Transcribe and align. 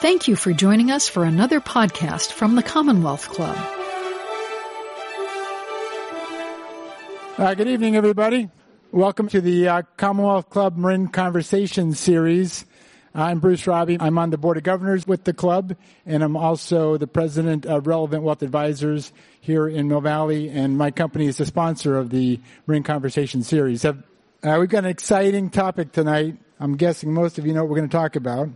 Thank 0.00 0.28
you 0.28 0.36
for 0.36 0.52
joining 0.52 0.92
us 0.92 1.08
for 1.08 1.24
another 1.24 1.60
podcast 1.60 2.30
from 2.30 2.54
the 2.54 2.62
Commonwealth 2.62 3.28
Club. 3.30 3.56
Uh, 7.36 7.54
good 7.54 7.66
evening, 7.66 7.96
everybody. 7.96 8.48
Welcome 8.92 9.26
to 9.30 9.40
the 9.40 9.66
uh, 9.66 9.82
Commonwealth 9.96 10.50
Club 10.50 10.76
Marin 10.76 11.08
Conversation 11.08 11.94
Series. 11.94 12.64
I'm 13.12 13.40
Bruce 13.40 13.66
Robbie. 13.66 13.96
I'm 13.98 14.18
on 14.18 14.30
the 14.30 14.38
Board 14.38 14.56
of 14.56 14.62
Governors 14.62 15.04
with 15.04 15.24
the 15.24 15.32
club, 15.32 15.74
and 16.06 16.22
I'm 16.22 16.36
also 16.36 16.96
the 16.96 17.08
president 17.08 17.66
of 17.66 17.88
Relevant 17.88 18.22
Wealth 18.22 18.42
Advisors 18.42 19.12
here 19.40 19.68
in 19.68 19.88
Mill 19.88 20.00
Valley, 20.00 20.48
and 20.48 20.78
my 20.78 20.92
company 20.92 21.26
is 21.26 21.38
the 21.38 21.46
sponsor 21.46 21.98
of 21.98 22.10
the 22.10 22.38
Marin 22.68 22.84
Conversation 22.84 23.42
Series. 23.42 23.84
Uh, 23.84 23.94
we've 24.44 24.68
got 24.68 24.84
an 24.84 24.90
exciting 24.90 25.50
topic 25.50 25.90
tonight. 25.90 26.36
I'm 26.60 26.76
guessing 26.76 27.12
most 27.12 27.38
of 27.38 27.46
you 27.48 27.52
know 27.52 27.64
what 27.64 27.70
we're 27.70 27.78
going 27.78 27.88
to 27.88 27.96
talk 27.96 28.14
about. 28.14 28.48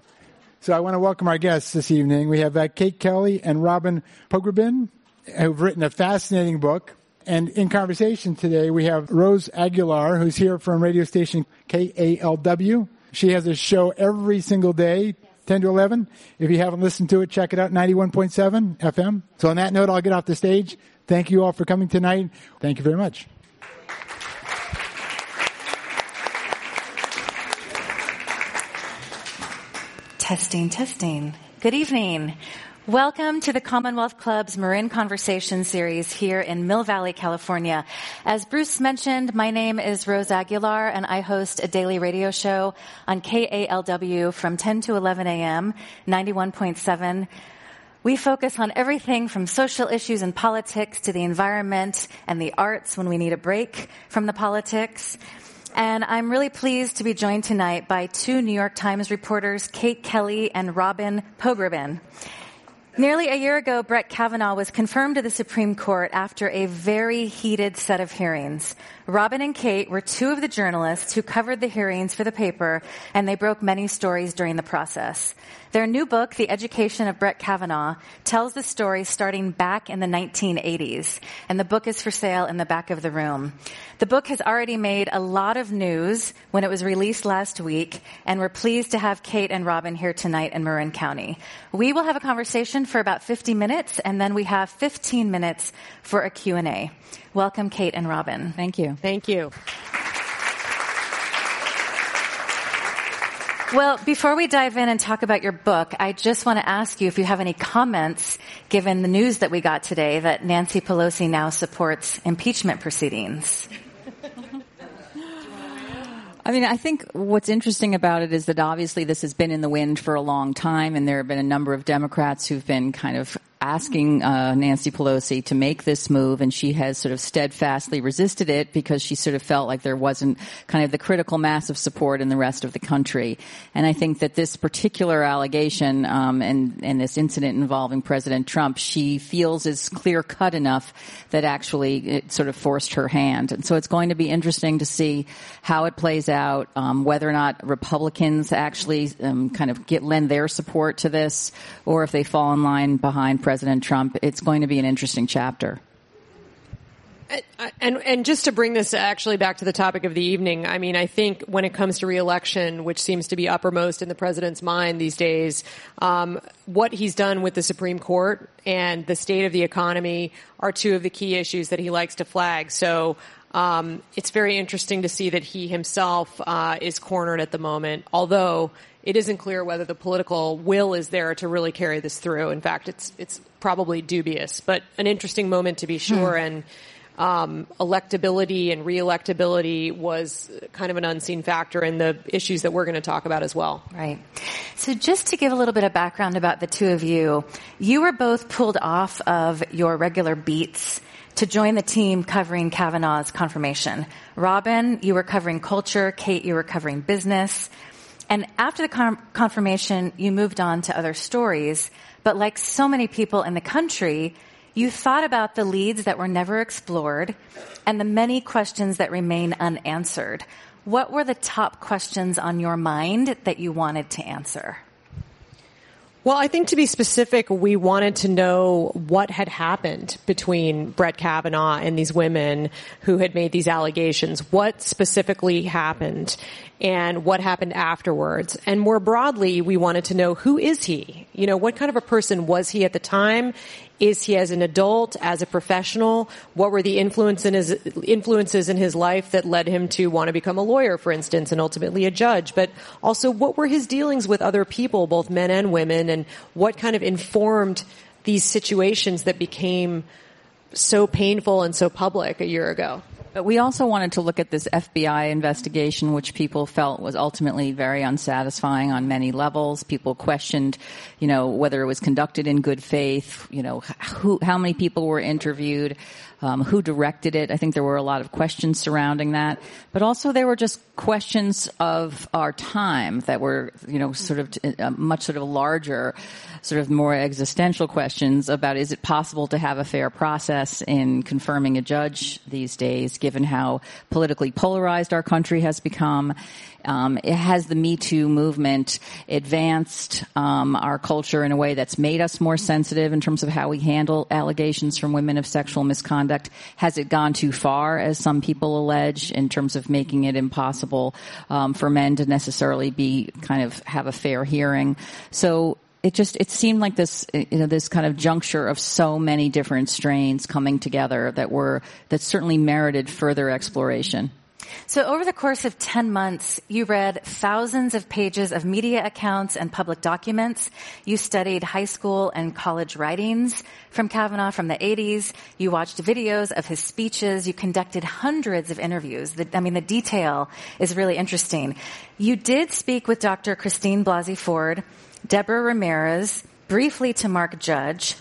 So 0.63 0.73
I 0.73 0.79
want 0.79 0.95
to 0.95 1.01
welcome 1.01 1.27
our 1.27 1.39
guests 1.39 1.73
this 1.73 1.91
evening. 1.91 2.29
We 2.29 2.39
have 2.39 2.57
uh, 2.57 2.69
Kate 2.69 3.01
Kelly 3.01 3.43
and 3.43 3.61
Robin 3.61 4.01
Pogrebin, 4.31 4.91
who've 5.37 5.61
written 5.61 5.83
a 5.83 5.91
fascinating 5.91 6.61
book. 6.61 6.95
And 7.27 7.49
in 7.49 7.69
conversation 7.69 8.37
today, 8.37 8.71
we 8.71 8.85
have 8.85 9.11
Rose 9.11 9.51
Aguilar, 9.55 10.19
who's 10.19 10.37
here 10.37 10.61
from 10.61 10.81
radio 10.81 11.03
station 11.03 11.47
KALW. 11.69 12.89
She 13.11 13.33
has 13.33 13.49
a 13.49 13.57
show 13.57 13.91
every 13.91 14.41
single 14.41 14.73
day, 14.73 15.17
10 15.47 15.63
to 15.63 15.69
11. 15.69 16.07
If 16.39 16.49
you 16.49 16.59
haven't 16.59 16.81
listened 16.81 17.11
to 17.11 17.23
it, 17.23 17.31
check 17.31 17.53
it 17.53 17.59
out, 17.59 17.73
91.7 17.73 18.79
FM. 18.79 19.23
So 19.39 19.49
on 19.49 19.57
that 19.57 19.73
note, 19.73 19.91
I'll 19.91 20.01
get 20.01 20.13
off 20.13 20.27
the 20.27 20.37
stage. 20.37 20.79
Thank 21.09 21.33
you 21.33 21.43
all 21.43 21.53
for 21.53 21.65
coming 21.65 21.89
tonight. 21.89 22.31
Thank 22.61 22.79
you 22.79 22.85
very 22.85 22.97
much. 22.97 23.27
Testing, 30.33 30.71
testing. 30.71 31.35
Good 31.61 31.75
evening. 31.75 32.39
Welcome 32.87 33.43
to 33.43 33.53
the 33.53 33.61
Commonwealth 33.61 34.17
Club's 34.17 34.57
Marin 34.57 34.89
Conversation 34.89 35.65
series 35.65 36.11
here 36.11 36.41
in 36.41 36.67
Mill 36.67 36.85
Valley, 36.85 37.13
California. 37.13 37.85
As 38.25 38.47
Bruce 38.47 38.81
mentioned, 38.81 39.35
my 39.35 39.51
name 39.51 39.79
is 39.79 40.09
Rose 40.09 40.31
Aguilar 40.31 40.89
and 40.89 41.05
I 41.05 41.21
host 41.21 41.63
a 41.63 41.69
daily 41.69 41.99
radio 41.99 42.31
show 42.31 42.73
on 43.07 43.21
KALW 43.21 44.33
from 44.33 44.57
10 44.57 44.81
to 44.81 44.97
11 44.97 45.27
a.m., 45.27 45.75
91.7. 46.09 47.29
We 48.03 48.17
focus 48.17 48.59
on 48.59 48.73
everything 48.75 49.29
from 49.29 49.47
social 49.47 49.89
issues 49.89 50.23
and 50.23 50.35
politics 50.35 51.03
to 51.03 51.13
the 51.13 51.25
environment 51.25 52.09
and 52.27 52.41
the 52.41 52.55
arts 52.57 52.97
when 52.97 53.11
we 53.11 53.19
need 53.19 53.35
a 53.35 53.37
break 53.37 53.91
from 54.09 54.25
the 54.25 54.33
politics. 54.33 55.19
And 55.75 56.05
I'm 56.05 56.31
really 56.31 56.51
pleased 56.51 56.97
to 56.97 57.05
be 57.05 57.15
joined 57.15 57.45
tonight 57.45 57.89
by 57.89 58.07
two 58.07 58.43
New 58.43 58.53
York 58.53 58.75
Times 58.75 59.11
reporters, 59.11 59.69
Kate 59.69 60.03
Kelly 60.03 60.53
and 60.55 60.77
Robin 60.77 61.23
Pogrebin. 61.39 62.01
Nearly 62.99 63.29
a 63.29 63.37
year 63.37 63.57
ago, 63.57 63.83
Brett 63.83 64.11
Kavanaugh 64.11 64.55
was 64.55 64.71
confirmed 64.71 65.15
to 65.15 65.23
the 65.23 65.31
Supreme 65.31 65.75
Court 65.75 66.11
after 66.13 66.51
a 66.51 66.67
very 66.67 67.25
heated 67.27 67.79
set 67.79 68.03
of 68.03 68.13
hearings. 68.13 68.77
Robin 69.07 69.43
and 69.43 69.55
Kate 69.55 69.91
were 69.91 70.01
two 70.01 70.31
of 70.31 70.41
the 70.41 70.47
journalists 70.47 71.13
who 71.13 71.23
covered 71.23 71.61
the 71.61 71.67
hearings 71.67 72.15
for 72.15 72.23
the 72.23 72.31
paper, 72.31 72.83
and 73.15 73.27
they 73.27 73.35
broke 73.35 73.61
many 73.61 73.89
stories 73.89 74.33
during 74.33 74.55
the 74.55 74.63
process. 74.63 75.35
Their 75.73 75.89
new 75.89 76.07
book, 76.07 76.37
The 76.37 76.49
Education 76.49 77.09
of 77.09 77.19
Brett 77.19 77.41
Kavanaugh, 77.41 77.97
tells 78.25 78.53
the 78.53 78.63
story 78.63 79.03
starting 79.03 79.51
back 79.51 79.91
in 79.91 79.99
the 79.99 80.07
1980s, 80.07 81.19
and 81.49 81.59
the 81.59 81.65
book 81.65 81.89
is 81.89 82.01
for 82.01 82.13
sale 82.13 82.45
in 82.45 82.59
the 82.59 82.67
back 82.67 82.91
of 82.91 83.03
the 83.03 83.11
room. 83.11 83.55
The 83.99 84.07
book 84.07 84.29
has 84.29 84.41
already 84.41 84.77
made 84.77 85.09
a 85.11 85.19
lot 85.19 85.57
of 85.57 85.73
news 85.73 86.33
when 86.53 86.63
it 86.63 86.71
was 86.71 86.85
released 86.85 87.25
last 87.25 87.61
week, 87.61 88.03
and 88.25 88.39
we're 88.39 88.51
pleased 88.51 88.93
to 88.93 88.99
have 88.99 89.25
Kate 89.25 89.51
and 89.51 89.67
Robin 89.67 89.97
here 89.97 90.13
tonight 90.13 90.53
in 90.53 90.63
Marin 90.63 90.93
County. 90.93 91.39
We 91.73 91.93
will 91.93 92.05
have 92.05 92.17
a 92.17 92.21
conversation 92.21 92.85
for 92.85 93.01
about 93.01 93.25
50 93.25 93.55
minutes, 93.55 93.99
and 93.99 94.21
then 94.21 94.35
we 94.35 94.45
have 94.45 94.71
15 94.71 95.31
minutes 95.31 95.73
for 96.03 96.23
a 96.23 96.31
Q&A. 96.31 96.93
Welcome, 97.35 97.71
Kate 97.71 97.95
and 97.95 98.09
Robin. 98.09 98.53
Thank 98.53 98.79
you. 98.79 98.97
Thank 99.01 99.29
you. 99.29 99.51
Well, 103.75 103.99
before 104.05 104.37
we 104.37 104.49
dive 104.49 104.77
in 104.77 104.91
and 104.91 105.01
talk 105.01 105.23
about 105.23 105.43
your 105.43 105.53
book, 105.53 105.95
I 105.99 106.13
just 106.13 106.45
want 106.45 106.59
to 106.59 106.69
ask 106.69 107.01
you 107.01 107.09
if 107.09 107.17
you 107.17 107.25
have 107.25 107.41
any 107.41 107.55
comments 107.55 108.37
given 108.69 109.01
the 109.01 109.09
news 109.09 109.39
that 109.39 109.51
we 109.51 109.63
got 109.63 109.83
today 109.83 110.21
that 110.21 110.45
Nancy 110.45 110.83
Pelosi 110.83 111.31
now 111.31 111.49
supports 111.49 112.21
impeachment 112.27 112.81
proceedings. 112.81 113.71
I 116.45 116.51
mean, 116.51 116.65
I 116.65 116.77
think 116.77 117.07
what's 117.13 117.49
interesting 117.49 117.95
about 117.95 118.21
it 118.21 118.35
is 118.35 118.47
that 118.47 118.59
obviously 118.59 119.05
this 119.05 119.23
has 119.23 119.33
been 119.33 119.51
in 119.51 119.63
the 119.63 119.71
wind 119.71 119.99
for 119.99 120.15
a 120.15 120.21
long 120.21 120.53
time, 120.53 120.95
and 120.95 121.09
there 121.09 121.19
have 121.19 121.29
been 121.29 121.39
a 121.39 121.43
number 121.43 121.73
of 121.73 121.87
Democrats 121.87 122.47
who've 122.47 122.67
been 122.67 122.93
kind 122.93 123.17
of 123.17 123.39
asking 123.63 124.25
uh, 124.25 124.57
Nancy 124.57 124.91
Pelosi 124.91 125.45
to 125.45 125.55
make 125.55 125.85
this 125.85 126.11
move, 126.11 126.41
and 126.41 126.53
she 126.53 126.73
has 126.73 126.99
sort 126.99 127.13
of 127.13 127.21
steadfastly 127.21 128.01
resisted 128.01 128.51
it 128.51 128.73
because 128.73 129.01
she 129.03 129.15
sort 129.15 129.37
of 129.37 129.43
felt 129.43 129.69
like 129.69 129.83
there 129.83 129.97
wasn't 129.97 130.37
kind 130.67 130.85
of 130.85 130.91
the 130.91 130.99
critical 130.99 131.39
mass 131.39 131.71
of 131.71 131.79
support 131.79 132.21
in 132.21 132.29
the 132.29 132.37
rest 132.37 132.65
of 132.65 132.73
the 132.73 132.81
country. 132.81 133.39
And 133.73 133.87
I 133.87 133.93
think 133.93 134.19
that 134.19 134.35
this 134.35 134.57
particular 134.57 135.23
allegation 135.23 136.05
um, 136.05 136.43
and 136.43 136.81
and 136.83 137.01
this 137.01 137.17
incident 137.17 137.57
involving 137.57 138.03
President 138.03 138.49
Trump, 138.49 138.79
she 138.79 139.19
feels 139.19 139.65
is 139.65 139.89
clear 139.89 140.25
cut 140.25 140.55
enough 140.55 140.93
that 141.31 141.45
actually 141.45 141.99
it 141.99 142.33
sort 142.33 142.49
of 142.49 142.57
forced 142.57 142.95
her 142.95 143.07
hand. 143.07 143.53
And 143.53 143.65
so 143.65 143.77
it's 143.77 143.87
going 143.87 144.09
to 144.09 144.17
be 144.17 144.29
interesting 144.29 144.81
to 144.81 144.85
see 144.85 145.27
how 145.63 145.85
it 145.85 145.97
plays 145.97 146.29
out, 146.29 146.69
um, 146.75 147.05
whether 147.05 147.29
or 147.29 147.33
not 147.33 147.65
Republicans 147.65 148.51
actually 148.51 149.13
um, 149.23 149.51
kind 149.51 149.71
of 149.71 149.87
get 149.87 150.03
lend 150.03 150.29
their 150.29 150.49
support 150.49 150.99
to 150.99 151.09
this, 151.09 151.53
or 151.87 152.03
if 152.03 152.11
they 152.11 152.25
fall 152.25 152.53
in 152.55 152.65
line 152.65 152.97
behind. 152.97 153.41
President 153.41 153.52
President 153.53 153.83
Trump. 153.83 154.17
It's 154.23 154.41
going 154.41 154.63
to 154.63 154.67
be 154.67 154.79
an 154.79 154.87
interesting 154.87 155.27
chapter. 155.27 155.79
And 157.83 157.99
and 157.99 158.25
just 158.25 158.47
to 158.47 158.53
bring 158.53 158.73
this 158.73 158.95
actually 158.95 159.37
back 159.37 159.59
to 159.59 159.67
the 159.67 159.75
topic 159.75 160.05
of 160.05 160.15
the 160.15 160.23
evening, 160.23 160.67
I 160.67 160.79
mean, 160.79 160.97
I 160.97 161.05
think 161.07 161.43
when 161.43 161.67
it 161.67 161.75
comes 161.75 161.99
to 161.99 162.07
reelection, 162.07 162.85
which 162.85 162.99
seems 162.99 163.29
to 163.29 163.37
be 163.37 163.51
uppermost 163.51 164.01
in 164.01 164.09
the 164.09 164.15
president's 164.15 164.63
mind 164.63 164.99
these 164.99 165.19
days, 165.19 165.65
um, 165.99 166.41
what 166.65 166.95
he's 166.95 167.15
done 167.15 167.43
with 167.43 167.53
the 167.53 167.63
Supreme 167.63 167.99
Court 167.99 168.49
and 168.65 169.05
the 169.07 169.17
state 169.17 169.45
of 169.45 169.53
the 169.53 169.65
economy 169.65 170.33
are 170.59 170.73
two 170.73 170.95
of 170.95 171.03
the 171.03 171.11
key 171.11 171.35
issues 171.35 171.69
that 171.69 171.79
he 171.79 171.91
likes 171.91 172.15
to 172.17 172.25
flag. 172.25 172.71
So. 172.71 173.19
Um, 173.55 174.03
it's 174.17 174.31
very 174.31 174.57
interesting 174.57 175.03
to 175.03 175.11
see 175.11 175.29
that 175.29 175.45
he 175.45 175.69
himself 175.69 176.41
uh, 176.41 176.79
is 176.81 176.99
cornered 176.99 177.39
at 177.39 177.51
the 177.51 177.59
moment, 177.59 178.07
although 178.11 178.71
it 179.03 179.17
isn't 179.17 179.39
clear 179.39 179.65
whether 179.65 179.85
the 179.85 179.95
political 179.95 180.57
will 180.59 180.95
is 180.95 181.09
there 181.09 181.35
to 181.37 181.49
really 181.49 181.73
carry 181.73 182.01
this 182.01 182.19
through. 182.19 182.51
In 182.51 182.61
fact, 182.61 182.89
it's 182.89 183.13
it's 183.19 183.41
probably 183.61 184.03
dubious, 184.03 184.61
but 184.61 184.83
an 184.99 185.07
interesting 185.07 185.49
moment 185.49 185.79
to 185.79 185.87
be 185.87 185.97
hmm. 185.97 186.15
sure. 186.15 186.33
Hmm. 186.33 186.45
And 186.45 186.65
um, 187.19 187.67
electability 187.79 188.73
and 188.73 188.87
reelectability 188.87 189.95
was 189.95 190.51
kind 190.73 190.91
of 190.91 190.97
an 190.97 191.05
unseen 191.05 191.43
factor 191.43 191.83
in 191.83 191.99
the 191.99 192.17
issues 192.27 192.63
that 192.63 192.73
we're 192.73 192.87
going 192.87 192.95
to 192.95 193.03
talk 193.03 193.27
about 193.27 193.43
as 193.43 193.55
well. 193.55 193.83
Right. 193.93 194.19
So 194.77 194.95
just 194.95 195.29
to 195.29 195.37
give 195.37 195.53
a 195.53 195.55
little 195.55 195.75
bit 195.75 195.85
of 195.85 195.93
background 195.93 196.37
about 196.37 196.61
the 196.61 196.67
two 196.67 196.89
of 196.89 197.03
you, 197.03 197.45
you 197.79 198.01
were 198.01 198.13
both 198.13 198.49
pulled 198.49 198.79
off 198.81 199.21
of 199.21 199.63
your 199.73 199.97
regular 199.97 200.35
beats 200.35 201.01
to 201.37 201.47
join 201.47 201.75
the 201.75 201.83
team 201.83 202.25
covering 202.25 202.71
Kavanaugh's 202.71 203.31
confirmation. 203.31 204.07
Robin, 204.37 204.99
you 205.03 205.15
were 205.15 205.23
covering 205.23 205.61
culture. 205.61 206.13
Kate, 206.13 206.45
you 206.45 206.55
were 206.55 206.63
covering 206.63 207.01
business. 207.01 207.71
And 208.29 208.47
after 208.59 208.87
the 208.87 209.17
confirmation, 209.33 210.13
you 210.17 210.33
moved 210.33 210.61
on 210.61 210.83
to 210.83 210.97
other 210.97 211.15
stories. 211.15 211.91
But 212.23 212.37
like 212.37 212.59
so 212.59 212.89
many 212.89 213.09
people 213.09 213.43
in 213.43 213.55
the 213.55 213.61
country, 213.61 214.35
you 214.75 214.91
thought 214.91 215.25
about 215.25 215.55
the 215.55 215.65
leads 215.65 216.05
that 216.05 216.19
were 216.19 216.29
never 216.29 216.61
explored 216.61 217.35
and 217.87 218.01
the 218.01 218.05
many 218.05 218.41
questions 218.41 218.97
that 218.99 219.11
remain 219.11 219.55
unanswered. 219.61 220.45
What 220.85 221.13
were 221.13 221.25
the 221.25 221.35
top 221.35 221.81
questions 221.81 222.39
on 222.39 222.59
your 222.59 222.77
mind 222.77 223.37
that 223.45 223.59
you 223.59 223.73
wanted 223.73 224.11
to 224.11 224.23
answer? 224.23 224.79
Well, 226.25 226.37
I 226.37 226.47
think 226.47 226.69
to 226.69 226.77
be 226.77 226.87
specific, 226.87 227.51
we 227.51 227.75
wanted 227.75 228.17
to 228.17 228.29
know 228.29 228.93
what 228.95 229.29
had 229.29 229.49
happened 229.49 230.17
between 230.27 230.91
Brett 230.91 231.17
Kavanaugh 231.17 231.79
and 231.79 231.99
these 231.99 232.13
women 232.13 232.71
who 233.01 233.19
had 233.19 233.35
made 233.35 233.51
these 233.51 233.67
allegations. 233.67 234.41
What 234.53 234.81
specifically 234.83 235.63
happened? 235.63 236.37
and 236.83 237.25
what 237.25 237.41
happened 237.41 237.73
afterwards. 237.73 238.59
And 238.67 238.81
more 238.81 238.99
broadly, 238.99 239.61
we 239.61 239.77
wanted 239.77 240.07
to 240.07 240.15
know 240.15 240.35
who 240.35 240.59
is 240.59 240.85
he? 240.85 241.22
You 241.35 241.47
know, 241.47 241.57
what 241.57 241.77
kind 241.77 241.89
of 241.89 241.97
a 241.97 242.03
person 242.03 242.47
was 242.47 242.69
he 242.69 242.85
at 242.85 242.93
the 242.93 242.99
time? 242.99 243.55
Is 243.99 244.23
he 244.23 244.37
as 244.37 244.51
an 244.51 244.63
adult, 244.63 245.17
as 245.21 245.43
a 245.43 245.47
professional? 245.47 246.29
What 246.55 246.73
were 246.73 246.83
the 246.83 246.99
influence 246.99 247.47
in 247.47 247.55
his, 247.55 247.71
influences 248.03 248.69
in 248.69 248.77
his 248.77 248.95
life 248.95 249.31
that 249.31 249.45
led 249.45 249.67
him 249.67 249.89
to 249.91 250.09
want 250.09 250.29
to 250.29 250.33
become 250.33 250.59
a 250.59 250.63
lawyer, 250.63 250.99
for 250.99 251.13
instance, 251.13 251.53
and 251.53 251.61
ultimately 251.61 252.05
a 252.05 252.11
judge? 252.11 252.55
But 252.55 252.71
also, 253.03 253.31
what 253.31 253.57
were 253.57 253.67
his 253.67 253.87
dealings 253.87 254.29
with 254.29 254.43
other 254.43 254.65
people, 254.65 255.07
both 255.07 255.31
men 255.31 255.51
and 255.51 255.73
women, 255.73 256.11
and 256.11 256.27
what 256.55 256.77
kind 256.77 256.97
of 256.97 257.03
informed 257.03 257.85
these 258.25 258.45
situations 258.45 259.23
that 259.23 259.39
became 259.39 260.05
so 260.75 261.07
painful 261.07 261.63
and 261.63 261.75
so 261.75 261.89
public 261.89 262.41
a 262.41 262.47
year 262.47 262.71
ago? 262.71 263.03
But 263.35 263.45
we 263.45 263.57
also 263.59 263.87
wanted 263.87 264.13
to 264.13 264.21
look 264.21 264.39
at 264.39 264.51
this 264.51 264.69
FBI 264.71 265.31
investigation, 265.31 266.13
which 266.13 266.35
people 266.35 266.67
felt 266.67 267.01
was 267.01 267.17
ultimately 267.17 267.73
very 267.73 268.03
unsatisfying 268.03 268.93
on 268.93 269.09
many 269.09 269.33
levels. 269.33 269.85
People 269.85 270.15
questioned, 270.15 270.77
you 271.19 271.29
know, 271.29 271.49
whether 271.49 271.81
it 271.83 271.87
was 271.87 271.99
conducted 271.99 272.47
in 272.47 272.61
good 272.61 272.83
faith, 272.83 273.47
you 273.51 273.63
know, 273.63 273.81
who, 274.17 274.39
how 274.43 274.59
many 274.59 274.75
people 274.75 275.07
were 275.07 275.21
interviewed, 275.21 275.97
um, 276.43 276.63
who 276.63 276.83
directed 276.83 277.35
it. 277.37 277.51
I 277.51 277.57
think 277.57 277.75
there 277.75 277.85
were 277.85 277.97
a 277.97 278.03
lot 278.03 278.21
of 278.21 278.33
questions 278.33 278.79
surrounding 278.79 279.33
that, 279.33 279.61
but 279.93 280.03
also 280.03 280.33
there 280.33 280.47
were 280.47 280.57
just 280.57 280.81
questions 280.97 281.71
of 281.81 282.29
our 282.35 282.53
time 282.53 283.21
that 283.21 283.41
were, 283.41 283.73
you 283.89 283.99
know, 283.99 284.13
sort 284.13 284.41
of 284.41 284.59
uh, 284.79 284.91
much 284.91 285.23
sort 285.23 285.37
of 285.37 285.45
larger, 285.45 286.15
sort 286.61 286.81
of 286.81 286.91
more 286.91 287.15
existential 287.15 287.89
questions 287.89 288.49
about 288.49 288.77
is 288.77 288.93
it 288.93 289.01
possible 289.03 289.47
to 289.47 289.57
have 289.57 289.79
a 289.79 289.85
fair 289.85 290.11
process 290.11 290.83
in 290.83 291.23
confirming 291.23 291.79
a 291.79 291.83
judge 291.83 292.41
these 292.47 292.77
days, 292.77 293.19
given 293.19 293.45
how 293.45 293.81
politically 294.11 294.51
polarized 294.51 295.15
our 295.15 295.23
country 295.23 295.61
has 295.61 295.81
become. 295.81 296.35
Um, 296.85 297.19
it 297.23 297.35
has 297.35 297.67
the 297.67 297.75
Me 297.75 297.97
Too 297.97 298.29
movement 298.29 298.99
advanced 299.29 300.25
um, 300.37 300.77
our 300.77 300.99
culture 300.99 301.45
in 301.45 301.53
a 301.53 301.57
way 301.57 301.75
that's 301.75 301.99
made 301.99 302.21
us 302.21 302.41
more 302.41 302.57
sensitive 302.57 303.13
in 303.13 303.21
terms 303.21 303.43
of 303.43 303.49
how 303.49 303.69
we 303.69 303.79
handle 303.79 304.27
allegations 304.31 304.99
from 304.99 305.13
women 305.13 305.39
of 305.39 305.47
sexual 305.47 305.85
misconduct. 305.85 306.51
Has 306.77 306.99
it 306.99 307.09
gone 307.09 307.33
too 307.33 307.53
far, 307.53 307.99
as 307.99 308.19
some 308.19 308.41
people 308.41 308.79
allege, 308.79 309.31
in 309.31 309.49
terms 309.49 309.77
of 309.77 309.89
making 309.91 310.25
it 310.25 310.37
impossible 310.37 311.15
um, 311.51 311.75
for 311.75 311.91
men 311.91 312.17
to 312.17 312.27
necessarily 312.27 312.91
be 312.91 313.31
kind 313.43 313.63
of 313.63 313.79
have 313.81 314.07
a 314.07 314.13
fair 314.13 314.45
hearing? 314.45 314.97
So 315.31 315.79
it 316.03 316.15
just 316.15 316.37
it 316.37 316.51
seemed 316.51 316.81
like 316.81 316.97
this 316.97 317.27
you 317.33 317.59
know 317.59 317.67
this 317.67 317.89
kind 317.89 318.07
of 318.07 318.17
juncture 318.17 318.67
of 318.67 318.79
so 318.79 319.19
many 319.19 319.49
different 319.49 319.89
strains 319.89 320.47
coming 320.47 320.79
together 320.79 321.33
that 321.33 321.51
were 321.51 321.83
that 322.09 322.21
certainly 322.21 322.59
merited 322.59 323.09
further 323.09 323.49
exploration. 323.49 324.31
So 324.87 325.05
over 325.05 325.25
the 325.25 325.33
course 325.33 325.65
of 325.65 325.79
10 325.79 326.13
months, 326.13 326.61
you 326.69 326.85
read 326.85 327.23
thousands 327.25 327.95
of 327.95 328.09
pages 328.09 328.53
of 328.53 328.65
media 328.65 329.05
accounts 329.05 329.57
and 329.57 329.73
public 329.73 330.01
documents. 330.01 330.71
You 331.05 331.17
studied 331.17 331.65
high 331.65 331.87
school 331.87 332.31
and 332.35 332.55
college 332.55 332.97
writings 332.97 333.63
from 333.91 334.09
Kavanaugh 334.09 334.51
from 334.51 334.69
the 334.69 334.75
80s. 334.77 335.33
You 335.59 335.71
watched 335.71 336.03
videos 336.03 336.53
of 336.53 336.67
his 336.67 336.81
speeches. 336.81 337.47
You 337.47 337.55
conducted 337.55 338.05
hundreds 338.05 338.71
of 338.71 338.79
interviews. 338.79 339.33
The, 339.33 339.47
I 339.55 339.61
mean, 339.61 339.75
the 339.75 339.81
detail 339.81 340.51
is 340.79 340.97
really 340.97 341.17
interesting. 341.17 341.77
You 342.19 342.37
did 342.37 342.73
speak 342.73 343.09
with 343.09 343.21
Dr. 343.21 343.57
Christine 343.57 344.05
Blasey 344.05 344.37
Ford, 344.37 344.83
Deborah 345.27 345.63
Ramirez, 345.63 346.45
briefly 346.69 347.13
to 347.15 347.29
Mark 347.29 347.59
Judge. 347.59 348.17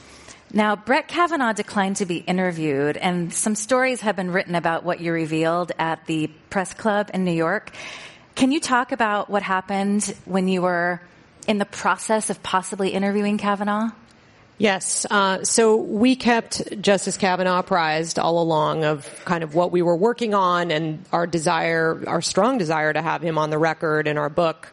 Now, 0.53 0.75
Brett 0.75 1.07
Kavanaugh 1.07 1.53
declined 1.53 1.98
to 1.98 2.06
be 2.06 2.18
interviewed, 2.18 2.98
and 2.98 3.33
some 3.33 3.56
stories 3.56 4.01
have 4.01 4.18
been 4.18 4.31
written 4.31 4.56
about 4.56 4.83
what 4.83 5.00
you 5.00 5.13
revealed 5.13 5.71
at 5.80 6.06
the 6.07 6.27
press 6.50 6.74
club 6.74 7.09
in 7.13 7.24
New 7.24 7.31
York. 7.31 7.71
Can 8.36 8.51
you 8.51 8.59
talk 8.59 8.92
about 8.92 9.30
what 9.30 9.44
happened 9.44 10.13
when 10.25 10.50
you 10.50 10.62
were 10.62 11.01
in 11.48 11.57
the 11.57 11.65
process 11.65 12.30
of 12.30 12.44
possibly 12.44 12.89
interviewing 12.89 13.38
Kavanaugh? 13.38 13.92
Yes. 14.57 15.07
Uh, 15.09 15.44
so 15.44 15.77
we 15.77 16.15
kept 16.15 16.81
Justice 16.81 17.18
Kavanaugh 17.18 17.59
apprised 17.59 18.19
all 18.19 18.42
along 18.42 18.83
of 18.83 19.09
kind 19.25 19.44
of 19.44 19.56
what 19.56 19.71
we 19.71 19.81
were 19.81 19.95
working 19.95 20.33
on 20.36 20.69
and 20.69 21.03
our 21.12 21.25
desire, 21.25 22.03
our 22.06 22.21
strong 22.21 22.57
desire 22.57 22.94
to 22.94 23.01
have 23.01 23.24
him 23.24 23.38
on 23.38 23.50
the 23.50 23.57
record 23.57 24.07
in 24.07 24.18
our 24.18 24.30
book 24.30 24.71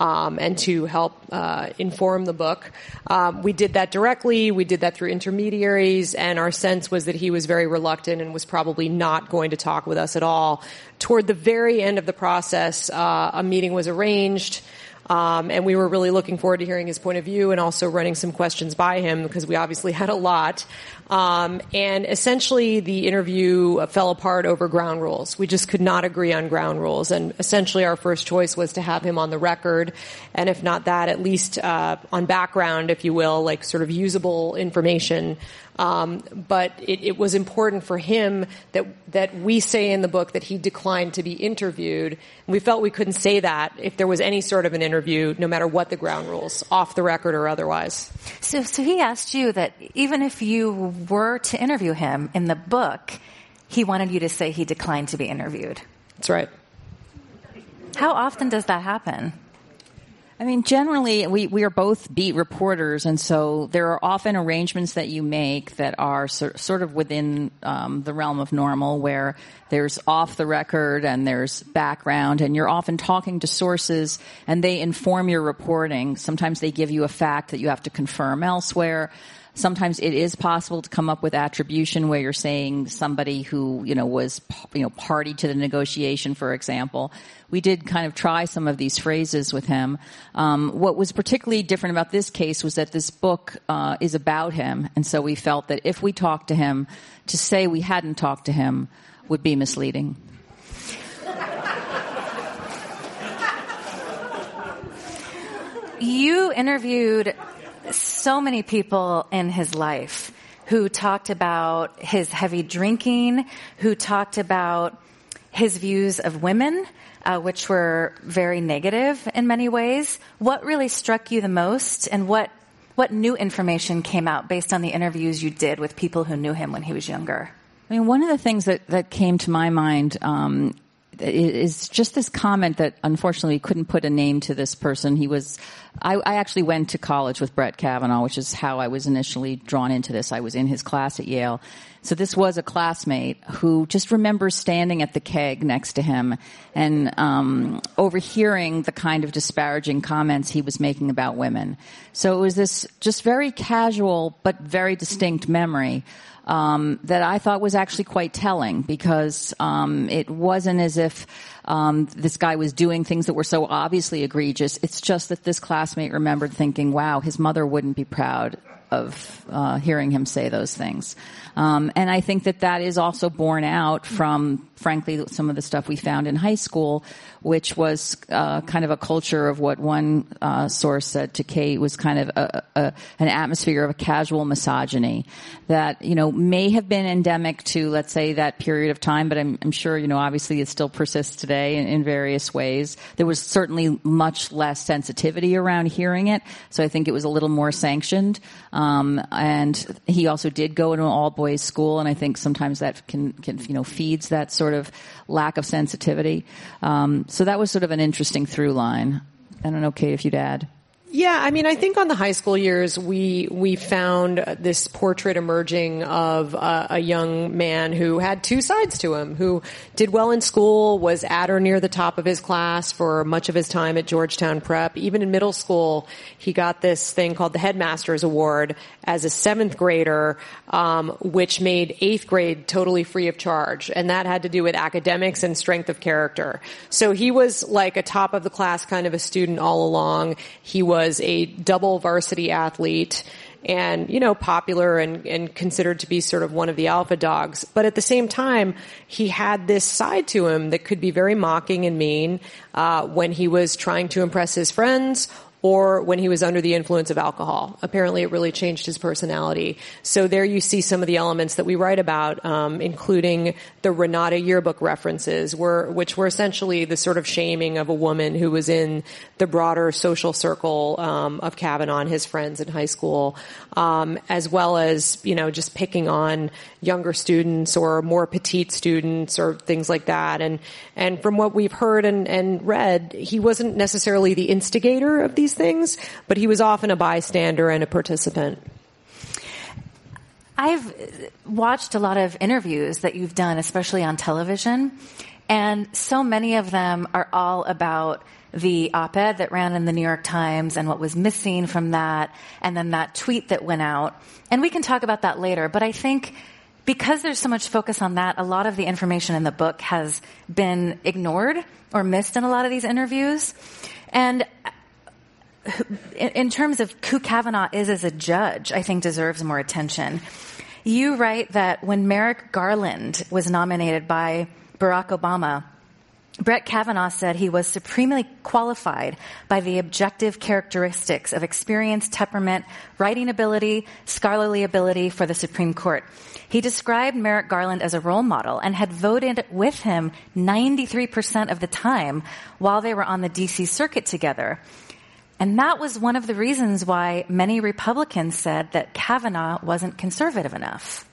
um, 0.00 0.38
and 0.40 0.56
to 0.58 0.86
help 0.86 1.12
uh, 1.30 1.68
inform 1.78 2.24
the 2.24 2.32
book. 2.32 2.72
Um, 3.06 3.42
we 3.42 3.52
did 3.52 3.74
that 3.74 3.90
directly. 3.90 4.50
We 4.50 4.64
did 4.64 4.80
that 4.80 4.94
through 4.94 5.10
intermediaries, 5.10 6.14
and 6.14 6.38
our 6.38 6.50
sense 6.50 6.90
was 6.90 7.04
that 7.04 7.14
he 7.14 7.30
was 7.30 7.46
very 7.46 7.66
reluctant 7.66 8.22
and 8.22 8.32
was 8.32 8.46
probably 8.46 8.88
not 8.88 9.28
going 9.28 9.50
to 9.50 9.56
talk 9.56 9.86
with 9.86 9.98
us 9.98 10.16
at 10.16 10.22
all. 10.22 10.64
Toward 10.98 11.26
the 11.26 11.34
very 11.34 11.82
end 11.82 11.98
of 11.98 12.06
the 12.06 12.12
process, 12.14 12.88
uh, 12.90 13.30
a 13.34 13.42
meeting 13.42 13.74
was 13.74 13.86
arranged. 13.86 14.62
Um, 15.10 15.50
and 15.50 15.66
we 15.66 15.74
were 15.74 15.88
really 15.88 16.12
looking 16.12 16.38
forward 16.38 16.58
to 16.58 16.64
hearing 16.64 16.86
his 16.86 17.00
point 17.00 17.18
of 17.18 17.24
view 17.24 17.50
and 17.50 17.58
also 17.58 17.90
running 17.90 18.14
some 18.14 18.30
questions 18.30 18.76
by 18.76 19.00
him 19.00 19.24
because 19.24 19.44
we 19.44 19.56
obviously 19.56 19.90
had 19.90 20.08
a 20.08 20.14
lot. 20.14 20.64
Um, 21.10 21.60
and 21.74 22.06
essentially, 22.06 22.78
the 22.78 23.08
interview 23.08 23.84
fell 23.88 24.10
apart 24.10 24.46
over 24.46 24.68
ground 24.68 25.02
rules. 25.02 25.36
We 25.36 25.48
just 25.48 25.66
could 25.66 25.80
not 25.80 26.04
agree 26.04 26.32
on 26.32 26.46
ground 26.46 26.80
rules, 26.80 27.10
and 27.10 27.34
essentially, 27.40 27.84
our 27.84 27.96
first 27.96 28.28
choice 28.28 28.56
was 28.56 28.74
to 28.74 28.80
have 28.80 29.02
him 29.02 29.18
on 29.18 29.30
the 29.30 29.38
record, 29.38 29.92
and 30.32 30.48
if 30.48 30.62
not 30.62 30.84
that, 30.84 31.08
at 31.08 31.20
least 31.20 31.58
uh, 31.58 31.96
on 32.12 32.26
background, 32.26 32.92
if 32.92 33.04
you 33.04 33.12
will, 33.12 33.42
like 33.42 33.64
sort 33.64 33.82
of 33.82 33.90
usable 33.90 34.54
information 34.54 35.36
um, 35.78 36.22
but 36.48 36.72
it, 36.80 37.02
it, 37.02 37.18
was 37.18 37.34
important 37.34 37.84
for 37.84 37.96
him 37.96 38.46
that 38.72 38.86
that 39.12 39.34
we 39.34 39.60
say 39.60 39.92
in 39.92 40.02
the 40.02 40.08
book 40.08 40.32
that 40.32 40.42
he 40.42 40.58
declined 40.58 41.14
to 41.14 41.22
be 41.22 41.32
interviewed. 41.32 42.18
We 42.46 42.58
felt 42.58 42.82
we 42.82 42.90
couldn't 42.90 43.14
say 43.14 43.40
that 43.40 43.72
if 43.78 43.96
there 43.96 44.06
was 44.06 44.20
any 44.20 44.40
sort 44.40 44.66
of 44.66 44.74
an 44.74 44.82
interview, 44.82 45.34
no 45.38 45.46
matter 45.46 45.66
what 45.66 45.88
the 45.88 45.96
ground 45.96 46.28
rules, 46.28 46.64
off 46.70 46.94
the 46.94 47.02
record 47.02 47.34
or 47.34 47.48
otherwise. 47.48 48.12
So, 48.40 48.62
so 48.62 48.82
he 48.82 49.00
asked 49.00 49.32
you 49.34 49.52
that 49.52 49.72
even 49.94 50.22
if 50.22 50.42
you 50.42 50.94
were 51.08 51.38
to 51.38 51.60
interview 51.60 51.92
him 51.92 52.30
in 52.34 52.44
the 52.44 52.56
book, 52.56 53.12
he 53.68 53.84
wanted 53.84 54.10
you 54.10 54.20
to 54.20 54.28
say 54.28 54.50
he 54.50 54.64
declined 54.64 55.08
to 55.08 55.16
be 55.16 55.26
interviewed. 55.26 55.80
That's 56.16 56.28
right. 56.28 56.48
How 57.96 58.12
often 58.12 58.48
does 58.48 58.66
that 58.66 58.82
happen? 58.82 59.32
I 60.40 60.44
mean, 60.44 60.62
generally, 60.62 61.26
we, 61.26 61.48
we 61.48 61.64
are 61.64 61.70
both 61.70 62.12
beat 62.12 62.34
reporters, 62.34 63.04
and 63.04 63.20
so 63.20 63.66
there 63.72 63.88
are 63.88 64.02
often 64.02 64.36
arrangements 64.36 64.94
that 64.94 65.08
you 65.08 65.22
make 65.22 65.76
that 65.76 65.96
are 65.98 66.28
so, 66.28 66.52
sort 66.56 66.80
of 66.80 66.94
within 66.94 67.50
um, 67.62 68.04
the 68.04 68.14
realm 68.14 68.40
of 68.40 68.50
normal, 68.50 69.00
where 69.00 69.36
there's 69.68 69.98
off 70.06 70.38
the 70.38 70.46
record 70.46 71.04
and 71.04 71.28
there's 71.28 71.62
background, 71.62 72.40
and 72.40 72.56
you're 72.56 72.70
often 72.70 72.96
talking 72.96 73.40
to 73.40 73.46
sources, 73.46 74.18
and 74.46 74.64
they 74.64 74.80
inform 74.80 75.28
your 75.28 75.42
reporting. 75.42 76.16
Sometimes 76.16 76.60
they 76.60 76.70
give 76.70 76.90
you 76.90 77.04
a 77.04 77.08
fact 77.08 77.50
that 77.50 77.60
you 77.60 77.68
have 77.68 77.82
to 77.82 77.90
confirm 77.90 78.42
elsewhere. 78.42 79.10
Sometimes 79.54 79.98
it 79.98 80.14
is 80.14 80.36
possible 80.36 80.80
to 80.82 80.88
come 80.88 81.10
up 81.10 81.22
with 81.22 81.34
attribution 81.34 82.08
where 82.08 82.20
you're 82.20 82.32
saying 82.32 82.86
somebody 82.86 83.42
who, 83.42 83.82
you 83.84 83.94
know, 83.94 84.06
was, 84.06 84.40
you 84.72 84.82
know, 84.82 84.90
party 84.90 85.34
to 85.34 85.48
the 85.48 85.54
negotiation, 85.54 86.34
for 86.34 86.54
example. 86.54 87.12
We 87.50 87.60
did 87.60 87.86
kind 87.86 88.06
of 88.06 88.14
try 88.14 88.44
some 88.44 88.68
of 88.68 88.76
these 88.76 88.98
phrases 88.98 89.52
with 89.52 89.66
him. 89.66 89.98
Um, 90.34 90.70
what 90.78 90.96
was 90.96 91.12
particularly 91.12 91.62
different 91.62 91.94
about 91.94 92.10
this 92.10 92.30
case 92.30 92.62
was 92.62 92.76
that 92.76 92.92
this 92.92 93.10
book 93.10 93.56
uh, 93.68 93.96
is 94.00 94.14
about 94.14 94.52
him, 94.54 94.88
and 94.94 95.04
so 95.04 95.20
we 95.20 95.34
felt 95.34 95.68
that 95.68 95.80
if 95.84 96.02
we 96.02 96.12
talked 96.12 96.48
to 96.48 96.54
him, 96.54 96.86
to 97.26 97.36
say 97.36 97.66
we 97.66 97.80
hadn't 97.80 98.16
talked 98.16 98.46
to 98.46 98.52
him 98.52 98.88
would 99.28 99.42
be 99.42 99.56
misleading. 99.56 100.16
You 106.00 106.50
interviewed 106.52 107.34
so 107.90 108.40
many 108.40 108.62
people 108.62 109.26
in 109.30 109.50
his 109.50 109.74
life 109.74 110.32
who 110.66 110.88
talked 110.88 111.30
about 111.30 112.00
his 112.00 112.30
heavy 112.30 112.62
drinking, 112.62 113.46
who 113.78 113.94
talked 113.94 114.38
about 114.38 115.00
his 115.50 115.76
views 115.76 116.20
of 116.20 116.42
women, 116.42 116.86
uh, 117.24 117.38
which 117.38 117.68
were 117.68 118.14
very 118.22 118.60
negative 118.60 119.28
in 119.34 119.46
many 119.46 119.68
ways. 119.68 120.18
What 120.38 120.64
really 120.64 120.88
struck 120.88 121.30
you 121.32 121.40
the 121.40 121.48
most, 121.48 122.06
and 122.06 122.28
what 122.28 122.50
what 122.94 123.12
new 123.12 123.34
information 123.34 124.02
came 124.02 124.28
out 124.28 124.48
based 124.48 124.72
on 124.72 124.82
the 124.82 124.90
interviews 124.90 125.42
you 125.42 125.50
did 125.50 125.80
with 125.80 125.96
people 125.96 126.24
who 126.24 126.36
knew 126.36 126.52
him 126.52 126.72
when 126.72 126.82
he 126.82 126.92
was 126.92 127.08
younger? 127.08 127.50
I 127.88 127.94
mean, 127.94 128.06
one 128.06 128.22
of 128.22 128.28
the 128.28 128.38
things 128.38 128.66
that, 128.66 128.86
that 128.88 129.10
came 129.10 129.38
to 129.38 129.50
my 129.50 129.70
mind 129.70 130.18
um, 130.22 130.74
is 131.20 131.88
just 131.88 132.14
this 132.14 132.28
comment 132.28 132.78
that 132.78 132.94
unfortunately 133.02 133.56
we 133.56 133.60
couldn't 133.60 133.86
put 133.86 134.04
a 134.04 134.10
name 134.10 134.40
to 134.40 134.54
this 134.54 134.74
person. 134.74 135.16
He 135.16 135.26
was, 135.26 135.58
I, 136.00 136.16
I, 136.16 136.36
actually 136.36 136.62
went 136.62 136.90
to 136.90 136.98
college 136.98 137.40
with 137.40 137.54
Brett 137.54 137.76
Kavanaugh, 137.76 138.22
which 138.22 138.38
is 138.38 138.52
how 138.52 138.78
I 138.80 138.88
was 138.88 139.06
initially 139.06 139.56
drawn 139.56 139.90
into 139.90 140.12
this. 140.12 140.32
I 140.32 140.40
was 140.40 140.54
in 140.54 140.66
his 140.66 140.82
class 140.82 141.20
at 141.20 141.28
Yale. 141.28 141.60
So 142.02 142.14
this 142.14 142.34
was 142.34 142.56
a 142.56 142.62
classmate 142.62 143.44
who 143.44 143.86
just 143.86 144.10
remembers 144.10 144.54
standing 144.54 145.02
at 145.02 145.12
the 145.12 145.20
keg 145.20 145.62
next 145.62 145.94
to 145.94 146.02
him 146.02 146.38
and 146.74 147.12
um, 147.18 147.82
overhearing 147.98 148.82
the 148.82 148.92
kind 148.92 149.24
of 149.24 149.32
disparaging 149.32 150.00
comments 150.00 150.50
he 150.50 150.62
was 150.62 150.80
making 150.80 151.10
about 151.10 151.36
women. 151.36 151.76
So 152.12 152.38
it 152.38 152.40
was 152.40 152.54
this 152.54 152.86
just 153.00 153.22
very 153.22 153.52
casual 153.52 154.38
but 154.42 154.58
very 154.60 154.96
distinct 154.96 155.48
memory 155.48 156.04
um, 156.46 156.98
that 157.04 157.22
I 157.22 157.38
thought 157.38 157.60
was 157.60 157.74
actually 157.74 158.04
quite 158.04 158.32
telling 158.32 158.82
because 158.82 159.54
um, 159.60 160.08
it 160.08 160.28
wasn't 160.30 160.80
as 160.80 160.96
if 160.96 161.26
um, 161.64 162.06
this 162.16 162.36
guy 162.36 162.56
was 162.56 162.72
doing 162.72 163.04
things 163.04 163.26
that 163.26 163.34
were 163.34 163.44
so 163.44 163.66
obviously 163.66 164.22
egregious. 164.22 164.78
It's 164.82 165.00
just 165.00 165.28
that 165.28 165.44
this 165.44 165.60
classmate 165.60 166.12
remembered 166.12 166.52
thinking, 166.52 166.92
"Wow, 166.92 167.20
his 167.20 167.38
mother 167.38 167.66
wouldn't 167.66 167.96
be 167.96 168.04
proud 168.04 168.56
of 168.90 169.44
uh, 169.50 169.78
hearing 169.78 170.10
him 170.10 170.26
say 170.26 170.48
those 170.48 170.74
things." 170.74 171.16
Um, 171.56 171.90
and 171.96 172.10
I 172.10 172.20
think 172.20 172.44
that 172.44 172.60
that 172.60 172.80
is 172.80 172.98
also 172.98 173.28
borne 173.28 173.64
out 173.64 174.06
from, 174.06 174.68
frankly, 174.76 175.24
some 175.28 175.50
of 175.50 175.56
the 175.56 175.62
stuff 175.62 175.88
we 175.88 175.96
found 175.96 176.26
in 176.26 176.36
high 176.36 176.54
school, 176.54 177.04
which 177.42 177.76
was 177.76 178.16
uh, 178.28 178.60
kind 178.62 178.84
of 178.84 178.90
a 178.90 178.96
culture 178.96 179.48
of 179.48 179.58
what 179.58 179.78
one 179.78 180.26
uh, 180.40 180.68
source 180.68 181.06
said 181.06 181.34
to 181.34 181.44
Kate 181.44 181.80
was 181.80 181.96
kind 181.96 182.18
of 182.18 182.28
a, 182.36 182.62
a, 182.76 182.92
an 183.18 183.28
atmosphere 183.28 183.84
of 183.84 183.90
a 183.90 183.94
casual 183.94 184.44
misogyny 184.44 185.26
that 185.66 186.02
you 186.02 186.14
know 186.14 186.30
may 186.30 186.70
have 186.70 186.88
been 186.88 187.06
endemic 187.06 187.62
to, 187.64 187.90
let's 187.90 188.12
say, 188.12 188.34
that 188.34 188.58
period 188.58 188.90
of 188.90 189.00
time, 189.00 189.28
but 189.28 189.38
I'm, 189.38 189.58
I'm 189.62 189.70
sure 189.70 189.98
you 189.98 190.08
know 190.08 190.18
obviously 190.18 190.60
it 190.60 190.68
still 190.68 190.88
persists 190.88 191.36
today 191.36 191.76
in, 191.76 191.86
in, 191.86 192.04
various 192.04 192.52
ways. 192.54 192.96
There 193.16 193.26
was 193.26 193.40
certainly 193.40 194.00
much 194.02 194.52
less 194.52 194.84
sensitivity 194.84 195.56
around 195.56 195.86
hearing 195.86 196.28
it, 196.28 196.42
so 196.70 196.82
I 196.82 196.88
think 196.88 197.08
it 197.08 197.12
was 197.12 197.24
a 197.24 197.28
little 197.28 197.48
more 197.48 197.72
sanctioned. 197.72 198.40
And 199.32 200.00
he 200.06 200.26
also 200.26 200.50
did 200.50 200.74
go 200.74 200.92
into 200.92 201.04
an 201.04 201.10
all 201.10 201.30
boys 201.30 201.62
school, 201.62 202.00
and 202.00 202.08
I 202.08 202.14
think 202.14 202.36
sometimes 202.36 202.78
that 202.80 203.06
can, 203.06 203.32
can 203.32 203.58
you 203.58 203.74
know 203.74 203.84
feeds 203.84 204.28
that 204.28 204.52
sort 204.52 204.74
of 204.74 204.90
lack 205.28 205.58
of 205.58 205.66
sensitivity. 205.66 206.46
Um, 206.82 207.26
so 207.28 207.44
that 207.44 207.58
was 207.58 207.70
sort 207.70 207.84
of 207.84 207.90
an 207.90 208.00
interesting 208.00 208.46
through 208.46 208.72
line. 208.72 209.22
I 209.64 209.70
don't 209.70 209.82
know, 209.82 209.92
Kate, 209.92 210.12
if 210.12 210.24
you'd 210.24 210.34
add. 210.34 210.68
Yeah, 211.12 211.36
I 211.36 211.50
mean, 211.50 211.66
I 211.66 211.74
think 211.74 211.96
on 211.96 212.06
the 212.06 212.14
high 212.14 212.30
school 212.30 212.56
years, 212.56 212.96
we 212.96 213.48
we 213.50 213.74
found 213.74 214.44
this 214.60 214.86
portrait 214.86 215.36
emerging 215.36 216.04
of 216.04 216.54
uh, 216.54 216.86
a 216.88 217.00
young 217.00 217.56
man 217.56 217.92
who 217.92 218.20
had 218.20 218.44
two 218.44 218.60
sides 218.60 218.98
to 218.98 219.14
him, 219.14 219.34
who 219.34 219.60
did 219.96 220.10
well 220.10 220.30
in 220.30 220.40
school, 220.40 221.00
was 221.00 221.24
at 221.24 221.50
or 221.50 221.58
near 221.58 221.80
the 221.80 221.88
top 221.88 222.18
of 222.18 222.24
his 222.24 222.38
class 222.38 222.92
for 222.92 223.24
much 223.24 223.48
of 223.48 223.56
his 223.56 223.68
time 223.68 223.98
at 223.98 224.06
Georgetown 224.06 224.60
Prep. 224.60 224.96
Even 224.96 225.20
in 225.20 225.32
middle 225.32 225.52
school, 225.52 226.06
he 226.38 226.52
got 226.52 226.80
this 226.80 227.12
thing 227.12 227.34
called 227.34 227.54
the 227.54 227.58
Headmaster's 227.58 228.22
Award 228.22 228.76
as 229.02 229.24
a 229.24 229.30
seventh 229.30 229.76
grader, 229.76 230.38
um, 230.68 231.08
which 231.22 231.60
made 231.60 231.96
eighth 232.00 232.28
grade 232.28 232.68
totally 232.68 233.02
free 233.02 233.26
of 233.26 233.36
charge, 233.36 233.90
and 233.92 234.10
that 234.10 234.26
had 234.26 234.44
to 234.44 234.48
do 234.48 234.62
with 234.62 234.76
academics 234.76 235.42
and 235.42 235.58
strength 235.58 235.88
of 235.88 235.98
character. 235.98 236.60
So 236.88 237.10
he 237.10 237.32
was 237.32 237.66
like 237.66 237.96
a 237.96 238.02
top 238.02 238.32
of 238.32 238.44
the 238.44 238.50
class 238.50 238.86
kind 238.86 239.08
of 239.08 239.14
a 239.14 239.18
student 239.18 239.58
all 239.58 239.88
along. 239.88 240.36
He 240.62 240.84
was 240.84 240.99
was 241.00 241.20
a 241.22 241.46
double 241.46 241.98
varsity 241.98 242.50
athlete 242.50 243.24
and, 243.64 244.10
you 244.10 244.20
know, 244.20 244.34
popular 244.34 244.98
and, 244.98 245.26
and 245.26 245.54
considered 245.54 246.00
to 246.00 246.06
be 246.06 246.20
sort 246.20 246.42
of 246.42 246.52
one 246.52 246.68
of 246.68 246.76
the 246.76 246.88
alpha 246.88 247.16
dogs. 247.16 247.64
But 247.64 247.86
at 247.86 247.94
the 247.94 248.02
same 248.02 248.28
time, 248.28 248.74
he 249.06 249.28
had 249.28 249.66
this 249.66 249.84
side 249.84 250.28
to 250.28 250.46
him 250.46 250.70
that 250.70 250.84
could 250.84 251.00
be 251.00 251.10
very 251.10 251.34
mocking 251.34 251.86
and 251.86 251.98
mean, 251.98 252.40
uh, 252.74 253.06
when 253.06 253.32
he 253.32 253.48
was 253.48 253.76
trying 253.76 254.08
to 254.10 254.22
impress 254.22 254.54
his 254.54 254.70
friends 254.70 255.28
or 255.62 256.02
when 256.02 256.18
he 256.18 256.28
was 256.28 256.42
under 256.42 256.60
the 256.60 256.74
influence 256.74 257.10
of 257.10 257.18
alcohol. 257.18 257.78
Apparently, 257.82 258.22
it 258.22 258.30
really 258.30 258.52
changed 258.52 258.86
his 258.86 258.96
personality. 258.96 259.78
So 260.02 260.26
there 260.26 260.44
you 260.44 260.60
see 260.60 260.80
some 260.80 261.02
of 261.02 261.06
the 261.06 261.18
elements 261.18 261.56
that 261.56 261.64
we 261.64 261.76
write 261.76 261.98
about, 261.98 262.44
um, 262.44 262.80
including 262.80 263.54
the 263.82 263.92
Renata 263.92 264.40
yearbook 264.40 264.80
references, 264.80 265.54
were, 265.54 265.90
which 265.90 266.16
were 266.16 266.26
essentially 266.26 266.86
the 266.86 266.96
sort 266.96 267.18
of 267.18 267.26
shaming 267.26 267.78
of 267.78 267.88
a 267.88 267.94
woman 267.94 268.34
who 268.34 268.50
was 268.50 268.68
in 268.68 269.02
the 269.38 269.46
broader 269.46 269.92
social 269.92 270.32
circle 270.32 270.96
um, 270.98 271.40
of 271.40 271.56
Kavanaugh 271.56 271.98
and 271.98 272.08
his 272.08 272.24
friends 272.24 272.60
in 272.60 272.68
high 272.68 272.86
school, 272.86 273.36
um, 273.76 274.18
as 274.28 274.48
well 274.48 274.76
as 274.76 275.18
you 275.22 275.34
know 275.34 275.50
just 275.50 275.74
picking 275.74 276.08
on 276.08 276.50
younger 276.80 277.12
students 277.12 277.76
or 277.76 278.02
more 278.02 278.26
petite 278.26 278.72
students 278.72 279.38
or 279.38 279.54
things 279.54 279.88
like 279.88 280.06
that. 280.06 280.40
And 280.40 280.58
and 280.96 281.20
from 281.20 281.36
what 281.36 281.54
we've 281.54 281.72
heard 281.72 282.04
and, 282.04 282.26
and 282.28 282.66
read, 282.66 283.12
he 283.12 283.40
wasn't 283.40 283.76
necessarily 283.76 284.34
the 284.34 284.44
instigator 284.44 285.22
of 285.22 285.34
these 285.34 285.49
these 285.50 285.56
things, 285.56 285.96
but 286.28 286.36
he 286.36 286.46
was 286.46 286.60
often 286.60 286.90
a 286.90 286.96
bystander 286.96 287.70
and 287.70 287.82
a 287.82 287.86
participant. 287.86 288.58
I've 290.56 291.30
watched 291.46 291.94
a 291.94 291.98
lot 291.98 292.16
of 292.16 292.36
interviews 292.40 292.98
that 292.98 293.14
you've 293.14 293.34
done, 293.34 293.58
especially 293.58 294.04
on 294.04 294.16
television, 294.16 294.92
and 295.48 295.88
so 295.96 296.22
many 296.22 296.56
of 296.56 296.70
them 296.70 297.08
are 297.14 297.28
all 297.32 297.64
about 297.64 298.22
the 298.52 298.90
op-ed 298.92 299.38
that 299.38 299.52
ran 299.52 299.74
in 299.74 299.84
the 299.84 299.92
New 299.92 300.02
York 300.02 300.22
Times 300.22 300.76
and 300.76 300.86
what 300.86 301.00
was 301.00 301.16
missing 301.16 301.66
from 301.66 301.92
that, 301.92 302.34
and 302.60 302.76
then 302.76 302.90
that 302.90 303.14
tweet 303.14 303.48
that 303.48 303.64
went 303.64 303.82
out. 303.82 304.20
And 304.50 304.60
we 304.60 304.70
can 304.70 304.82
talk 304.82 305.02
about 305.02 305.22
that 305.22 305.38
later, 305.38 305.68
but 305.68 305.82
I 305.82 305.92
think 305.92 306.34
because 306.84 307.22
there's 307.22 307.38
so 307.38 307.48
much 307.48 307.68
focus 307.68 308.02
on 308.02 308.16
that, 308.16 308.36
a 308.38 308.42
lot 308.42 308.66
of 308.66 308.76
the 308.76 308.84
information 308.84 309.36
in 309.36 309.44
the 309.44 309.52
book 309.52 309.80
has 309.80 310.20
been 310.52 310.98
ignored 311.04 311.56
or 311.94 312.02
missed 312.04 312.36
in 312.36 312.44
a 312.44 312.48
lot 312.48 312.64
of 312.64 312.70
these 312.70 312.84
interviews. 312.84 313.54
And 314.12 314.44
in 316.16 316.50
terms 316.50 316.80
of 316.80 316.94
who 317.06 317.20
Kavanaugh 317.20 317.68
is 317.72 317.88
as 317.88 318.04
a 318.04 318.10
judge, 318.10 318.72
I 318.72 318.82
think 318.82 319.02
deserves 319.02 319.44
more 319.44 319.58
attention. 319.58 320.20
You 320.84 321.16
write 321.16 321.52
that 321.52 321.84
when 321.84 322.08
Merrick 322.08 322.52
Garland 322.52 323.22
was 323.30 323.50
nominated 323.50 324.08
by 324.08 324.48
Barack 324.78 325.08
Obama, 325.08 325.64
Brett 326.38 326.64
Kavanaugh 326.64 327.10
said 327.10 327.36
he 327.36 327.50
was 327.50 327.66
supremely 327.66 328.24
qualified 328.42 329.18
by 329.48 329.60
the 329.60 329.78
objective 329.78 330.40
characteristics 330.40 331.34
of 331.34 331.42
experience, 331.42 332.08
temperament, 332.08 332.64
writing 332.96 333.28
ability, 333.28 333.86
scholarly 334.06 334.62
ability 334.62 335.10
for 335.10 335.26
the 335.26 335.34
Supreme 335.34 335.74
Court. 335.74 336.04
He 336.48 336.62
described 336.62 337.16
Merrick 337.16 337.48
Garland 337.48 337.82
as 337.82 337.92
a 337.92 338.00
role 338.00 338.22
model 338.22 338.58
and 338.58 338.74
had 338.74 338.90
voted 338.90 339.44
with 339.50 339.80
him 339.80 340.12
93% 340.34 341.50
of 341.50 341.60
the 341.60 341.66
time 341.66 342.22
while 342.58 342.80
they 342.80 342.94
were 342.94 343.04
on 343.04 343.20
the 343.20 343.28
DC 343.28 343.68
circuit 343.68 344.06
together. 344.06 344.58
And 345.40 345.58
that 345.58 345.80
was 345.80 345.98
one 345.98 346.16
of 346.16 346.26
the 346.26 346.34
reasons 346.34 346.84
why 346.84 347.24
many 347.28 347.60
Republicans 347.60 348.36
said 348.36 348.70
that 348.72 348.92
Kavanaugh 348.92 349.58
wasn't 349.64 349.96
conservative 349.96 350.52
enough. 350.52 351.08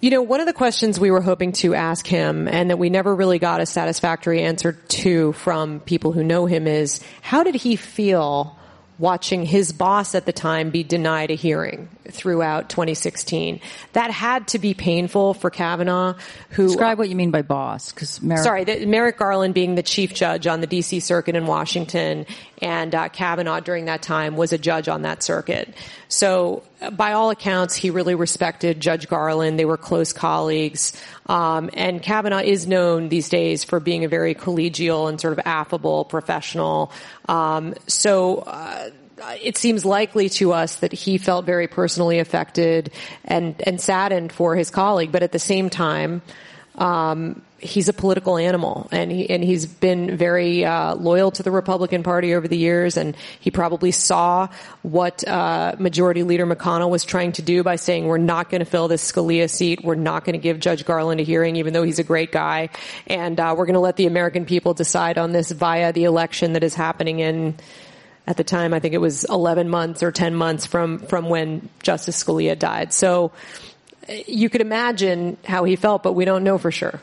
You 0.00 0.10
know, 0.10 0.20
one 0.20 0.40
of 0.40 0.46
the 0.46 0.52
questions 0.52 0.98
we 0.98 1.12
were 1.12 1.20
hoping 1.20 1.52
to 1.52 1.76
ask 1.76 2.04
him 2.08 2.48
and 2.48 2.70
that 2.70 2.78
we 2.80 2.90
never 2.90 3.14
really 3.14 3.38
got 3.38 3.60
a 3.60 3.66
satisfactory 3.66 4.42
answer 4.42 4.72
to 4.72 5.30
from 5.34 5.78
people 5.78 6.10
who 6.10 6.24
know 6.24 6.46
him 6.46 6.66
is 6.66 7.00
how 7.20 7.44
did 7.44 7.54
he 7.54 7.76
feel 7.76 8.58
watching 8.98 9.46
his 9.46 9.72
boss 9.72 10.16
at 10.16 10.26
the 10.26 10.32
time 10.32 10.70
be 10.70 10.82
denied 10.82 11.30
a 11.30 11.34
hearing 11.34 11.88
throughout 12.10 12.68
2016. 12.68 13.60
That 13.92 14.10
had 14.10 14.48
to 14.48 14.58
be 14.58 14.74
painful 14.74 15.34
for 15.34 15.50
Kavanaugh, 15.50 16.14
who 16.50 16.66
describe 16.66 16.98
what 16.98 17.08
you 17.08 17.16
mean 17.16 17.30
by 17.30 17.42
boss. 17.42 17.92
Because 17.92 18.22
Merrick- 18.22 18.44
sorry, 18.44 18.64
the, 18.64 18.86
Merrick 18.86 19.18
Garland 19.18 19.54
being 19.54 19.74
the 19.74 19.82
chief 19.82 20.14
judge 20.14 20.46
on 20.46 20.60
the 20.60 20.66
D.C. 20.66 21.00
circuit 21.00 21.36
in 21.36 21.46
Washington, 21.46 22.26
and 22.60 22.94
uh, 22.94 23.08
Kavanaugh 23.08 23.60
during 23.60 23.86
that 23.86 24.02
time 24.02 24.36
was 24.36 24.52
a 24.52 24.58
judge 24.58 24.88
on 24.88 25.02
that 25.02 25.22
circuit. 25.22 25.74
So, 26.08 26.62
uh, 26.80 26.90
by 26.90 27.12
all 27.12 27.30
accounts, 27.30 27.74
he 27.74 27.90
really 27.90 28.14
respected 28.14 28.80
Judge 28.80 29.08
Garland. 29.08 29.58
They 29.58 29.64
were 29.64 29.76
close 29.76 30.12
colleagues, 30.12 31.00
um, 31.26 31.70
and 31.74 32.02
Kavanaugh 32.02 32.42
is 32.42 32.66
known 32.66 33.08
these 33.08 33.28
days 33.28 33.64
for 33.64 33.80
being 33.80 34.04
a 34.04 34.08
very 34.08 34.34
collegial 34.34 35.08
and 35.08 35.20
sort 35.20 35.32
of 35.32 35.40
affable 35.44 36.04
professional. 36.04 36.92
Um, 37.28 37.74
so. 37.86 38.38
Uh, 38.38 38.90
it 39.42 39.56
seems 39.56 39.84
likely 39.84 40.28
to 40.28 40.52
us 40.52 40.76
that 40.76 40.92
he 40.92 41.18
felt 41.18 41.44
very 41.44 41.68
personally 41.68 42.18
affected 42.18 42.92
and 43.24 43.60
and 43.66 43.80
saddened 43.80 44.32
for 44.32 44.56
his 44.56 44.70
colleague, 44.70 45.12
but 45.12 45.22
at 45.22 45.32
the 45.32 45.38
same 45.38 45.70
time, 45.70 46.22
um, 46.76 47.42
he's 47.58 47.88
a 47.88 47.92
political 47.92 48.36
animal, 48.36 48.88
and 48.90 49.10
he 49.10 49.28
and 49.30 49.44
he's 49.44 49.66
been 49.66 50.16
very 50.16 50.64
uh, 50.64 50.94
loyal 50.94 51.30
to 51.30 51.42
the 51.42 51.50
Republican 51.50 52.02
Party 52.02 52.34
over 52.34 52.48
the 52.48 52.56
years, 52.56 52.96
and 52.96 53.16
he 53.40 53.50
probably 53.50 53.92
saw 53.92 54.48
what 54.82 55.26
uh, 55.26 55.76
Majority 55.78 56.22
Leader 56.22 56.46
McConnell 56.46 56.90
was 56.90 57.04
trying 57.04 57.32
to 57.32 57.42
do 57.42 57.62
by 57.62 57.76
saying 57.76 58.06
we're 58.06 58.18
not 58.18 58.50
going 58.50 58.60
to 58.60 58.64
fill 58.64 58.88
this 58.88 59.10
Scalia 59.10 59.48
seat, 59.48 59.84
we're 59.84 59.94
not 59.94 60.24
going 60.24 60.34
to 60.34 60.42
give 60.42 60.60
Judge 60.60 60.84
Garland 60.84 61.20
a 61.20 61.24
hearing, 61.24 61.56
even 61.56 61.72
though 61.72 61.82
he's 61.82 61.98
a 61.98 62.04
great 62.04 62.32
guy, 62.32 62.70
and 63.06 63.38
uh, 63.38 63.54
we're 63.56 63.66
going 63.66 63.74
to 63.74 63.80
let 63.80 63.96
the 63.96 64.06
American 64.06 64.44
people 64.44 64.74
decide 64.74 65.18
on 65.18 65.32
this 65.32 65.50
via 65.50 65.92
the 65.92 66.04
election 66.04 66.54
that 66.54 66.64
is 66.64 66.74
happening 66.74 67.20
in 67.20 67.54
at 68.26 68.36
the 68.36 68.44
time, 68.44 68.72
I 68.72 68.80
think 68.80 68.94
it 68.94 68.98
was 68.98 69.24
11 69.24 69.68
months 69.68 70.02
or 70.02 70.12
10 70.12 70.34
months 70.34 70.66
from, 70.66 71.00
from 71.00 71.28
when 71.28 71.68
Justice 71.82 72.22
Scalia 72.22 72.58
died. 72.58 72.92
So 72.92 73.32
uh, 74.08 74.12
you 74.26 74.48
could 74.48 74.60
imagine 74.60 75.36
how 75.44 75.64
he 75.64 75.76
felt, 75.76 76.02
but 76.02 76.12
we 76.12 76.24
don't 76.24 76.44
know 76.44 76.58
for 76.58 76.70
sure. 76.70 77.00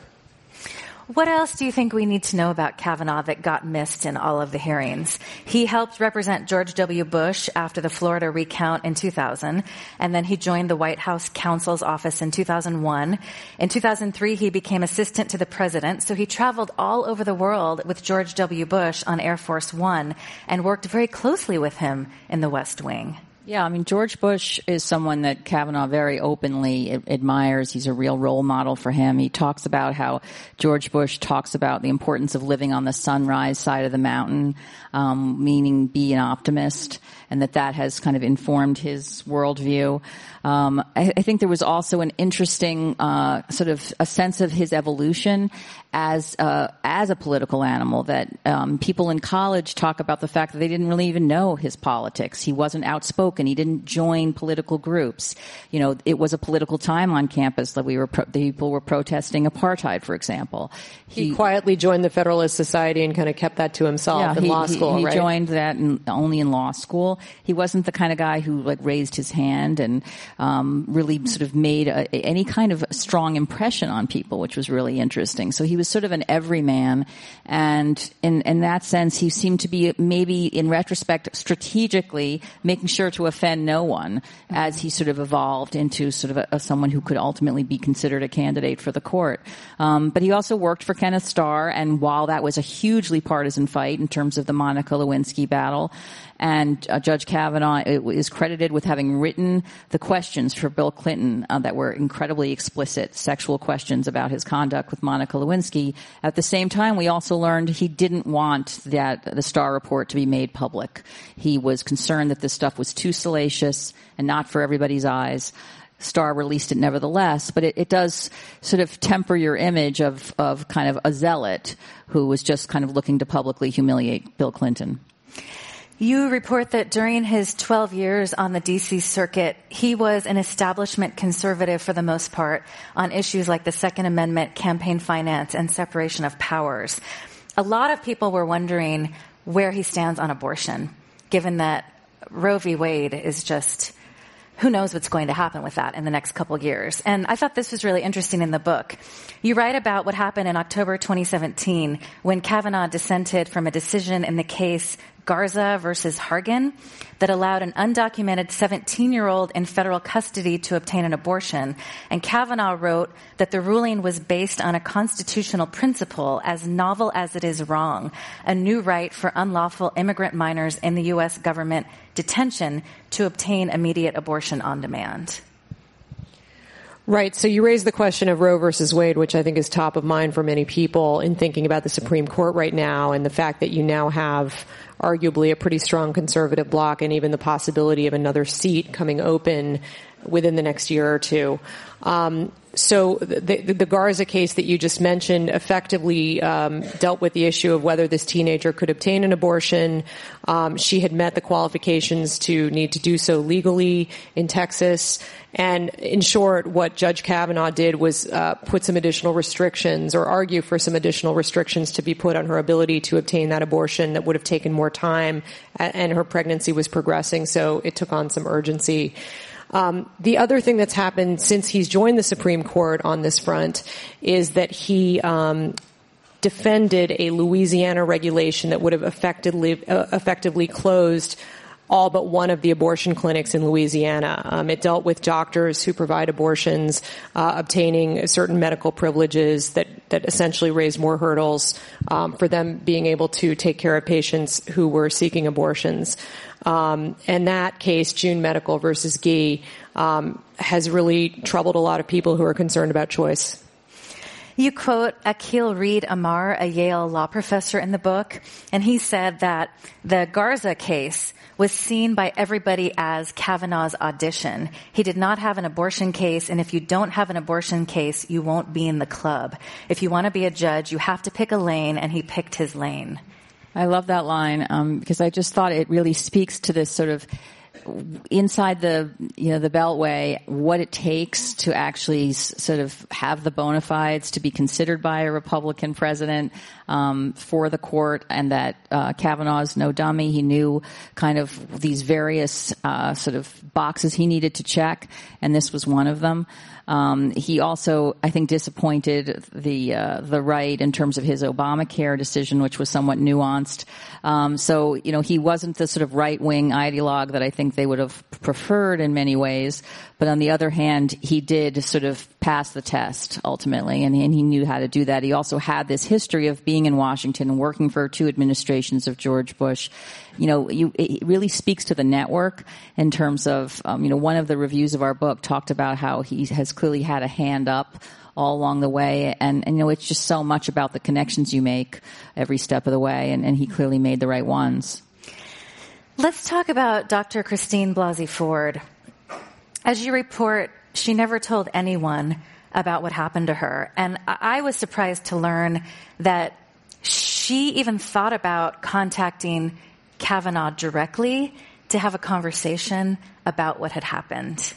What 1.14 1.26
else 1.26 1.56
do 1.56 1.64
you 1.64 1.72
think 1.72 1.92
we 1.92 2.06
need 2.06 2.22
to 2.24 2.36
know 2.36 2.52
about 2.52 2.78
Kavanaugh 2.78 3.22
that 3.22 3.42
got 3.42 3.66
missed 3.66 4.06
in 4.06 4.16
all 4.16 4.40
of 4.40 4.52
the 4.52 4.58
hearings? 4.58 5.18
He 5.44 5.66
helped 5.66 5.98
represent 5.98 6.46
George 6.46 6.74
W. 6.74 7.04
Bush 7.04 7.48
after 7.56 7.80
the 7.80 7.90
Florida 7.90 8.30
recount 8.30 8.84
in 8.84 8.94
2000, 8.94 9.64
and 9.98 10.14
then 10.14 10.22
he 10.22 10.36
joined 10.36 10.70
the 10.70 10.76
White 10.76 11.00
House 11.00 11.28
counsel's 11.28 11.82
office 11.82 12.22
in 12.22 12.30
2001. 12.30 13.18
In 13.58 13.68
2003, 13.68 14.36
he 14.36 14.50
became 14.50 14.84
assistant 14.84 15.30
to 15.30 15.38
the 15.38 15.46
president, 15.46 16.04
so 16.04 16.14
he 16.14 16.26
traveled 16.26 16.70
all 16.78 17.04
over 17.04 17.24
the 17.24 17.34
world 17.34 17.82
with 17.84 18.04
George 18.04 18.36
W. 18.36 18.64
Bush 18.64 19.02
on 19.04 19.18
Air 19.18 19.36
Force 19.36 19.74
One 19.74 20.14
and 20.46 20.64
worked 20.64 20.86
very 20.86 21.08
closely 21.08 21.58
with 21.58 21.76
him 21.76 22.06
in 22.28 22.40
the 22.40 22.48
West 22.48 22.82
Wing. 22.82 23.16
Yeah, 23.50 23.64
I 23.64 23.68
mean, 23.68 23.84
George 23.84 24.20
Bush 24.20 24.60
is 24.68 24.84
someone 24.84 25.22
that 25.22 25.44
Kavanaugh 25.44 25.88
very 25.88 26.20
openly 26.20 26.92
admires. 26.92 27.72
He's 27.72 27.88
a 27.88 27.92
real 27.92 28.16
role 28.16 28.44
model 28.44 28.76
for 28.76 28.92
him. 28.92 29.18
He 29.18 29.28
talks 29.28 29.66
about 29.66 29.94
how 29.94 30.20
George 30.56 30.92
Bush 30.92 31.18
talks 31.18 31.56
about 31.56 31.82
the 31.82 31.88
importance 31.88 32.36
of 32.36 32.44
living 32.44 32.72
on 32.72 32.84
the 32.84 32.92
sunrise 32.92 33.58
side 33.58 33.86
of 33.86 33.90
the 33.90 33.98
mountain, 33.98 34.54
um, 34.92 35.42
meaning 35.42 35.88
be 35.88 36.12
an 36.12 36.20
optimist, 36.20 37.00
and 37.30 37.42
that 37.42 37.52
that 37.52 37.74
has 37.74 38.00
kind 38.00 38.16
of 38.16 38.22
informed 38.22 38.76
his 38.76 39.22
worldview. 39.22 40.02
Um, 40.42 40.82
I, 40.96 41.12
I, 41.16 41.22
think 41.22 41.40
there 41.40 41.48
was 41.48 41.62
also 41.62 42.00
an 42.00 42.12
interesting 42.16 42.96
uh, 42.98 43.42
sort 43.50 43.68
of 43.68 43.92
a 44.00 44.06
sense 44.06 44.40
of 44.40 44.50
his 44.50 44.72
evolution 44.72 45.50
as 45.92 46.34
uh, 46.38 46.68
as 46.82 47.10
a 47.10 47.16
political 47.16 47.62
animal. 47.62 48.04
That 48.04 48.28
um, 48.46 48.78
people 48.78 49.10
in 49.10 49.18
college 49.20 49.74
talk 49.74 50.00
about 50.00 50.20
the 50.20 50.28
fact 50.28 50.52
that 50.52 50.58
they 50.58 50.68
didn't 50.68 50.88
really 50.88 51.06
even 51.06 51.26
know 51.26 51.56
his 51.56 51.76
politics. 51.76 52.42
He 52.42 52.52
wasn't 52.52 52.84
outspoken. 52.84 53.46
He 53.46 53.54
didn't 53.54 53.84
join 53.84 54.32
political 54.32 54.78
groups. 54.78 55.34
You 55.70 55.80
know, 55.80 55.96
it 56.04 56.18
was 56.18 56.32
a 56.32 56.38
political 56.38 56.78
time 56.78 57.12
on 57.12 57.28
campus 57.28 57.72
that 57.72 57.84
we 57.84 57.98
were 57.98 58.06
pro- 58.06 58.24
people 58.24 58.70
were 58.70 58.80
protesting 58.80 59.44
apartheid, 59.44 60.04
for 60.04 60.14
example. 60.14 60.72
He, 61.06 61.28
he, 61.28 61.34
quietly 61.34 61.76
joined 61.76 62.02
the 62.02 62.10
Federalist 62.10 62.56
Society 62.56 63.04
and 63.04 63.14
kind 63.14 63.28
of 63.28 63.36
kept 63.36 63.56
that 63.56 63.74
to 63.74 63.84
himself 63.84 64.20
yeah, 64.20 64.36
in 64.36 64.44
he, 64.44 64.48
law 64.48 64.66
school. 64.66 64.96
He, 64.96 65.04
right? 65.04 65.14
joined 65.14 65.48
that 65.48 65.76
in, 65.76 66.00
only 66.08 66.40
in 66.40 66.50
law 66.50 66.72
school. 66.72 67.19
He 67.42 67.52
wasn't 67.52 67.86
the 67.86 67.92
kind 67.92 68.12
of 68.12 68.18
guy 68.18 68.40
who 68.40 68.62
like 68.62 68.78
raised 68.82 69.14
his 69.14 69.30
hand 69.30 69.80
and 69.80 70.02
um, 70.38 70.84
really 70.88 71.24
sort 71.26 71.42
of 71.42 71.54
made 71.54 71.88
a, 71.88 72.14
any 72.14 72.44
kind 72.44 72.72
of 72.72 72.84
strong 72.90 73.36
impression 73.36 73.88
on 73.88 74.06
people, 74.06 74.40
which 74.40 74.56
was 74.56 74.68
really 74.68 75.00
interesting. 75.00 75.52
So 75.52 75.64
he 75.64 75.76
was 75.76 75.88
sort 75.88 76.04
of 76.04 76.12
an 76.12 76.24
everyman, 76.28 77.06
and 77.46 78.12
in 78.22 78.42
in 78.42 78.60
that 78.60 78.84
sense, 78.84 79.18
he 79.18 79.30
seemed 79.30 79.60
to 79.60 79.68
be 79.68 79.92
maybe 79.98 80.46
in 80.46 80.68
retrospect 80.68 81.34
strategically 81.34 82.42
making 82.62 82.86
sure 82.86 83.10
to 83.12 83.26
offend 83.26 83.66
no 83.66 83.84
one 83.84 84.22
as 84.50 84.80
he 84.80 84.90
sort 84.90 85.08
of 85.08 85.18
evolved 85.18 85.76
into 85.76 86.10
sort 86.10 86.30
of 86.30 86.36
a, 86.36 86.48
a 86.52 86.60
someone 86.60 86.90
who 86.90 87.00
could 87.00 87.16
ultimately 87.16 87.62
be 87.62 87.78
considered 87.78 88.22
a 88.22 88.28
candidate 88.28 88.80
for 88.80 88.92
the 88.92 89.00
court. 89.00 89.40
Um, 89.78 90.10
but 90.10 90.22
he 90.22 90.32
also 90.32 90.56
worked 90.56 90.84
for 90.84 90.94
Kenneth 90.94 91.24
Starr, 91.24 91.68
and 91.70 92.00
while 92.00 92.26
that 92.26 92.42
was 92.42 92.58
a 92.58 92.60
hugely 92.60 93.20
partisan 93.20 93.66
fight 93.66 93.98
in 94.00 94.08
terms 94.08 94.38
of 94.38 94.46
the 94.46 94.52
Monica 94.52 94.94
Lewinsky 94.94 95.48
battle, 95.48 95.92
and 96.40 96.86
uh, 96.88 96.98
Judge 96.98 97.26
Kavanaugh 97.26 97.82
is 97.84 98.30
credited 98.30 98.72
with 98.72 98.84
having 98.84 99.20
written 99.20 99.62
the 99.90 99.98
questions 99.98 100.54
for 100.54 100.70
Bill 100.70 100.90
Clinton 100.90 101.46
uh, 101.50 101.58
that 101.58 101.76
were 101.76 101.92
incredibly 101.92 102.50
explicit 102.50 103.14
sexual 103.14 103.58
questions 103.58 104.08
about 104.08 104.30
his 104.30 104.42
conduct 104.42 104.90
with 104.90 105.02
Monica 105.02 105.36
Lewinsky. 105.36 105.94
At 106.22 106.36
the 106.36 106.42
same 106.42 106.70
time, 106.70 106.96
we 106.96 107.08
also 107.08 107.36
learned 107.36 107.68
he 107.68 107.88
didn't 107.88 108.26
want 108.26 108.80
that 108.86 109.22
the 109.22 109.42
Starr 109.42 109.74
report 109.74 110.08
to 110.08 110.16
be 110.16 110.24
made 110.24 110.54
public. 110.54 111.02
He 111.36 111.58
was 111.58 111.82
concerned 111.82 112.30
that 112.30 112.40
this 112.40 112.54
stuff 112.54 112.78
was 112.78 112.94
too 112.94 113.12
salacious 113.12 113.92
and 114.16 114.26
not 114.26 114.48
for 114.48 114.62
everybody's 114.62 115.04
eyes. 115.04 115.52
Starr 115.98 116.32
released 116.32 116.72
it 116.72 116.78
nevertheless, 116.78 117.50
but 117.50 117.64
it, 117.64 117.76
it, 117.76 117.90
does 117.90 118.30
sort 118.62 118.80
of 118.80 118.98
temper 119.00 119.36
your 119.36 119.54
image 119.54 120.00
of, 120.00 120.34
of 120.38 120.66
kind 120.68 120.88
of 120.88 120.98
a 121.04 121.12
zealot 121.12 121.76
who 122.06 122.26
was 122.26 122.42
just 122.42 122.70
kind 122.70 122.86
of 122.86 122.92
looking 122.92 123.18
to 123.18 123.26
publicly 123.26 123.68
humiliate 123.68 124.38
Bill 124.38 124.50
Clinton. 124.50 125.00
You 126.02 126.30
report 126.30 126.70
that 126.70 126.90
during 126.90 127.24
his 127.24 127.52
12 127.52 127.92
years 127.92 128.32
on 128.32 128.54
the 128.54 128.60
DC 128.62 129.02
circuit, 129.02 129.58
he 129.68 129.94
was 129.94 130.24
an 130.24 130.38
establishment 130.38 131.18
conservative 131.18 131.82
for 131.82 131.92
the 131.92 132.00
most 132.00 132.32
part 132.32 132.62
on 132.96 133.12
issues 133.12 133.46
like 133.46 133.64
the 133.64 133.70
Second 133.70 134.06
Amendment, 134.06 134.54
campaign 134.54 134.98
finance, 134.98 135.54
and 135.54 135.70
separation 135.70 136.24
of 136.24 136.38
powers. 136.38 136.98
A 137.54 137.62
lot 137.62 137.90
of 137.90 138.02
people 138.02 138.32
were 138.32 138.46
wondering 138.46 139.14
where 139.44 139.70
he 139.70 139.82
stands 139.82 140.18
on 140.18 140.30
abortion, 140.30 140.88
given 141.28 141.58
that 141.58 141.84
Roe 142.30 142.58
v. 142.58 142.76
Wade 142.76 143.12
is 143.12 143.44
just 143.44 143.92
who 144.56 144.68
knows 144.68 144.92
what's 144.92 145.08
going 145.08 145.28
to 145.28 145.32
happen 145.32 145.62
with 145.62 145.76
that 145.76 145.94
in 145.94 146.04
the 146.04 146.10
next 146.10 146.32
couple 146.32 146.56
years. 146.58 147.02
And 147.06 147.26
I 147.26 147.36
thought 147.36 147.54
this 147.54 147.72
was 147.72 147.82
really 147.82 148.02
interesting 148.02 148.42
in 148.42 148.50
the 148.50 148.58
book. 148.58 148.94
You 149.40 149.54
write 149.54 149.74
about 149.74 150.04
what 150.04 150.14
happened 150.14 150.48
in 150.48 150.56
October 150.56 150.98
2017 150.98 151.98
when 152.22 152.42
Kavanaugh 152.42 152.86
dissented 152.86 153.48
from 153.48 153.66
a 153.66 153.70
decision 153.70 154.22
in 154.22 154.36
the 154.36 154.44
case 154.44 154.98
Garza 155.30 155.78
versus 155.80 156.18
Hargan 156.18 156.72
that 157.20 157.30
allowed 157.30 157.62
an 157.62 157.72
undocumented 157.74 158.50
17 158.50 159.12
year 159.12 159.28
old 159.28 159.52
in 159.54 159.64
federal 159.64 160.00
custody 160.00 160.58
to 160.58 160.74
obtain 160.74 161.04
an 161.04 161.12
abortion. 161.12 161.76
And 162.10 162.20
Kavanaugh 162.20 162.76
wrote 162.76 163.12
that 163.36 163.52
the 163.52 163.60
ruling 163.60 164.02
was 164.02 164.18
based 164.18 164.60
on 164.60 164.74
a 164.74 164.80
constitutional 164.80 165.68
principle 165.68 166.40
as 166.42 166.66
novel 166.66 167.12
as 167.14 167.36
it 167.36 167.44
is 167.44 167.68
wrong, 167.68 168.10
a 168.44 168.56
new 168.56 168.80
right 168.80 169.14
for 169.14 169.30
unlawful 169.32 169.92
immigrant 169.94 170.34
minors 170.34 170.78
in 170.78 170.96
the 170.96 171.04
U.S. 171.14 171.38
government 171.38 171.86
detention 172.16 172.82
to 173.10 173.24
obtain 173.24 173.70
immediate 173.70 174.16
abortion 174.16 174.60
on 174.60 174.80
demand. 174.80 175.40
Right. 177.10 177.34
So 177.34 177.48
you 177.48 177.64
raised 177.64 177.84
the 177.84 177.90
question 177.90 178.28
of 178.28 178.40
Roe 178.40 178.56
versus 178.58 178.94
Wade, 178.94 179.16
which 179.16 179.34
I 179.34 179.42
think 179.42 179.58
is 179.58 179.68
top 179.68 179.96
of 179.96 180.04
mind 180.04 180.32
for 180.32 180.44
many 180.44 180.64
people 180.64 181.18
in 181.18 181.34
thinking 181.34 181.66
about 181.66 181.82
the 181.82 181.88
Supreme 181.88 182.28
Court 182.28 182.54
right 182.54 182.72
now 182.72 183.10
and 183.10 183.26
the 183.26 183.30
fact 183.30 183.58
that 183.60 183.70
you 183.70 183.82
now 183.82 184.10
have 184.10 184.64
arguably 185.02 185.50
a 185.50 185.56
pretty 185.56 185.78
strong 185.78 186.12
conservative 186.12 186.70
bloc 186.70 187.02
and 187.02 187.12
even 187.12 187.32
the 187.32 187.36
possibility 187.36 188.06
of 188.06 188.14
another 188.14 188.44
seat 188.44 188.92
coming 188.92 189.20
open 189.20 189.80
within 190.24 190.54
the 190.54 190.62
next 190.62 190.88
year 190.88 191.12
or 191.12 191.18
two. 191.18 191.58
Um, 192.04 192.52
so 192.74 193.16
the, 193.16 193.56
the, 193.56 193.86
Garza 193.86 194.24
case 194.24 194.54
that 194.54 194.64
you 194.64 194.78
just 194.78 195.00
mentioned 195.00 195.48
effectively 195.50 196.40
um, 196.40 196.82
dealt 197.00 197.20
with 197.20 197.32
the 197.32 197.46
issue 197.46 197.74
of 197.74 197.82
whether 197.82 198.06
this 198.06 198.24
teenager 198.24 198.72
could 198.72 198.90
obtain 198.90 199.24
an 199.24 199.32
abortion. 199.32 200.04
Um, 200.46 200.76
she 200.76 201.00
had 201.00 201.12
met 201.12 201.34
the 201.34 201.40
qualifications 201.40 202.38
to 202.40 202.70
need 202.70 202.92
to 202.92 203.00
do 203.00 203.18
so 203.18 203.40
legally 203.40 204.08
in 204.36 204.46
Texas. 204.46 205.18
And 205.52 205.88
in 205.90 206.20
short, 206.20 206.68
what 206.68 206.94
Judge 206.94 207.24
Kavanaugh 207.24 207.70
did 207.70 207.96
was 207.96 208.26
uh, 208.26 208.54
put 208.54 208.84
some 208.84 208.96
additional 208.96 209.34
restrictions 209.34 210.14
or 210.14 210.26
argue 210.26 210.62
for 210.62 210.78
some 210.78 210.94
additional 210.94 211.34
restrictions 211.34 211.92
to 211.92 212.02
be 212.02 212.14
put 212.14 212.36
on 212.36 212.46
her 212.46 212.58
ability 212.58 213.00
to 213.00 213.16
obtain 213.16 213.48
that 213.48 213.62
abortion 213.62 214.12
that 214.12 214.24
would 214.24 214.36
have 214.36 214.44
taken 214.44 214.72
more 214.72 214.90
time 214.90 215.42
and 215.76 216.12
her 216.12 216.24
pregnancy 216.24 216.72
was 216.72 216.88
progressing, 216.88 217.46
so 217.46 217.80
it 217.84 217.96
took 217.96 218.12
on 218.12 218.30
some 218.30 218.46
urgency. 218.46 219.14
Um, 219.72 220.10
the 220.18 220.38
other 220.38 220.60
thing 220.60 220.76
that's 220.76 220.94
happened 220.94 221.40
since 221.40 221.68
he's 221.68 221.88
joined 221.88 222.18
the 222.18 222.22
Supreme 222.22 222.64
Court 222.64 223.02
on 223.04 223.22
this 223.22 223.38
front 223.38 223.82
is 224.20 224.50
that 224.50 224.70
he 224.70 225.20
um, 225.20 225.74
defended 226.40 227.14
a 227.18 227.30
Louisiana 227.30 228.04
regulation 228.04 228.70
that 228.70 228.80
would 228.80 228.92
have 228.92 229.02
effectively 229.02 229.86
uh, 229.86 230.06
effectively 230.12 230.66
closed 230.66 231.38
all 231.88 232.08
but 232.08 232.26
one 232.26 232.50
of 232.50 232.60
the 232.60 232.70
abortion 232.70 233.16
clinics 233.16 233.52
in 233.54 233.64
Louisiana. 233.64 234.40
Um, 234.44 234.70
it 234.70 234.80
dealt 234.80 235.04
with 235.04 235.20
doctors 235.22 235.82
who 235.82 235.92
provide 235.92 236.28
abortions 236.28 237.02
uh, 237.34 237.54
obtaining 237.56 238.28
certain 238.28 238.60
medical 238.60 238.92
privileges 238.92 239.70
that 239.70 239.88
that 240.10 240.24
essentially 240.24 240.70
raised 240.70 240.98
more 240.98 241.18
hurdles 241.18 241.78
um, 242.08 242.36
for 242.36 242.48
them 242.48 242.78
being 242.78 243.06
able 243.06 243.28
to 243.28 243.54
take 243.54 243.78
care 243.78 243.96
of 243.96 244.06
patients 244.06 244.64
who 244.70 244.88
were 244.88 245.10
seeking 245.10 245.46
abortions. 245.46 246.16
Um, 246.66 247.16
and 247.26 247.48
that 247.48 247.78
case, 247.78 248.12
June 248.12 248.42
Medical 248.42 248.78
versus 248.78 249.16
Gee, 249.18 249.62
um, 249.96 250.42
has 250.58 250.90
really 250.90 251.30
troubled 251.30 251.76
a 251.76 251.80
lot 251.80 252.00
of 252.00 252.06
people 252.06 252.36
who 252.36 252.44
are 252.44 252.54
concerned 252.54 252.90
about 252.90 253.08
choice. 253.08 253.62
You 254.56 254.72
quote 254.72 255.14
Akhil 255.24 255.78
Reed 255.78 256.04
Amar, 256.06 256.52
a 256.52 256.66
Yale 256.66 257.08
law 257.08 257.26
professor 257.26 257.78
in 257.78 257.92
the 257.92 257.98
book, 257.98 258.42
and 258.72 258.84
he 258.84 258.98
said 258.98 259.40
that 259.40 259.70
the 260.04 260.28
Garza 260.30 260.74
case 260.74 261.32
was 261.56 261.72
seen 261.72 262.14
by 262.14 262.32
everybody 262.36 262.92
as 262.98 263.32
Kavanaugh's 263.32 263.94
audition. 263.98 264.68
He 264.92 265.02
did 265.02 265.16
not 265.16 265.38
have 265.38 265.56
an 265.56 265.64
abortion 265.64 266.12
case, 266.12 266.50
and 266.50 266.60
if 266.60 266.74
you 266.74 266.80
don't 266.80 267.10
have 267.10 267.30
an 267.30 267.36
abortion 267.38 267.86
case, 267.86 268.28
you 268.28 268.42
won't 268.42 268.72
be 268.72 268.86
in 268.86 268.98
the 268.98 269.06
club. 269.06 269.56
If 269.88 270.02
you 270.02 270.10
want 270.10 270.26
to 270.26 270.30
be 270.30 270.44
a 270.44 270.50
judge, 270.50 270.92
you 270.92 270.98
have 270.98 271.22
to 271.22 271.30
pick 271.30 271.52
a 271.52 271.56
lane, 271.56 271.96
and 271.96 272.12
he 272.12 272.22
picked 272.22 272.54
his 272.54 272.74
lane. 272.74 273.18
I 273.74 273.86
love 273.86 274.08
that 274.08 274.24
line 274.24 274.66
um, 274.68 274.98
because 274.98 275.20
I 275.20 275.30
just 275.30 275.54
thought 275.54 275.72
it 275.72 275.88
really 275.88 276.12
speaks 276.12 276.60
to 276.60 276.72
this 276.72 276.90
sort 276.90 277.08
of 277.08 277.26
inside 278.30 278.80
the 278.80 279.10
you 279.36 279.50
know 279.50 279.58
the 279.58 279.70
beltway 279.70 280.46
what 280.46 280.80
it 280.80 280.92
takes 280.92 281.54
to 281.54 281.74
actually 281.74 282.30
s- 282.30 282.54
sort 282.62 282.78
of 282.78 283.06
have 283.10 283.42
the 283.42 283.50
bona 283.50 283.80
fides 283.80 284.32
to 284.32 284.40
be 284.40 284.50
considered 284.50 285.00
by 285.00 285.22
a 285.22 285.32
republican 285.32 285.94
president 285.94 286.52
um, 286.88 287.32
for 287.34 287.70
the 287.70 287.78
court 287.78 288.24
and 288.28 288.52
that 288.52 288.76
uh, 288.90 289.12
kavanaugh's 289.12 289.76
no 289.76 289.92
dummy. 289.92 290.32
He 290.32 290.42
knew 290.42 290.82
kind 291.14 291.38
of 291.38 291.80
these 291.80 292.02
various 292.02 292.74
uh, 292.84 293.14
sort 293.14 293.36
of 293.36 293.52
boxes 293.72 294.14
he 294.14 294.26
needed 294.26 294.56
to 294.56 294.64
check 294.64 295.08
and 295.40 295.54
this 295.54 295.72
was 295.72 295.86
one 295.86 296.06
of 296.06 296.20
them 296.20 296.46
um, 296.90 297.30
he 297.30 297.60
also, 297.60 298.16
I 298.20 298.30
think, 298.30 298.48
disappointed 298.48 299.44
the 299.52 299.94
uh, 299.94 300.20
the 300.22 300.42
right 300.42 300.78
in 300.80 300.90
terms 300.90 301.18
of 301.18 301.24
his 301.24 301.44
Obamacare 301.44 302.18
decision, 302.18 302.60
which 302.60 302.80
was 302.80 302.88
somewhat 302.90 303.18
nuanced. 303.18 303.84
Um, 304.24 304.58
so, 304.58 304.94
you 304.94 305.12
know, 305.12 305.20
he 305.20 305.38
wasn't 305.38 305.76
the 305.76 305.86
sort 305.86 306.02
of 306.02 306.14
right 306.14 306.40
wing 306.40 306.70
ideologue 306.70 307.30
that 307.30 307.44
I 307.44 307.50
think 307.50 307.76
they 307.76 307.86
would 307.86 308.00
have 308.00 308.28
preferred 308.42 309.00
in 309.00 309.14
many 309.14 309.36
ways. 309.36 309.84
But 310.18 310.26
on 310.26 310.40
the 310.40 310.50
other 310.50 310.68
hand, 310.68 311.14
he 311.22 311.40
did 311.40 311.82
sort 311.84 312.02
of 312.02 312.28
pass 312.40 312.72
the 312.72 312.82
test 312.82 313.38
ultimately, 313.44 314.02
and, 314.02 314.14
and 314.16 314.34
he 314.34 314.42
knew 314.42 314.66
how 314.66 314.80
to 314.80 314.88
do 314.88 315.04
that. 315.04 315.22
He 315.22 315.32
also 315.32 315.58
had 315.58 315.86
this 315.86 316.04
history 316.04 316.48
of 316.48 316.64
being 316.64 316.86
in 316.86 316.96
Washington 316.96 317.50
and 317.50 317.58
working 317.58 317.88
for 317.88 318.08
two 318.08 318.26
administrations 318.26 319.06
of 319.06 319.16
George 319.16 319.56
Bush. 319.56 319.90
You 320.38 320.46
know, 320.46 320.70
you, 320.70 320.92
it 320.94 321.22
really 321.22 321.48
speaks 321.48 321.86
to 321.86 321.94
the 321.94 322.04
network 322.04 322.64
in 322.96 323.10
terms 323.10 323.46
of, 323.46 323.80
um, 323.84 324.04
you 324.04 324.10
know, 324.10 324.16
one 324.16 324.36
of 324.36 324.46
the 324.46 324.56
reviews 324.56 324.94
of 324.94 325.02
our 325.02 325.14
book 325.14 325.42
talked 325.42 325.70
about 325.70 325.98
how 325.98 326.22
he 326.22 326.46
has 326.46 326.72
clearly 326.72 327.02
had 327.02 327.22
a 327.22 327.28
hand 327.28 327.68
up 327.68 328.02
all 328.36 328.56
along 328.56 328.80
the 328.80 328.88
way. 328.88 329.34
And, 329.40 329.66
and, 329.66 329.76
you 329.76 329.84
know, 329.84 329.88
it's 329.90 330.06
just 330.06 330.24
so 330.24 330.42
much 330.42 330.68
about 330.68 330.92
the 330.92 331.00
connections 331.00 331.52
you 331.52 331.62
make 331.62 332.00
every 332.36 332.58
step 332.58 332.86
of 332.86 332.92
the 332.92 332.98
way. 332.98 333.32
And, 333.32 333.44
and 333.44 333.56
he 333.56 333.66
clearly 333.66 333.98
made 333.98 334.20
the 334.20 334.26
right 334.26 334.44
ones. 334.44 335.02
Let's 336.16 336.44
talk 336.44 336.68
about 336.68 337.08
Dr. 337.08 337.42
Christine 337.42 337.94
Blasey 337.94 338.28
Ford. 338.28 338.80
As 339.84 340.04
you 340.04 340.12
report, 340.12 340.70
she 340.94 341.14
never 341.14 341.38
told 341.38 341.68
anyone 341.72 342.36
about 342.72 343.02
what 343.02 343.12
happened 343.12 343.48
to 343.48 343.54
her. 343.54 343.92
And 343.96 344.18
I 344.26 344.60
was 344.60 344.76
surprised 344.76 345.26
to 345.26 345.36
learn 345.36 345.82
that 346.20 346.56
she 347.02 347.70
even 347.70 347.98
thought 347.98 348.32
about 348.32 348.82
contacting 348.82 349.78
Kavanaugh 350.20 350.70
directly 350.70 351.52
to 351.88 351.98
have 351.98 352.14
a 352.14 352.18
conversation 352.18 353.18
about 353.44 353.80
what 353.80 353.90
had 353.90 354.04
happened. 354.04 354.72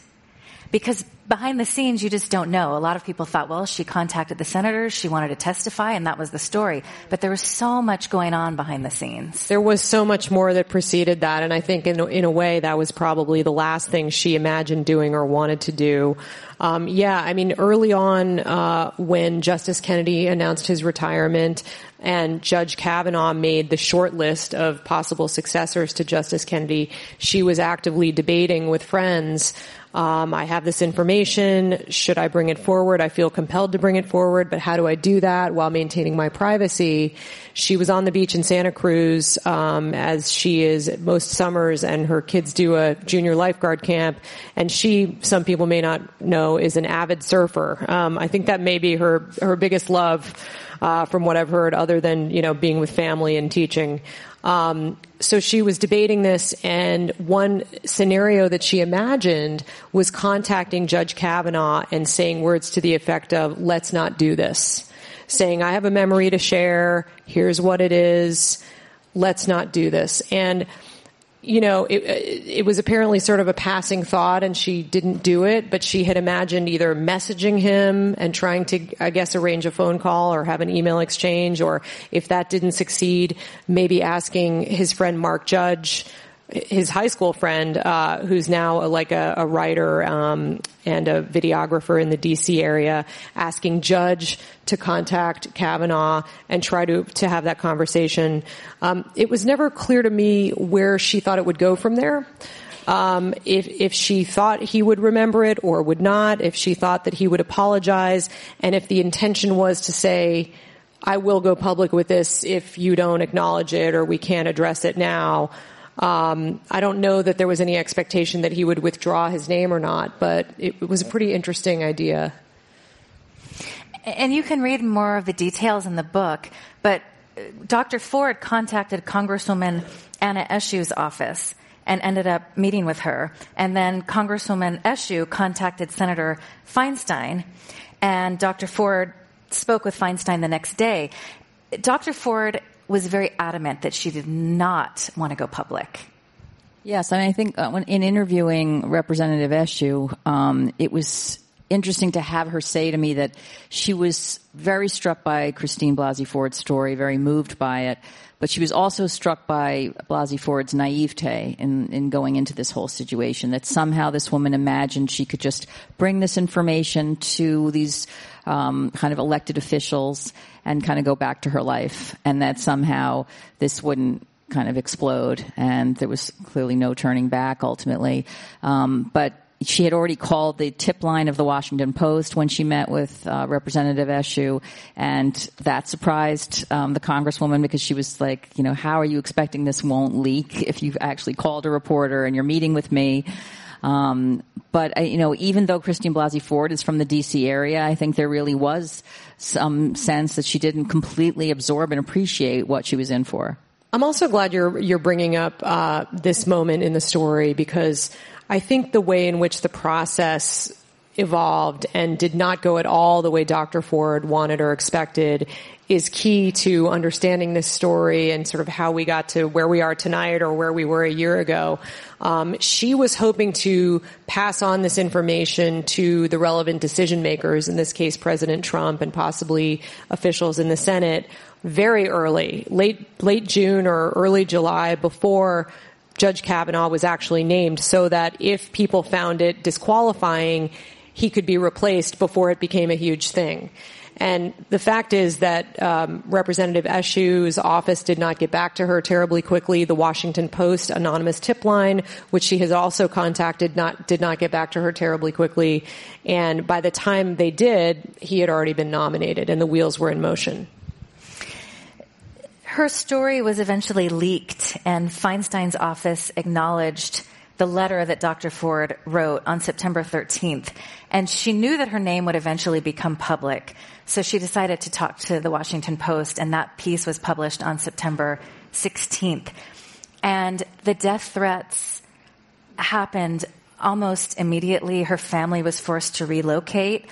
Because 0.74 1.06
behind 1.28 1.60
the 1.60 1.66
scenes, 1.66 2.04
you 2.04 2.10
just 2.10 2.32
don't 2.32 2.50
know. 2.50 2.76
A 2.76 2.80
lot 2.80 2.96
of 2.96 3.06
people 3.06 3.28
thought, 3.28 3.48
well, 3.48 3.68
she 3.68 3.84
contacted 3.84 4.40
the 4.40 4.44
senators, 4.44 4.92
she 4.92 5.08
wanted 5.08 5.28
to 5.28 5.36
testify, 5.36 5.92
and 5.92 6.08
that 6.08 6.18
was 6.18 6.32
the 6.32 6.40
story. 6.40 6.82
But 7.12 7.22
there 7.22 7.30
was 7.30 7.42
so 7.42 7.84
much 7.84 8.10
going 8.10 8.34
on 8.34 8.56
behind 8.56 8.84
the 8.84 8.90
scenes. 8.90 9.46
There 9.46 9.62
was 9.62 9.84
so 9.84 10.04
much 10.04 10.32
more 10.32 10.52
that 10.52 10.70
preceded 10.70 11.22
that, 11.22 11.44
and 11.44 11.54
I 11.54 11.62
think 11.62 11.86
in, 11.86 12.00
in 12.10 12.26
a 12.26 12.32
way 12.32 12.60
that 12.60 12.76
was 12.76 12.92
probably 12.92 13.44
the 13.44 13.52
last 13.52 13.90
thing 13.90 14.10
she 14.10 14.34
imagined 14.34 14.88
doing 14.88 15.14
or 15.14 15.24
wanted 15.28 15.62
to 15.62 15.72
do. 15.72 16.18
Um, 16.60 16.88
yeah, 16.88 17.22
I 17.22 17.36
mean, 17.36 17.54
early 17.60 17.94
on, 17.94 18.40
uh, 18.40 18.94
when 18.98 19.44
Justice 19.44 19.80
Kennedy 19.80 20.26
announced 20.26 20.66
his 20.66 20.84
retirement, 20.84 21.62
and 22.00 22.42
Judge 22.42 22.78
Kavanaugh 22.78 23.34
made 23.34 23.70
the 23.70 23.78
short 23.78 24.16
list 24.16 24.56
of 24.56 24.84
possible 24.84 25.28
successors 25.28 25.94
to 25.94 26.04
Justice 26.04 26.46
Kennedy, 26.46 26.90
she 27.20 27.44
was 27.44 27.60
actively 27.60 28.12
debating 28.12 28.70
with 28.70 28.84
friends 28.84 29.54
um, 29.94 30.34
I 30.34 30.46
have 30.46 30.66
this 30.66 30.82
information. 30.82 31.84
Should 31.90 32.18
I 32.18 32.28
bring 32.28 32.50
it 32.50 32.58
forward? 32.58 33.00
I 33.00 33.10
feel 33.10 33.30
compelled 33.30 33.74
to 33.74 33.80
bring 33.80 33.96
it 33.96 34.08
forward, 34.08 34.50
but 34.50 34.60
how 34.60 34.76
do 34.76 34.88
I 34.88 34.96
do 34.96 35.20
that 35.20 35.54
while 35.54 35.70
maintaining 35.70 36.16
my 36.16 36.30
privacy? 36.30 37.16
She 37.54 37.78
was 37.78 37.92
on 37.92 38.06
the 38.06 38.12
beach 38.12 38.34
in 38.34 38.42
Santa 38.42 38.72
Cruz, 38.72 39.38
um, 39.46 39.94
as 39.94 40.32
she 40.32 40.64
is 40.64 40.98
most 41.00 41.30
summers, 41.30 41.84
and 41.84 42.08
her 42.08 42.22
kids 42.22 42.54
do 42.54 42.76
a 42.76 42.96
junior 42.96 43.36
lifeguard 43.36 43.84
camp. 43.84 44.18
And 44.56 44.72
she, 44.72 45.20
some 45.22 45.44
people 45.44 45.68
may 45.68 45.82
not 45.82 46.02
know, 46.20 46.58
is 46.58 46.76
an 46.76 46.88
avid 46.88 47.22
surfer. 47.22 47.86
Um, 47.88 48.18
I 48.18 48.28
think 48.28 48.48
that 48.48 48.62
may 48.62 48.80
be 48.80 48.96
her 48.96 49.30
her 49.42 49.56
biggest 49.56 49.92
love, 49.92 50.34
uh, 50.84 51.06
from 51.06 51.24
what 51.24 51.38
I've 51.38 51.50
heard, 51.50 51.74
other 51.74 52.02
than 52.02 52.30
you 52.30 52.42
know 52.42 52.54
being 52.54 52.80
with 52.80 52.92
family 52.92 53.38
and 53.38 53.50
teaching. 53.50 54.02
Um, 54.44 54.98
so 55.22 55.40
she 55.40 55.62
was 55.62 55.80
debating 55.80 56.22
this, 56.22 56.54
and 56.66 57.12
one 57.12 57.64
scenario 57.86 58.50
that 58.50 58.62
she 58.62 58.82
imagined 58.82 59.64
was 59.94 60.12
contacting 60.12 60.88
Judge 60.88 61.16
Kavanaugh 61.16 61.86
and 61.92 62.08
saying 62.08 62.42
words 62.42 62.72
to 62.72 62.82
the 62.82 62.94
effect 62.94 63.34
of, 63.34 63.62
let's 63.62 63.94
not 63.94 64.18
do 64.18 64.36
this. 64.36 64.92
Saying, 65.28 65.64
I 65.64 65.72
have 65.72 65.86
a 65.86 65.92
memory 65.92 66.30
to 66.30 66.38
share, 66.38 67.08
here's 67.26 67.62
what 67.62 67.80
it 67.80 67.94
is, 67.94 68.62
let's 69.16 69.48
not 69.48 69.72
do 69.72 69.90
this. 69.90 70.22
And 70.30 70.66
you 71.44 71.60
know, 71.60 71.86
it, 71.86 72.04
uh, 72.04 72.52
it, 72.52 72.66
was 72.66 72.80
apparently 72.80 73.20
sort 73.20 73.42
of 73.42 73.50
a 73.50 73.54
passing 73.54 74.04
thought 74.04 74.44
and 74.44 74.56
she 74.56 74.82
didn't 74.82 75.24
do 75.24 75.44
it, 75.44 75.70
but 75.70 75.84
she 75.84 76.06
had 76.06 76.16
imagined 76.16 76.70
either 76.70 76.96
messaging 76.96 77.60
him 77.60 78.16
and 78.18 78.34
trying 78.34 78.64
to, 78.66 78.88
I 79.02 79.10
guess, 79.10 79.36
arrange 79.36 79.66
a 79.66 79.72
phone 79.72 80.00
call 80.00 80.34
or 80.34 80.46
have 80.46 80.62
an 80.62 80.70
email 80.70 81.00
exchange, 81.00 81.60
or 81.60 81.82
if 82.12 82.30
that 82.30 82.50
didn't 82.50 82.72
succeed, 82.72 83.36
maybe 83.68 84.02
asking 84.02 84.64
his 84.64 84.94
friend 84.94 85.20
Mark 85.20 85.46
Judge 85.46 86.06
his 86.54 86.90
high 86.90 87.08
school 87.08 87.34
friend, 87.34 87.78
uh, 87.78 88.20
who's 88.20 88.48
now 88.48 88.86
like 88.86 89.12
a, 89.12 89.34
a 89.38 89.46
writer 89.46 90.04
um, 90.04 90.60
and 90.86 91.08
a 91.08 91.24
videographer 91.24 92.00
in 92.00 92.10
the 92.10 92.18
D.C. 92.18 92.62
area, 92.62 93.06
asking 93.36 93.82
Judge 93.82 94.38
to 94.68 94.78
contact 94.78 95.54
Kavanaugh 95.56 96.24
and 96.50 96.62
try 96.62 96.86
to 96.86 97.04
to 97.04 97.28
have 97.28 97.46
that 97.46 97.58
conversation. 97.58 98.44
Um, 98.82 99.10
it 99.16 99.30
was 99.30 99.46
never 99.46 99.70
clear 99.70 100.02
to 100.02 100.10
me 100.10 100.52
where 100.52 101.00
she 101.00 101.20
thought 101.20 101.40
it 101.40 101.46
would 101.46 101.60
go 101.60 101.76
from 101.76 101.96
there. 101.96 102.28
Um, 102.88 103.34
if 103.46 103.68
if 103.68 103.94
she 103.94 104.24
thought 104.24 104.62
he 104.62 104.84
would 104.84 105.00
remember 105.00 105.44
it 105.44 105.60
or 105.64 105.82
would 105.82 106.02
not, 106.02 106.42
if 106.42 106.56
she 106.56 106.76
thought 106.76 107.06
that 107.06 107.16
he 107.16 107.28
would 107.28 107.40
apologize, 107.40 108.30
and 108.60 108.76
if 108.76 108.88
the 108.88 109.02
intention 109.02 109.56
was 109.56 109.82
to 109.82 109.92
say. 109.92 110.52
I 111.06 111.18
will 111.18 111.42
go 111.42 111.54
public 111.54 111.92
with 111.92 112.08
this 112.08 112.46
if 112.46 112.78
you 112.78 112.96
don't 112.96 113.20
acknowledge 113.20 113.74
it 113.74 113.94
or 113.94 114.06
we 114.06 114.18
can't 114.18 114.48
address 114.48 114.86
it 114.86 114.96
now. 114.96 115.50
Um, 115.98 116.60
I 116.72 116.80
don't 116.80 117.00
know 117.00 117.22
that 117.22 117.38
there 117.38 117.48
was 117.48 117.62
any 117.62 117.78
expectation 117.78 118.42
that 118.42 118.52
he 118.52 118.64
would 118.64 118.80
withdraw 118.80 119.30
his 119.30 119.48
name 119.48 119.72
or 119.72 119.80
not, 119.80 120.20
but 120.20 120.48
it, 120.58 120.82
was 120.82 121.02
a 121.02 121.06
pretty 121.06 121.34
interesting 121.34 121.84
idea. 121.84 122.34
And 124.04 124.34
you 124.34 124.44
can 124.44 124.62
read 124.62 124.82
more 124.82 125.18
of 125.18 125.26
the 125.26 125.34
details 125.34 125.86
in 125.86 125.96
the 125.96 126.04
book, 126.04 126.50
but 126.82 127.02
uh, 127.38 127.42
Dr. 127.68 128.00
Ford 128.00 128.42
contacted 128.42 129.06
Congresswoman 129.06 129.84
Anna 130.20 130.46
Eshoo's 130.50 130.92
office 130.92 131.54
and 131.86 132.02
ended 132.02 132.28
up 132.28 132.58
meeting 132.58 132.86
with 132.86 133.00
her. 133.00 133.32
And 133.56 133.76
then 133.76 134.02
Congresswoman 134.02 134.82
Eshoo 134.82 135.30
contacted 135.30 135.92
Senator 135.92 136.40
Feinstein, 136.66 137.46
and 138.02 138.40
Dr. 138.40 138.68
Ford 138.68 139.14
spoke 139.52 139.86
with 139.86 139.98
Feinstein 139.98 140.42
the 140.42 140.48
next 140.48 140.76
day. 140.76 141.12
Dr. 141.82 142.14
Ford 142.14 142.62
was 142.94 143.08
very 143.08 143.32
adamant 143.40 143.82
that 143.82 143.94
she 143.94 144.12
did 144.12 144.28
not 144.28 145.10
want 145.18 145.32
to 145.32 145.36
go 145.36 145.48
public. 145.48 146.00
Yes, 146.84 147.12
I, 147.12 147.18
mean, 147.18 147.30
I 147.30 147.32
think 147.32 147.58
uh, 147.58 147.72
when, 147.72 147.84
in 147.86 148.04
interviewing 148.04 148.88
Representative 148.88 149.50
Eshoo, 149.50 150.16
um, 150.28 150.72
it 150.78 150.92
was 150.92 151.40
interesting 151.72 152.12
to 152.12 152.22
have 152.22 152.50
her 152.50 152.62
say 152.62 152.92
to 152.92 152.98
me 152.98 153.16
that 153.16 153.36
she 153.70 153.96
was 153.96 154.40
very 154.54 154.90
struck 154.90 155.24
by 155.24 155.52
Christine 155.52 155.96
Blasey 155.96 156.28
Ford's 156.28 156.58
story, 156.58 156.94
very 156.94 157.18
moved 157.18 157.58
by 157.58 157.88
it, 157.88 157.98
but 158.44 158.50
she 158.50 158.60
was 158.60 158.74
also 158.74 159.08
struck 159.08 159.48
by 159.48 159.94
Blasey 160.10 160.38
Ford's 160.38 160.74
naivete 160.74 161.56
in, 161.58 161.94
in 161.94 162.10
going 162.10 162.36
into 162.36 162.54
this 162.54 162.72
whole 162.72 162.90
situation, 162.90 163.52
that 163.52 163.66
somehow 163.66 164.10
this 164.10 164.34
woman 164.34 164.54
imagined 164.54 165.10
she 165.10 165.24
could 165.24 165.40
just 165.40 165.66
bring 165.98 166.20
this 166.20 166.38
information 166.38 167.16
to 167.16 167.72
these 167.72 168.06
um, 168.46 168.92
kind 168.92 169.14
of 169.14 169.20
elected 169.20 169.58
officials 169.58 170.34
and 170.66 170.84
kind 170.84 171.00
of 171.00 171.06
go 171.06 171.16
back 171.16 171.44
to 171.44 171.52
her 171.52 171.64
life, 171.64 172.18
and 172.26 172.42
that 172.42 172.60
somehow 172.60 173.26
this 173.60 173.82
wouldn't 173.82 174.28
kind 174.50 174.68
of 174.68 174.78
explode, 174.78 175.46
and 175.56 175.96
there 175.96 176.10
was 176.10 176.30
clearly 176.48 176.76
no 176.76 176.94
turning 176.94 177.30
back 177.30 177.64
ultimately. 177.64 178.26
Um, 178.62 179.10
but 179.14 179.36
she 179.68 179.84
had 179.84 179.94
already 179.94 180.16
called 180.16 180.58
the 180.58 180.72
tip 180.72 181.04
line 181.04 181.28
of 181.28 181.38
the 181.38 181.44
Washington 181.44 181.94
Post 181.94 182.36
when 182.36 182.48
she 182.48 182.64
met 182.64 182.90
with 182.90 183.26
uh, 183.28 183.46
Representative 183.48 184.08
Eshoo, 184.08 184.62
and 184.96 185.36
that 185.64 185.88
surprised 185.88 186.72
um, 186.72 186.94
the 186.94 187.00
Congresswoman 187.00 187.62
because 187.62 187.82
she 187.82 187.94
was 187.94 188.20
like, 188.22 188.50
you 188.56 188.64
know, 188.64 188.74
how 188.74 189.00
are 189.00 189.06
you 189.06 189.20
expecting 189.20 189.64
this 189.64 189.84
won't 189.84 190.18
leak 190.18 190.62
if 190.64 190.84
you've 190.84 190.98
actually 191.02 191.34
called 191.34 191.66
a 191.66 191.70
reporter 191.70 192.26
and 192.26 192.36
you're 192.36 192.44
meeting 192.44 192.74
with 192.74 192.92
me? 192.92 193.26
Um, 193.84 194.44
but 194.72 195.06
you 195.06 195.18
know, 195.18 195.36
even 195.36 195.66
though 195.66 195.80
Christine 195.80 196.14
Blasey 196.14 196.42
Ford 196.42 196.72
is 196.72 196.82
from 196.82 196.98
the 196.98 197.06
D.C. 197.06 197.48
area, 197.48 197.84
I 197.84 197.96
think 197.96 198.16
there 198.16 198.30
really 198.30 198.56
was 198.56 199.04
some 199.38 199.96
sense 199.96 200.38
that 200.38 200.46
she 200.46 200.58
didn't 200.58 200.86
completely 200.86 201.52
absorb 201.52 201.92
and 201.92 202.00
appreciate 202.00 202.68
what 202.68 202.86
she 202.86 202.96
was 202.96 203.12
in 203.12 203.24
for. 203.24 203.58
I'm 203.94 204.04
also 204.04 204.28
glad 204.28 204.54
you're 204.54 204.80
you're 204.80 204.98
bringing 204.98 205.36
up 205.36 205.62
uh, 205.62 206.06
this 206.12 206.48
moment 206.48 206.82
in 206.82 206.94
the 206.94 207.00
story 207.00 207.54
because 207.54 208.10
I 208.50 208.60
think 208.60 208.92
the 208.92 209.00
way 209.00 209.28
in 209.28 209.38
which 209.38 209.62
the 209.62 209.70
process 209.70 210.74
evolved 211.16 211.86
and 211.94 212.18
did 212.18 212.34
not 212.34 212.64
go 212.64 212.80
at 212.80 212.88
all 212.88 213.22
the 213.22 213.30
way 213.30 213.44
Dr. 213.44 213.84
Ford 213.84 214.26
wanted 214.26 214.62
or 214.62 214.72
expected 214.72 215.48
is 215.88 216.10
key 216.10 216.52
to 216.52 216.88
understanding 216.90 217.54
this 217.54 217.68
story 217.68 218.32
and 218.32 218.48
sort 218.48 218.62
of 218.62 218.68
how 218.68 218.92
we 218.92 219.06
got 219.06 219.30
to 219.30 219.44
where 219.44 219.68
we 219.68 219.82
are 219.82 219.94
tonight 219.94 220.42
or 220.42 220.52
where 220.52 220.74
we 220.74 220.86
were 220.86 221.04
a 221.04 221.12
year 221.12 221.38
ago. 221.40 221.78
Um, 222.20 222.58
she 222.60 222.96
was 222.96 223.14
hoping 223.14 223.54
to 223.54 224.02
pass 224.26 224.64
on 224.64 224.82
this 224.82 224.98
information 224.98 225.84
to 225.84 226.28
the 226.30 226.40
relevant 226.40 226.82
decision 226.82 227.22
makers, 227.22 227.68
in 227.68 227.76
this 227.76 227.94
case, 227.94 228.18
President 228.18 228.66
Trump 228.66 229.02
and 229.02 229.14
possibly 229.14 229.82
officials 230.10 230.58
in 230.58 230.70
the 230.70 230.78
Senate, 230.78 231.28
very 231.64 232.10
early, 232.10 232.66
late 232.70 233.24
late 233.24 233.48
June 233.48 233.88
or 233.88 234.10
early 234.12 234.46
July, 234.46 234.96
before 234.96 235.72
Judge 236.18 236.44
Kavanaugh 236.44 236.90
was 236.90 237.04
actually 237.04 237.44
named, 237.44 237.80
so 237.80 238.10
that 238.10 238.38
if 238.40 238.72
people 238.72 239.04
found 239.04 239.42
it 239.42 239.64
disqualifying, 239.64 240.70
he 241.14 241.30
could 241.30 241.46
be 241.46 241.58
replaced 241.58 242.20
before 242.20 242.52
it 242.52 242.60
became 242.60 242.92
a 242.92 242.96
huge 242.96 243.32
thing. 243.32 243.70
And 244.18 244.54
the 244.70 244.80
fact 244.80 245.14
is 245.14 245.40
that 245.40 245.82
um, 245.82 246.24
Representative 246.28 246.86
Eshoo's 246.86 247.58
office 247.58 248.04
did 248.04 248.20
not 248.20 248.38
get 248.38 248.52
back 248.52 248.76
to 248.76 248.86
her 248.86 249.02
terribly 249.02 249.42
quickly. 249.42 249.86
The 249.86 249.96
Washington 249.96 250.50
Post 250.50 250.92
anonymous 250.92 251.40
tip 251.40 251.66
line, 251.66 252.04
which 252.30 252.44
she 252.44 252.60
has 252.60 252.72
also 252.72 253.08
contacted, 253.08 253.76
not 253.76 254.08
did 254.08 254.22
not 254.22 254.38
get 254.38 254.52
back 254.52 254.72
to 254.72 254.82
her 254.82 254.92
terribly 254.92 255.32
quickly. 255.32 255.86
And 256.26 256.68
by 256.68 256.82
the 256.82 256.92
time 256.92 257.38
they 257.38 257.50
did, 257.50 258.16
he 258.22 258.40
had 258.40 258.50
already 258.50 258.74
been 258.74 258.92
nominated, 258.92 259.50
and 259.50 259.60
the 259.60 259.66
wheels 259.66 259.98
were 259.98 260.12
in 260.12 260.22
motion. 260.22 260.68
Her 262.74 262.90
story 262.90 263.44
was 263.44 263.60
eventually 263.60 264.10
leaked, 264.10 264.80
and 264.84 265.12
Feinstein's 265.12 265.76
office 265.76 266.32
acknowledged 266.36 267.24
the 267.58 267.68
letter 267.68 268.04
that 268.04 268.20
Dr. 268.20 268.50
Ford 268.50 268.98
wrote 269.06 269.44
on 269.46 269.60
September 269.60 270.02
13th. 270.02 270.70
And 271.12 271.30
she 271.30 271.54
knew 271.54 271.78
that 271.78 271.90
her 271.90 272.00
name 272.00 272.26
would 272.26 272.36
eventually 272.36 272.80
become 272.80 273.16
public. 273.16 273.76
So 274.08 274.24
she 274.24 274.40
decided 274.40 274.82
to 274.82 274.90
talk 274.90 275.20
to 275.20 275.40
the 275.40 275.52
Washington 275.52 275.98
Post, 275.98 276.40
and 276.40 276.56
that 276.56 276.76
piece 276.80 277.06
was 277.06 277.20
published 277.20 277.62
on 277.62 277.78
September 277.78 278.40
16th. 278.72 279.50
And 280.24 280.64
the 280.84 280.96
death 280.96 281.32
threats 281.32 282.02
happened 282.78 283.46
almost 283.80 284.40
immediately. 284.40 285.04
Her 285.04 285.20
family 285.20 285.62
was 285.62 285.80
forced 285.80 286.16
to 286.16 286.26
relocate. 286.26 287.06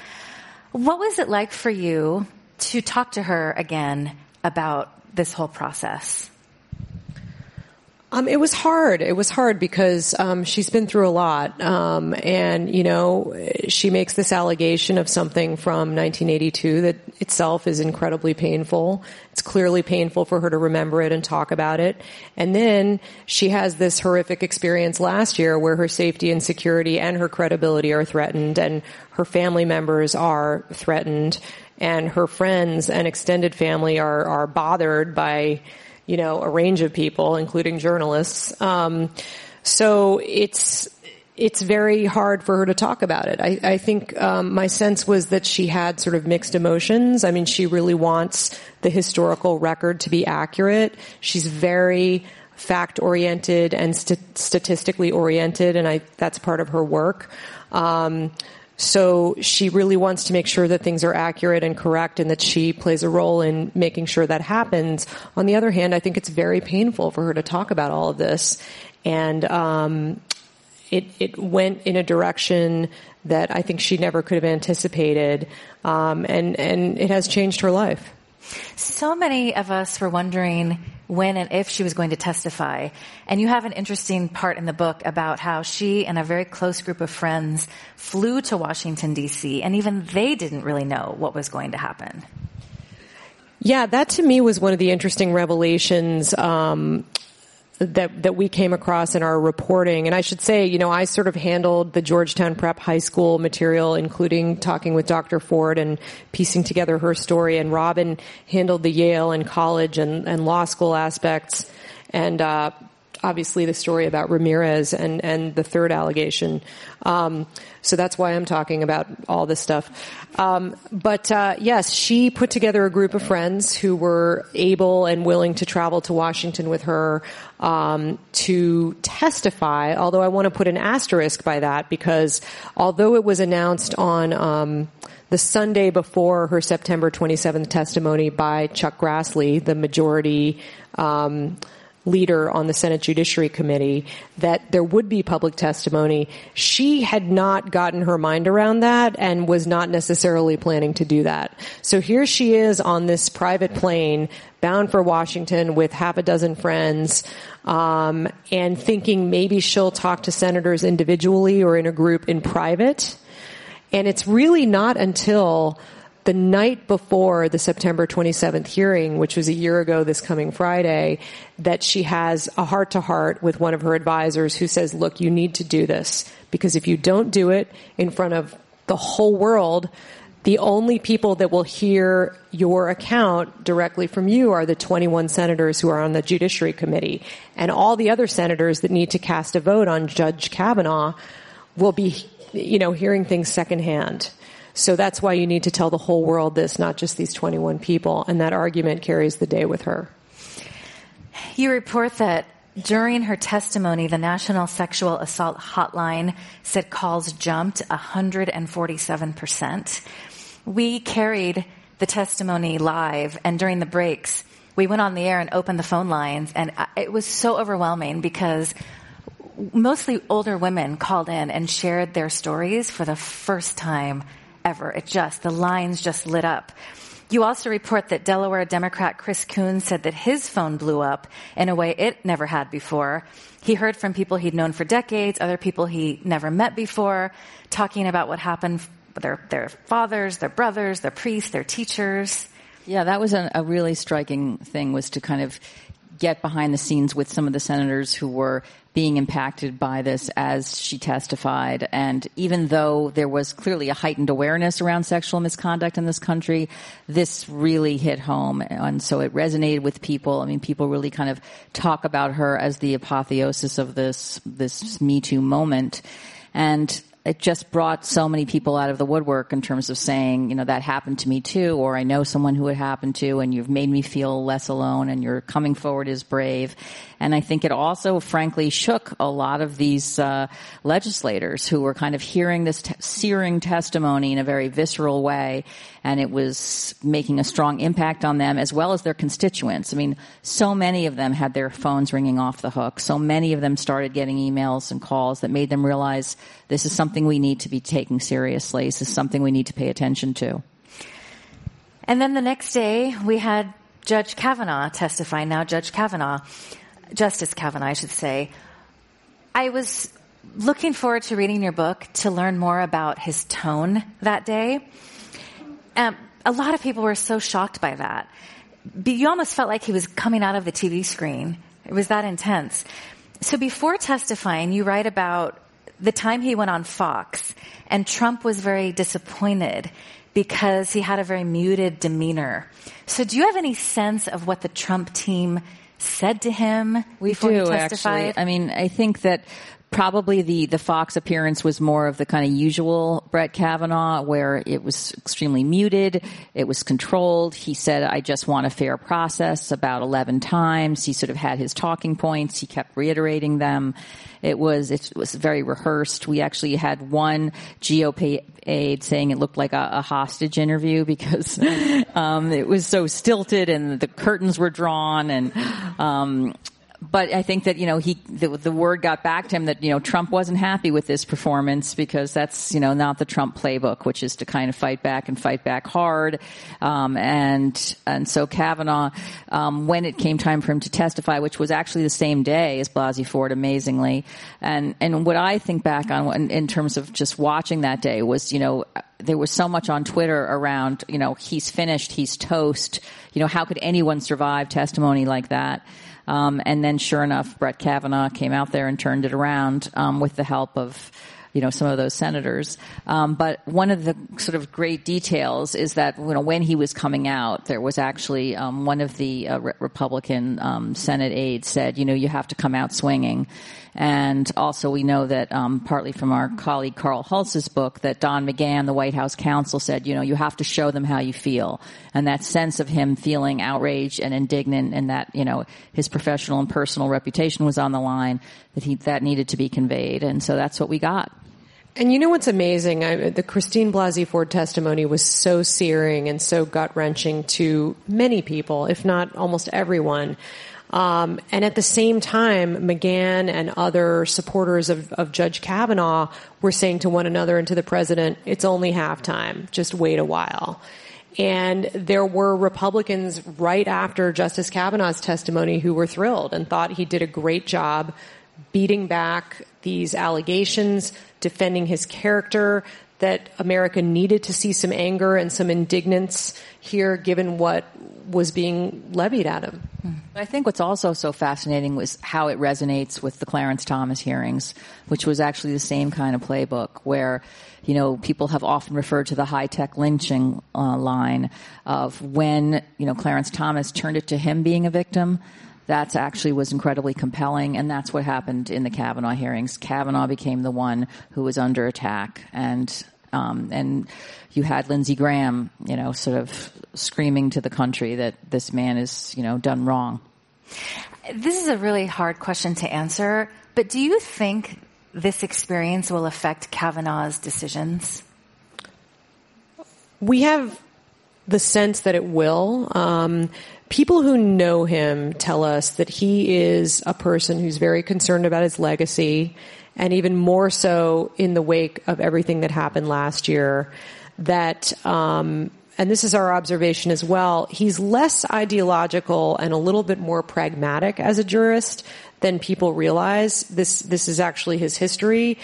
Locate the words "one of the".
94.59-94.89, 403.67-404.15, 408.85-409.49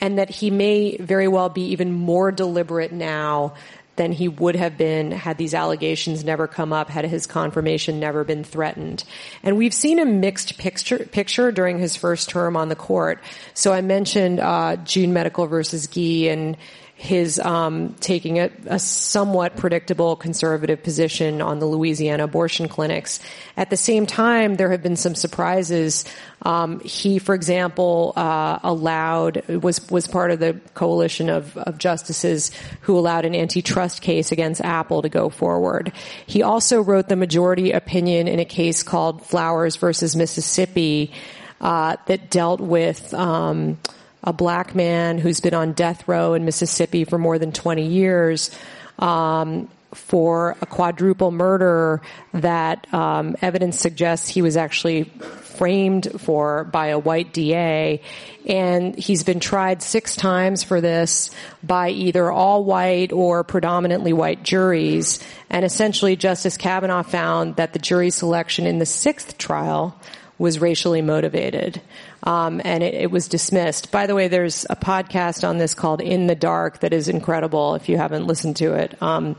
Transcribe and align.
and 0.00 0.18
that 0.18 0.30
he 0.30 0.52
may 0.52 0.96
very 0.98 1.26
well 1.26 1.48
be 1.48 1.66
even 1.72 1.92
more 1.92 2.30
deliberate 2.30 2.92
now 2.92 3.54
than 3.96 4.12
he 4.12 4.28
would 4.28 4.56
have 4.56 4.78
been 4.78 5.10
had 5.10 5.36
these 5.36 5.54
allegations 5.54 6.24
never 6.24 6.46
come 6.46 6.72
up, 6.72 6.88
had 6.88 7.04
his 7.04 7.26
confirmation 7.26 8.00
never 8.00 8.24
been 8.24 8.42
threatened. 8.42 9.04
And 9.42 9.56
we've 9.56 9.74
seen 9.74 9.98
a 9.98 10.06
mixed 10.06 10.58
picture, 10.58 10.98
picture 10.98 11.52
during 11.52 11.78
his 11.78 11.94
first 11.96 12.30
term 12.30 12.56
on 12.56 12.68
the 12.68 12.76
court. 12.76 13.22
So 13.54 13.72
I 13.72 13.82
mentioned 13.82 14.40
uh, 14.40 14.76
June 14.76 15.12
Medical 15.12 15.46
versus 15.46 15.86
Gee 15.86 16.28
and 16.28 16.56
his 17.02 17.40
um, 17.40 17.94
taking 17.94 18.38
a, 18.38 18.48
a, 18.66 18.78
somewhat 18.78 19.56
predictable 19.56 20.14
conservative 20.14 20.84
position 20.84 21.42
on 21.42 21.58
the 21.58 21.66
Louisiana 21.66 22.22
abortion 22.22 22.68
clinics. 22.68 23.18
At 23.56 23.70
the 23.70 23.76
same 23.76 24.06
time, 24.06 24.54
there 24.54 24.70
have 24.70 24.84
been 24.84 24.94
some 24.94 25.16
surprises. 25.16 26.04
Um, 26.42 26.78
he, 26.78 27.18
for 27.18 27.34
example, 27.34 28.12
uh, 28.14 28.60
allowed 28.62 29.44
was 29.48 29.90
was 29.90 30.06
part 30.06 30.30
of 30.30 30.38
the 30.38 30.60
coalition 30.74 31.28
of, 31.28 31.56
of 31.56 31.76
justices 31.76 32.52
who 32.82 32.96
allowed 32.96 33.24
an 33.24 33.34
antitrust 33.34 34.00
case 34.00 34.30
against 34.30 34.60
Apple 34.60 35.02
to 35.02 35.08
go 35.08 35.28
forward. 35.28 35.90
He 36.26 36.44
also 36.44 36.80
wrote 36.80 37.08
the 37.08 37.16
majority 37.16 37.72
opinion 37.72 38.28
in 38.28 38.38
a 38.38 38.44
case 38.44 38.84
called 38.84 39.26
Flowers 39.26 39.74
versus 39.74 40.14
Mississippi 40.14 41.12
uh, 41.60 41.96
that 42.06 42.30
dealt 42.30 42.60
with. 42.60 43.12
Um, 43.12 43.78
a 44.24 44.32
black 44.32 44.74
man 44.74 45.18
who's 45.18 45.40
been 45.40 45.54
on 45.54 45.72
death 45.72 46.06
row 46.06 46.34
in 46.34 46.44
Mississippi 46.44 47.04
for 47.04 47.18
more 47.18 47.38
than 47.38 47.52
20 47.52 47.86
years. 47.86 48.50
Um, 48.98 49.68
for 49.94 50.56
a 50.62 50.66
quadruple 50.66 51.30
murder 51.30 52.00
that 52.32 52.92
um, 52.94 53.36
evidence 53.42 53.78
suggests 53.78 54.28
he 54.28 54.40
was 54.40 54.56
actually 54.56 55.04
framed 55.04 56.08
for 56.18 56.64
by 56.64 56.88
a 56.88 56.98
white 56.98 57.32
DA. 57.32 58.00
And 58.48 58.98
he's 58.98 59.22
been 59.22 59.38
tried 59.38 59.82
six 59.82 60.16
times 60.16 60.62
for 60.62 60.80
this 60.80 61.30
by 61.62 61.90
either 61.90 62.32
all 62.32 62.64
white 62.64 63.12
or 63.12 63.44
predominantly 63.44 64.12
white 64.12 64.42
juries. 64.42 65.22
And 65.50 65.64
essentially, 65.64 66.16
Justice 66.16 66.56
Kavanaugh 66.56 67.02
found 67.02 67.56
that 67.56 67.72
the 67.72 67.78
jury 67.78 68.10
selection 68.10 68.66
in 68.66 68.78
the 68.78 68.86
sixth 68.86 69.38
trial 69.38 69.96
was 70.38 70.58
racially 70.58 71.02
motivated 71.02 71.80
um, 72.22 72.60
and 72.64 72.82
it, 72.82 72.94
it, 72.94 73.10
was 73.10 73.28
dismissed. 73.28 73.90
By 73.90 74.06
the 74.06 74.14
way, 74.14 74.28
there's 74.28 74.64
a 74.70 74.76
podcast 74.76 75.48
on 75.48 75.58
this 75.58 75.74
called 75.74 76.00
"In 76.00 76.26
the 76.26 76.34
Dark" 76.34 76.80
that 76.80 76.92
is 76.92 77.08
incredible. 77.08 77.74
If 77.74 77.88
you 77.88 77.96
haven't 77.96 78.26
listened 78.26 78.56
to 78.56 78.74
it. 78.74 79.00
Um, 79.02 79.36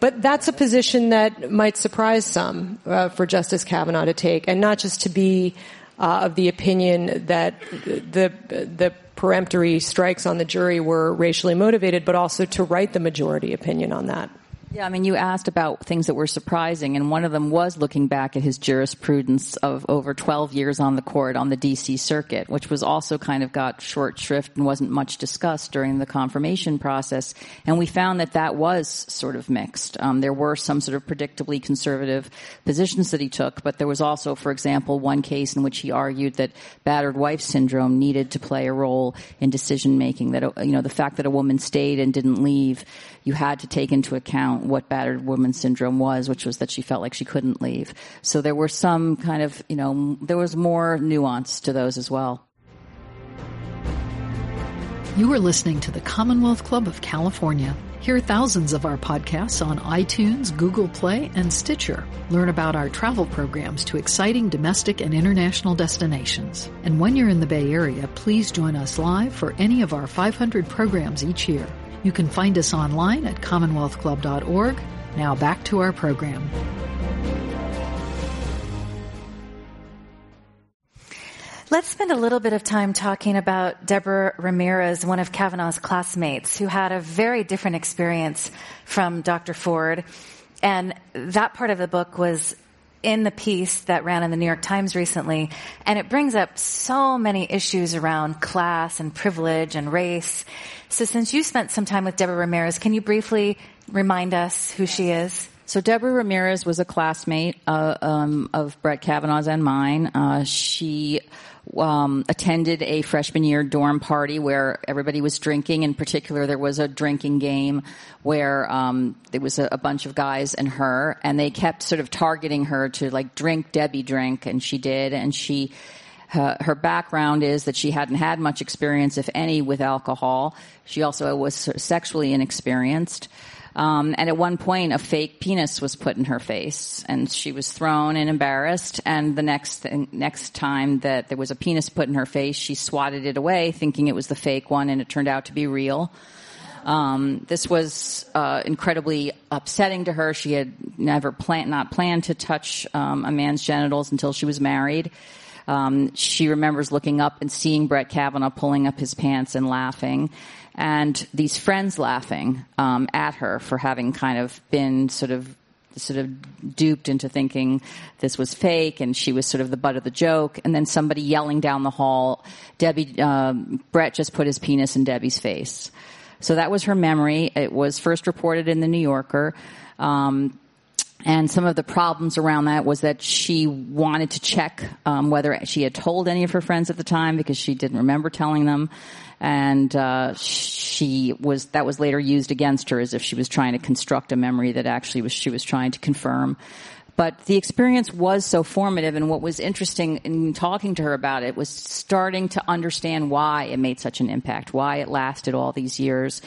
but 0.00 0.22
that's 0.22 0.46
a 0.46 0.52
position 0.52 1.08
that 1.08 1.50
might 1.50 1.76
surprise 1.76 2.24
some 2.24 2.78
uh, 2.86 3.08
for 3.08 3.26
Justice 3.26 3.64
Kavanaugh 3.64 4.04
to 4.04 4.14
take, 4.14 4.46
and 4.48 4.60
not 4.60 4.78
just 4.78 5.02
to 5.02 5.08
be 5.08 5.54
uh, 5.98 6.20
of 6.24 6.34
the 6.34 6.48
opinion 6.48 7.26
that 7.26 7.60
the 7.70 8.32
the 8.48 8.92
peremptory 9.16 9.80
strikes 9.80 10.26
on 10.26 10.38
the 10.38 10.44
jury 10.44 10.78
were 10.78 11.12
racially 11.12 11.54
motivated, 11.54 12.04
but 12.04 12.14
also 12.14 12.44
to 12.44 12.62
write 12.62 12.92
the 12.92 13.00
majority 13.00 13.52
opinion 13.52 13.92
on 13.92 14.06
that. 14.06 14.30
Yeah, 14.70 14.84
I 14.84 14.90
mean, 14.90 15.04
you 15.04 15.16
asked 15.16 15.48
about 15.48 15.86
things 15.86 16.08
that 16.08 16.14
were 16.14 16.26
surprising, 16.26 16.96
and 16.96 17.10
one 17.10 17.24
of 17.24 17.32
them 17.32 17.48
was 17.48 17.78
looking 17.78 18.06
back 18.06 18.36
at 18.36 18.42
his 18.42 18.58
jurisprudence 18.58 19.56
of 19.56 19.86
over 19.88 20.12
12 20.12 20.52
years 20.52 20.78
on 20.78 20.94
the 20.94 21.00
court 21.00 21.36
on 21.36 21.48
the 21.48 21.56
DC 21.56 21.98
circuit, 21.98 22.50
which 22.50 22.68
was 22.68 22.82
also 22.82 23.16
kind 23.16 23.42
of 23.42 23.50
got 23.50 23.80
short 23.80 24.18
shrift 24.18 24.56
and 24.56 24.66
wasn't 24.66 24.90
much 24.90 25.16
discussed 25.16 25.72
during 25.72 25.98
the 25.98 26.04
confirmation 26.04 26.78
process. 26.78 27.32
And 27.66 27.78
we 27.78 27.86
found 27.86 28.20
that 28.20 28.32
that 28.32 28.56
was 28.56 28.88
sort 28.88 29.36
of 29.36 29.48
mixed. 29.48 29.96
Um, 30.00 30.20
there 30.20 30.34
were 30.34 30.54
some 30.54 30.82
sort 30.82 30.96
of 30.96 31.06
predictably 31.06 31.62
conservative 31.62 32.28
positions 32.66 33.12
that 33.12 33.22
he 33.22 33.30
took, 33.30 33.62
but 33.62 33.78
there 33.78 33.88
was 33.88 34.02
also, 34.02 34.34
for 34.34 34.52
example, 34.52 35.00
one 35.00 35.22
case 35.22 35.56
in 35.56 35.62
which 35.62 35.78
he 35.78 35.92
argued 35.92 36.34
that 36.34 36.50
battered 36.84 37.16
wife 37.16 37.40
syndrome 37.40 37.98
needed 37.98 38.32
to 38.32 38.38
play 38.38 38.66
a 38.66 38.72
role 38.72 39.14
in 39.40 39.48
decision 39.48 39.96
making. 39.96 40.32
That 40.32 40.42
you 40.58 40.72
know, 40.72 40.82
the 40.82 40.90
fact 40.90 41.16
that 41.16 41.26
a 41.26 41.30
woman 41.30 41.58
stayed 41.58 41.98
and 41.98 42.12
didn't 42.12 42.42
leave 42.42 42.84
you 43.28 43.34
had 43.34 43.60
to 43.60 43.66
take 43.66 43.92
into 43.92 44.16
account 44.16 44.57
what 44.58 44.88
battered 44.88 45.24
woman 45.24 45.52
syndrome 45.52 45.98
was, 45.98 46.28
which 46.28 46.44
was 46.44 46.58
that 46.58 46.70
she 46.70 46.82
felt 46.82 47.02
like 47.02 47.14
she 47.14 47.24
couldn't 47.24 47.62
leave. 47.62 47.94
So 48.22 48.40
there 48.40 48.54
were 48.54 48.68
some 48.68 49.16
kind 49.16 49.42
of, 49.42 49.62
you 49.68 49.76
know, 49.76 50.18
there 50.22 50.36
was 50.36 50.56
more 50.56 50.98
nuance 50.98 51.60
to 51.60 51.72
those 51.72 51.96
as 51.98 52.10
well. 52.10 52.48
You 55.16 55.32
are 55.32 55.38
listening 55.40 55.80
to 55.80 55.90
the 55.90 56.00
Commonwealth 56.00 56.62
Club 56.62 56.86
of 56.86 57.00
California. 57.00 57.74
Hear 58.00 58.20
thousands 58.20 58.72
of 58.72 58.86
our 58.86 58.96
podcasts 58.96 59.66
on 59.66 59.80
iTunes, 59.80 60.56
Google 60.56 60.86
Play, 60.88 61.30
and 61.34 61.52
Stitcher. 61.52 62.06
Learn 62.30 62.48
about 62.48 62.76
our 62.76 62.88
travel 62.88 63.26
programs 63.26 63.84
to 63.86 63.96
exciting 63.96 64.48
domestic 64.48 65.00
and 65.00 65.12
international 65.12 65.74
destinations. 65.74 66.70
And 66.84 67.00
when 67.00 67.16
you're 67.16 67.28
in 67.28 67.40
the 67.40 67.46
Bay 67.46 67.72
Area, 67.72 68.08
please 68.14 68.52
join 68.52 68.76
us 68.76 68.98
live 68.98 69.34
for 69.34 69.52
any 69.58 69.82
of 69.82 69.92
our 69.92 70.06
500 70.06 70.68
programs 70.68 71.24
each 71.24 71.48
year. 71.48 71.66
You 72.02 72.12
can 72.12 72.28
find 72.28 72.56
us 72.58 72.72
online 72.72 73.26
at 73.26 73.40
commonwealthclub.org. 73.40 74.80
Now 75.16 75.34
back 75.34 75.64
to 75.64 75.80
our 75.80 75.92
program. 75.92 76.48
Let's 81.70 81.88
spend 81.88 82.10
a 82.10 82.16
little 82.16 82.40
bit 82.40 82.54
of 82.54 82.64
time 82.64 82.94
talking 82.94 83.36
about 83.36 83.84
Deborah 83.84 84.32
Ramirez, 84.38 85.04
one 85.04 85.18
of 85.18 85.32
Kavanaugh's 85.32 85.78
classmates, 85.78 86.56
who 86.56 86.66
had 86.66 86.92
a 86.92 87.00
very 87.00 87.44
different 87.44 87.76
experience 87.76 88.50
from 88.86 89.20
Dr. 89.20 89.52
Ford. 89.52 90.04
And 90.62 90.94
that 91.12 91.52
part 91.52 91.68
of 91.68 91.76
the 91.76 91.86
book 91.86 92.16
was 92.16 92.56
in 93.02 93.22
the 93.22 93.30
piece 93.30 93.80
that 93.82 94.04
ran 94.04 94.22
in 94.22 94.30
the 94.30 94.36
New 94.36 94.46
York 94.46 94.62
Times 94.62 94.96
recently, 94.96 95.50
and 95.86 95.98
it 95.98 96.08
brings 96.08 96.34
up 96.34 96.58
so 96.58 97.18
many 97.18 97.46
issues 97.50 97.94
around 97.94 98.40
class 98.40 99.00
and 99.00 99.14
privilege 99.14 99.76
and 99.76 99.92
race. 99.92 100.44
So 100.88 101.04
since 101.04 101.32
you 101.32 101.42
spent 101.42 101.70
some 101.70 101.84
time 101.84 102.04
with 102.04 102.16
Deborah 102.16 102.36
Ramirez, 102.36 102.78
can 102.78 102.94
you 102.94 103.00
briefly 103.00 103.58
remind 103.90 104.34
us 104.34 104.70
who 104.72 104.86
she 104.86 105.10
is? 105.10 105.48
So 105.68 105.82
Deborah 105.82 106.12
Ramirez 106.12 106.64
was 106.64 106.78
a 106.78 106.84
classmate 106.86 107.56
uh, 107.66 107.98
um, 108.00 108.48
of 108.54 108.80
Brett 108.80 109.02
Kavanaugh's 109.02 109.48
and 109.48 109.62
mine. 109.62 110.06
Uh, 110.06 110.44
she 110.44 111.20
um, 111.76 112.24
attended 112.26 112.82
a 112.82 113.02
freshman 113.02 113.44
year 113.44 113.62
dorm 113.62 114.00
party 114.00 114.38
where 114.38 114.78
everybody 114.88 115.20
was 115.20 115.38
drinking. 115.38 115.82
In 115.82 115.92
particular, 115.92 116.46
there 116.46 116.56
was 116.56 116.78
a 116.78 116.88
drinking 116.88 117.40
game 117.40 117.82
where 118.22 118.70
um, 118.72 119.14
there 119.30 119.42
was 119.42 119.58
a, 119.58 119.68
a, 119.70 119.76
bunch 119.76 120.06
of 120.06 120.14
guys 120.14 120.54
and 120.54 120.70
her, 120.70 121.20
and 121.22 121.38
they 121.38 121.50
kept 121.50 121.82
sort 121.82 122.00
of 122.00 122.08
targeting 122.08 122.64
her 122.64 122.88
to 122.88 123.10
like 123.10 123.34
drink 123.34 123.70
Debbie 123.70 124.02
drink, 124.02 124.46
and 124.46 124.62
she 124.62 124.78
did, 124.78 125.12
and 125.12 125.34
she. 125.34 125.72
Her, 126.30 126.58
her 126.60 126.74
background 126.74 127.42
is 127.42 127.64
that 127.64 127.74
she 127.74 127.90
hadn't 127.90 128.16
had 128.16 128.38
much 128.38 128.60
experience, 128.60 129.16
if 129.16 129.30
any, 129.34 129.62
with 129.62 129.80
alcohol. 129.80 130.54
She 130.84 131.02
also 131.02 131.34
was 131.34 131.54
sexually 131.54 132.34
inexperienced. 132.34 133.28
Um, 133.78 134.16
and 134.18 134.28
at 134.28 134.36
one 134.36 134.58
point, 134.58 134.92
a 134.92 134.98
fake 134.98 135.38
penis 135.38 135.80
was 135.80 135.94
put 135.94 136.16
in 136.16 136.24
her 136.24 136.40
face, 136.40 137.04
and 137.08 137.30
she 137.30 137.52
was 137.52 137.70
thrown 137.70 138.16
and 138.16 138.28
embarrassed. 138.28 139.00
And 139.06 139.36
the 139.36 139.42
next 139.44 139.86
next 140.10 140.52
time 140.56 140.98
that 141.00 141.28
there 141.28 141.38
was 141.38 141.52
a 141.52 141.54
penis 141.54 141.88
put 141.88 142.08
in 142.08 142.14
her 142.14 142.26
face, 142.26 142.56
she 142.56 142.74
swatted 142.74 143.24
it 143.24 143.36
away, 143.36 143.70
thinking 143.70 144.08
it 144.08 144.16
was 144.16 144.26
the 144.26 144.34
fake 144.34 144.68
one, 144.68 144.90
and 144.90 145.00
it 145.00 145.08
turned 145.08 145.28
out 145.28 145.44
to 145.44 145.52
be 145.52 145.68
real. 145.68 146.12
Um, 146.84 147.44
this 147.46 147.70
was 147.70 148.26
uh, 148.34 148.64
incredibly 148.66 149.30
upsetting 149.48 150.06
to 150.06 150.12
her. 150.12 150.34
She 150.34 150.54
had 150.54 150.98
never 150.98 151.30
planned, 151.30 151.70
not 151.70 151.92
planned 151.92 152.24
to 152.24 152.34
touch 152.34 152.84
um, 152.94 153.24
a 153.24 153.30
man's 153.30 153.62
genitals 153.62 154.10
until 154.10 154.32
she 154.32 154.44
was 154.44 154.60
married. 154.60 155.12
Um, 155.68 156.14
she 156.14 156.48
remembers 156.48 156.90
looking 156.90 157.20
up 157.20 157.42
and 157.42 157.52
seeing 157.52 157.86
Brett 157.86 158.08
Kavanaugh 158.08 158.50
pulling 158.50 158.88
up 158.88 158.98
his 158.98 159.14
pants 159.14 159.54
and 159.54 159.68
laughing 159.68 160.30
and 160.78 161.26
these 161.34 161.58
friends 161.58 161.98
laughing 161.98 162.64
um, 162.78 163.08
at 163.12 163.34
her 163.34 163.58
for 163.58 163.76
having 163.78 164.12
kind 164.12 164.38
of 164.38 164.60
been 164.70 165.08
sort 165.08 165.32
of 165.32 165.56
sort 165.96 166.20
of 166.20 166.76
duped 166.76 167.08
into 167.08 167.28
thinking 167.28 167.82
this 168.20 168.38
was 168.38 168.54
fake 168.54 169.00
and 169.00 169.16
she 169.16 169.32
was 169.32 169.44
sort 169.44 169.60
of 169.60 169.72
the 169.72 169.76
butt 169.76 169.96
of 169.96 170.04
the 170.04 170.10
joke. 170.12 170.60
And 170.64 170.72
then 170.72 170.86
somebody 170.86 171.20
yelling 171.20 171.58
down 171.58 171.82
the 171.82 171.90
hall 171.90 172.44
debbie 172.78 173.20
um, 173.20 173.82
brett 173.90 174.14
just 174.14 174.32
put 174.32 174.46
his 174.46 174.60
penis 174.60 174.94
in 174.94 175.02
debbie's 175.02 175.40
face. 175.40 175.90
So 176.38 176.54
that 176.54 176.70
was 176.70 176.84
her 176.84 176.94
memory. 176.94 177.50
It 177.56 177.72
was 177.72 177.98
first 177.98 178.28
reported 178.28 178.68
in 178.68 178.78
the 178.78 178.86
new 178.86 178.98
yorker. 178.98 179.54
Um, 179.98 180.60
and 181.24 181.50
some 181.50 181.64
of 181.64 181.74
the 181.74 181.82
problems 181.82 182.38
around 182.38 182.66
that 182.66 182.84
was 182.84 183.00
that 183.00 183.22
she 183.22 183.66
wanted 183.66 184.30
to 184.32 184.40
check 184.40 184.84
um, 185.04 185.30
whether 185.30 185.58
she 185.64 185.82
had 185.82 185.94
told 185.94 186.28
any 186.28 186.44
of 186.44 186.52
her 186.52 186.60
friends 186.60 186.90
at 186.90 186.96
the 186.96 187.04
time 187.04 187.36
because 187.36 187.56
she 187.56 187.74
didn't 187.74 187.98
remember 187.98 188.30
telling 188.30 188.64
them 188.64 188.88
and 189.40 189.94
uh, 189.94 190.34
she 190.34 191.32
was 191.40 191.66
that 191.66 191.86
was 191.86 192.00
later 192.00 192.18
used 192.18 192.50
against 192.50 192.90
her 192.90 192.98
as 192.98 193.14
if 193.14 193.22
she 193.22 193.34
was 193.34 193.48
trying 193.48 193.72
to 193.72 193.78
construct 193.78 194.32
a 194.32 194.36
memory 194.36 194.72
that 194.72 194.86
actually 194.86 195.22
was 195.22 195.32
she 195.32 195.50
was 195.50 195.62
trying 195.62 195.92
to 195.92 195.98
confirm. 195.98 196.56
But 197.16 197.46
the 197.46 197.56
experience 197.56 198.12
was 198.12 198.44
so 198.44 198.62
formative, 198.62 199.16
and 199.16 199.28
what 199.28 199.40
was 199.40 199.58
interesting 199.58 200.18
in 200.18 200.52
talking 200.52 200.94
to 200.96 201.02
her 201.02 201.14
about 201.14 201.42
it 201.42 201.56
was 201.56 201.68
starting 201.68 202.48
to 202.50 202.62
understand 202.68 203.28
why 203.28 203.64
it 203.64 203.78
made 203.78 203.98
such 203.98 204.20
an 204.20 204.30
impact, 204.30 204.72
why 204.72 204.98
it 204.98 205.08
lasted 205.08 205.54
all 205.54 205.72
these 205.72 205.98
years. 205.98 206.42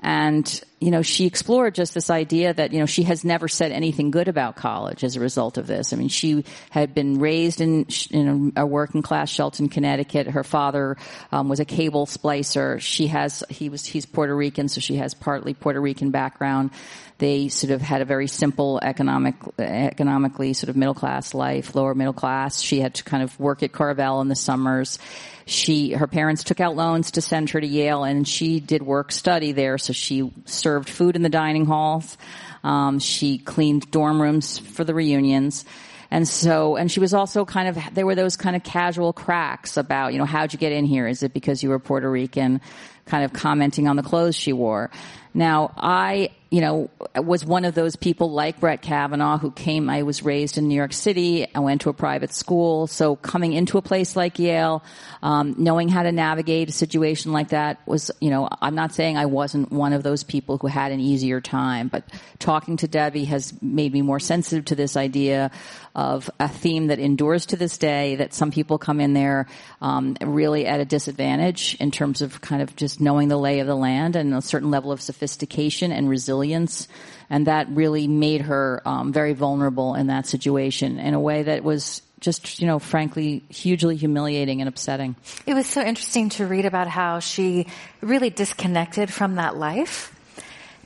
And 0.00 0.62
you 0.84 0.90
know, 0.90 1.00
she 1.00 1.24
explored 1.24 1.74
just 1.74 1.94
this 1.94 2.10
idea 2.10 2.52
that, 2.52 2.74
you 2.74 2.78
know, 2.78 2.84
she 2.84 3.04
has 3.04 3.24
never 3.24 3.48
said 3.48 3.72
anything 3.72 4.10
good 4.10 4.28
about 4.28 4.54
college 4.54 5.02
as 5.02 5.16
a 5.16 5.20
result 5.20 5.56
of 5.56 5.66
this. 5.66 5.94
I 5.94 5.96
mean, 5.96 6.10
she 6.10 6.44
had 6.68 6.94
been 6.94 7.18
raised 7.18 7.62
in, 7.62 7.86
in 8.10 8.52
a, 8.54 8.66
working 8.66 9.00
class 9.00 9.30
Shelton, 9.30 9.70
Connecticut. 9.70 10.26
Her 10.26 10.44
father 10.44 10.98
um, 11.32 11.48
was 11.48 11.58
a 11.58 11.64
cable 11.64 12.04
splicer. 12.04 12.78
She 12.82 13.06
has, 13.06 13.42
he 13.48 13.70
was, 13.70 13.86
he's 13.86 14.04
Puerto 14.04 14.36
Rican, 14.36 14.68
so 14.68 14.82
she 14.82 14.96
has 14.96 15.14
partly 15.14 15.54
Puerto 15.54 15.80
Rican 15.80 16.10
background. 16.10 16.70
They 17.16 17.48
sort 17.48 17.70
of 17.70 17.80
had 17.80 18.02
a 18.02 18.04
very 18.04 18.26
simple 18.26 18.78
economic, 18.82 19.36
economically 19.58 20.52
sort 20.52 20.68
of 20.68 20.76
middle 20.76 20.92
class 20.92 21.32
life, 21.32 21.74
lower 21.74 21.94
middle 21.94 22.12
class. 22.12 22.60
She 22.60 22.80
had 22.80 22.96
to 22.96 23.04
kind 23.04 23.22
of 23.22 23.40
work 23.40 23.62
at 23.62 23.72
Carvel 23.72 24.20
in 24.20 24.28
the 24.28 24.36
summers 24.36 24.98
she 25.46 25.92
her 25.92 26.06
parents 26.06 26.42
took 26.42 26.60
out 26.60 26.74
loans 26.74 27.12
to 27.12 27.20
send 27.20 27.50
her 27.50 27.60
to 27.60 27.66
Yale, 27.66 28.04
and 28.04 28.26
she 28.26 28.60
did 28.60 28.82
work 28.82 29.12
study 29.12 29.52
there. 29.52 29.78
So 29.78 29.92
she 29.92 30.32
served 30.46 30.73
food 30.82 31.16
in 31.16 31.22
the 31.22 31.28
dining 31.28 31.66
halls. 31.66 32.16
Um, 32.62 32.98
she 32.98 33.38
cleaned 33.38 33.90
dorm 33.90 34.20
rooms 34.20 34.58
for 34.58 34.84
the 34.84 34.94
reunions. 34.94 35.64
And 36.10 36.28
so, 36.28 36.76
and 36.76 36.90
she 36.90 37.00
was 37.00 37.12
also 37.12 37.44
kind 37.44 37.68
of, 37.68 37.78
there 37.94 38.06
were 38.06 38.14
those 38.14 38.36
kind 38.36 38.54
of 38.54 38.62
casual 38.62 39.12
cracks 39.12 39.76
about, 39.76 40.12
you 40.12 40.18
know, 40.18 40.24
how'd 40.24 40.52
you 40.52 40.58
get 40.58 40.72
in 40.72 40.84
here? 40.84 41.08
Is 41.08 41.22
it 41.22 41.32
because 41.32 41.62
you 41.62 41.70
were 41.70 41.78
Puerto 41.78 42.10
Rican? 42.10 42.60
Kind 43.06 43.24
of 43.24 43.32
commenting 43.32 43.88
on 43.88 43.96
the 43.96 44.02
clothes 44.02 44.36
she 44.36 44.52
wore. 44.52 44.90
Now, 45.34 45.74
I, 45.76 46.30
you 46.50 46.60
know, 46.60 46.88
was 47.16 47.44
one 47.44 47.64
of 47.64 47.74
those 47.74 47.96
people 47.96 48.30
like 48.30 48.60
Brett 48.60 48.80
Kavanaugh 48.80 49.38
who 49.38 49.50
came, 49.50 49.90
I 49.90 50.02
was 50.02 50.22
raised 50.22 50.56
in 50.56 50.68
New 50.68 50.76
York 50.76 50.92
City. 50.92 51.46
I 51.52 51.58
went 51.58 51.80
to 51.80 51.88
a 51.88 51.92
private 51.92 52.32
school. 52.32 52.86
So 52.86 53.16
coming 53.16 53.54
into 53.54 53.76
a 53.76 53.82
place 53.82 54.14
like 54.14 54.38
Yale, 54.38 54.84
um, 55.20 55.56
knowing 55.58 55.88
how 55.88 56.04
to 56.04 56.12
navigate 56.12 56.68
a 56.68 56.72
situation 56.72 57.32
like 57.32 57.48
that 57.48 57.80
was, 57.86 58.12
you 58.20 58.30
know, 58.30 58.48
I'm 58.62 58.76
not 58.76 58.92
saying 58.92 59.16
I 59.16 59.26
wasn't 59.26 59.72
one 59.72 59.92
of 59.92 60.04
those 60.04 60.22
people 60.22 60.58
who 60.58 60.68
had 60.68 60.92
an 60.92 61.00
easier 61.00 61.40
time, 61.40 61.88
but 61.88 62.04
talking 62.38 62.76
to 62.76 62.88
Debbie 62.88 63.24
has 63.24 63.60
made 63.60 63.92
me 63.92 64.02
more 64.02 64.20
sensitive 64.20 64.66
to 64.66 64.76
this 64.76 64.96
idea 64.96 65.50
of 65.96 66.30
a 66.38 66.48
theme 66.48 66.88
that 66.88 66.98
endures 67.00 67.46
to 67.46 67.56
this 67.56 67.78
day, 67.78 68.16
that 68.16 68.32
some 68.32 68.50
people 68.50 68.78
come 68.78 69.00
in 69.00 69.12
there 69.12 69.46
um, 69.80 70.16
really 70.20 70.66
at 70.66 70.78
a 70.78 70.84
disadvantage 70.84 71.76
in 71.80 71.90
terms 71.90 72.22
of 72.22 72.40
kind 72.40 72.62
of 72.62 72.76
just 72.76 73.00
knowing 73.00 73.28
the 73.28 73.36
lay 73.36 73.60
of 73.60 73.66
the 73.66 73.76
land 73.76 74.14
and 74.14 74.34
a 74.34 74.42
certain 74.42 74.70
level 74.70 74.92
of 74.92 75.00
sophistication 75.00 75.90
and 75.90 76.08
resilience. 76.08 76.43
And 77.30 77.46
that 77.46 77.68
really 77.70 78.06
made 78.06 78.42
her 78.42 78.82
um, 78.84 79.12
very 79.12 79.32
vulnerable 79.32 79.94
in 79.94 80.08
that 80.08 80.26
situation 80.26 80.98
in 80.98 81.14
a 81.14 81.20
way 81.20 81.44
that 81.44 81.64
was 81.64 82.02
just, 82.20 82.60
you 82.60 82.66
know, 82.66 82.78
frankly, 82.78 83.42
hugely 83.48 83.96
humiliating 83.96 84.60
and 84.60 84.68
upsetting. 84.68 85.14
It 85.46 85.54
was 85.54 85.66
so 85.66 85.82
interesting 85.82 86.30
to 86.30 86.46
read 86.46 86.64
about 86.64 86.88
how 86.88 87.20
she 87.20 87.66
really 88.00 88.30
disconnected 88.30 89.12
from 89.12 89.36
that 89.36 89.56
life 89.56 90.10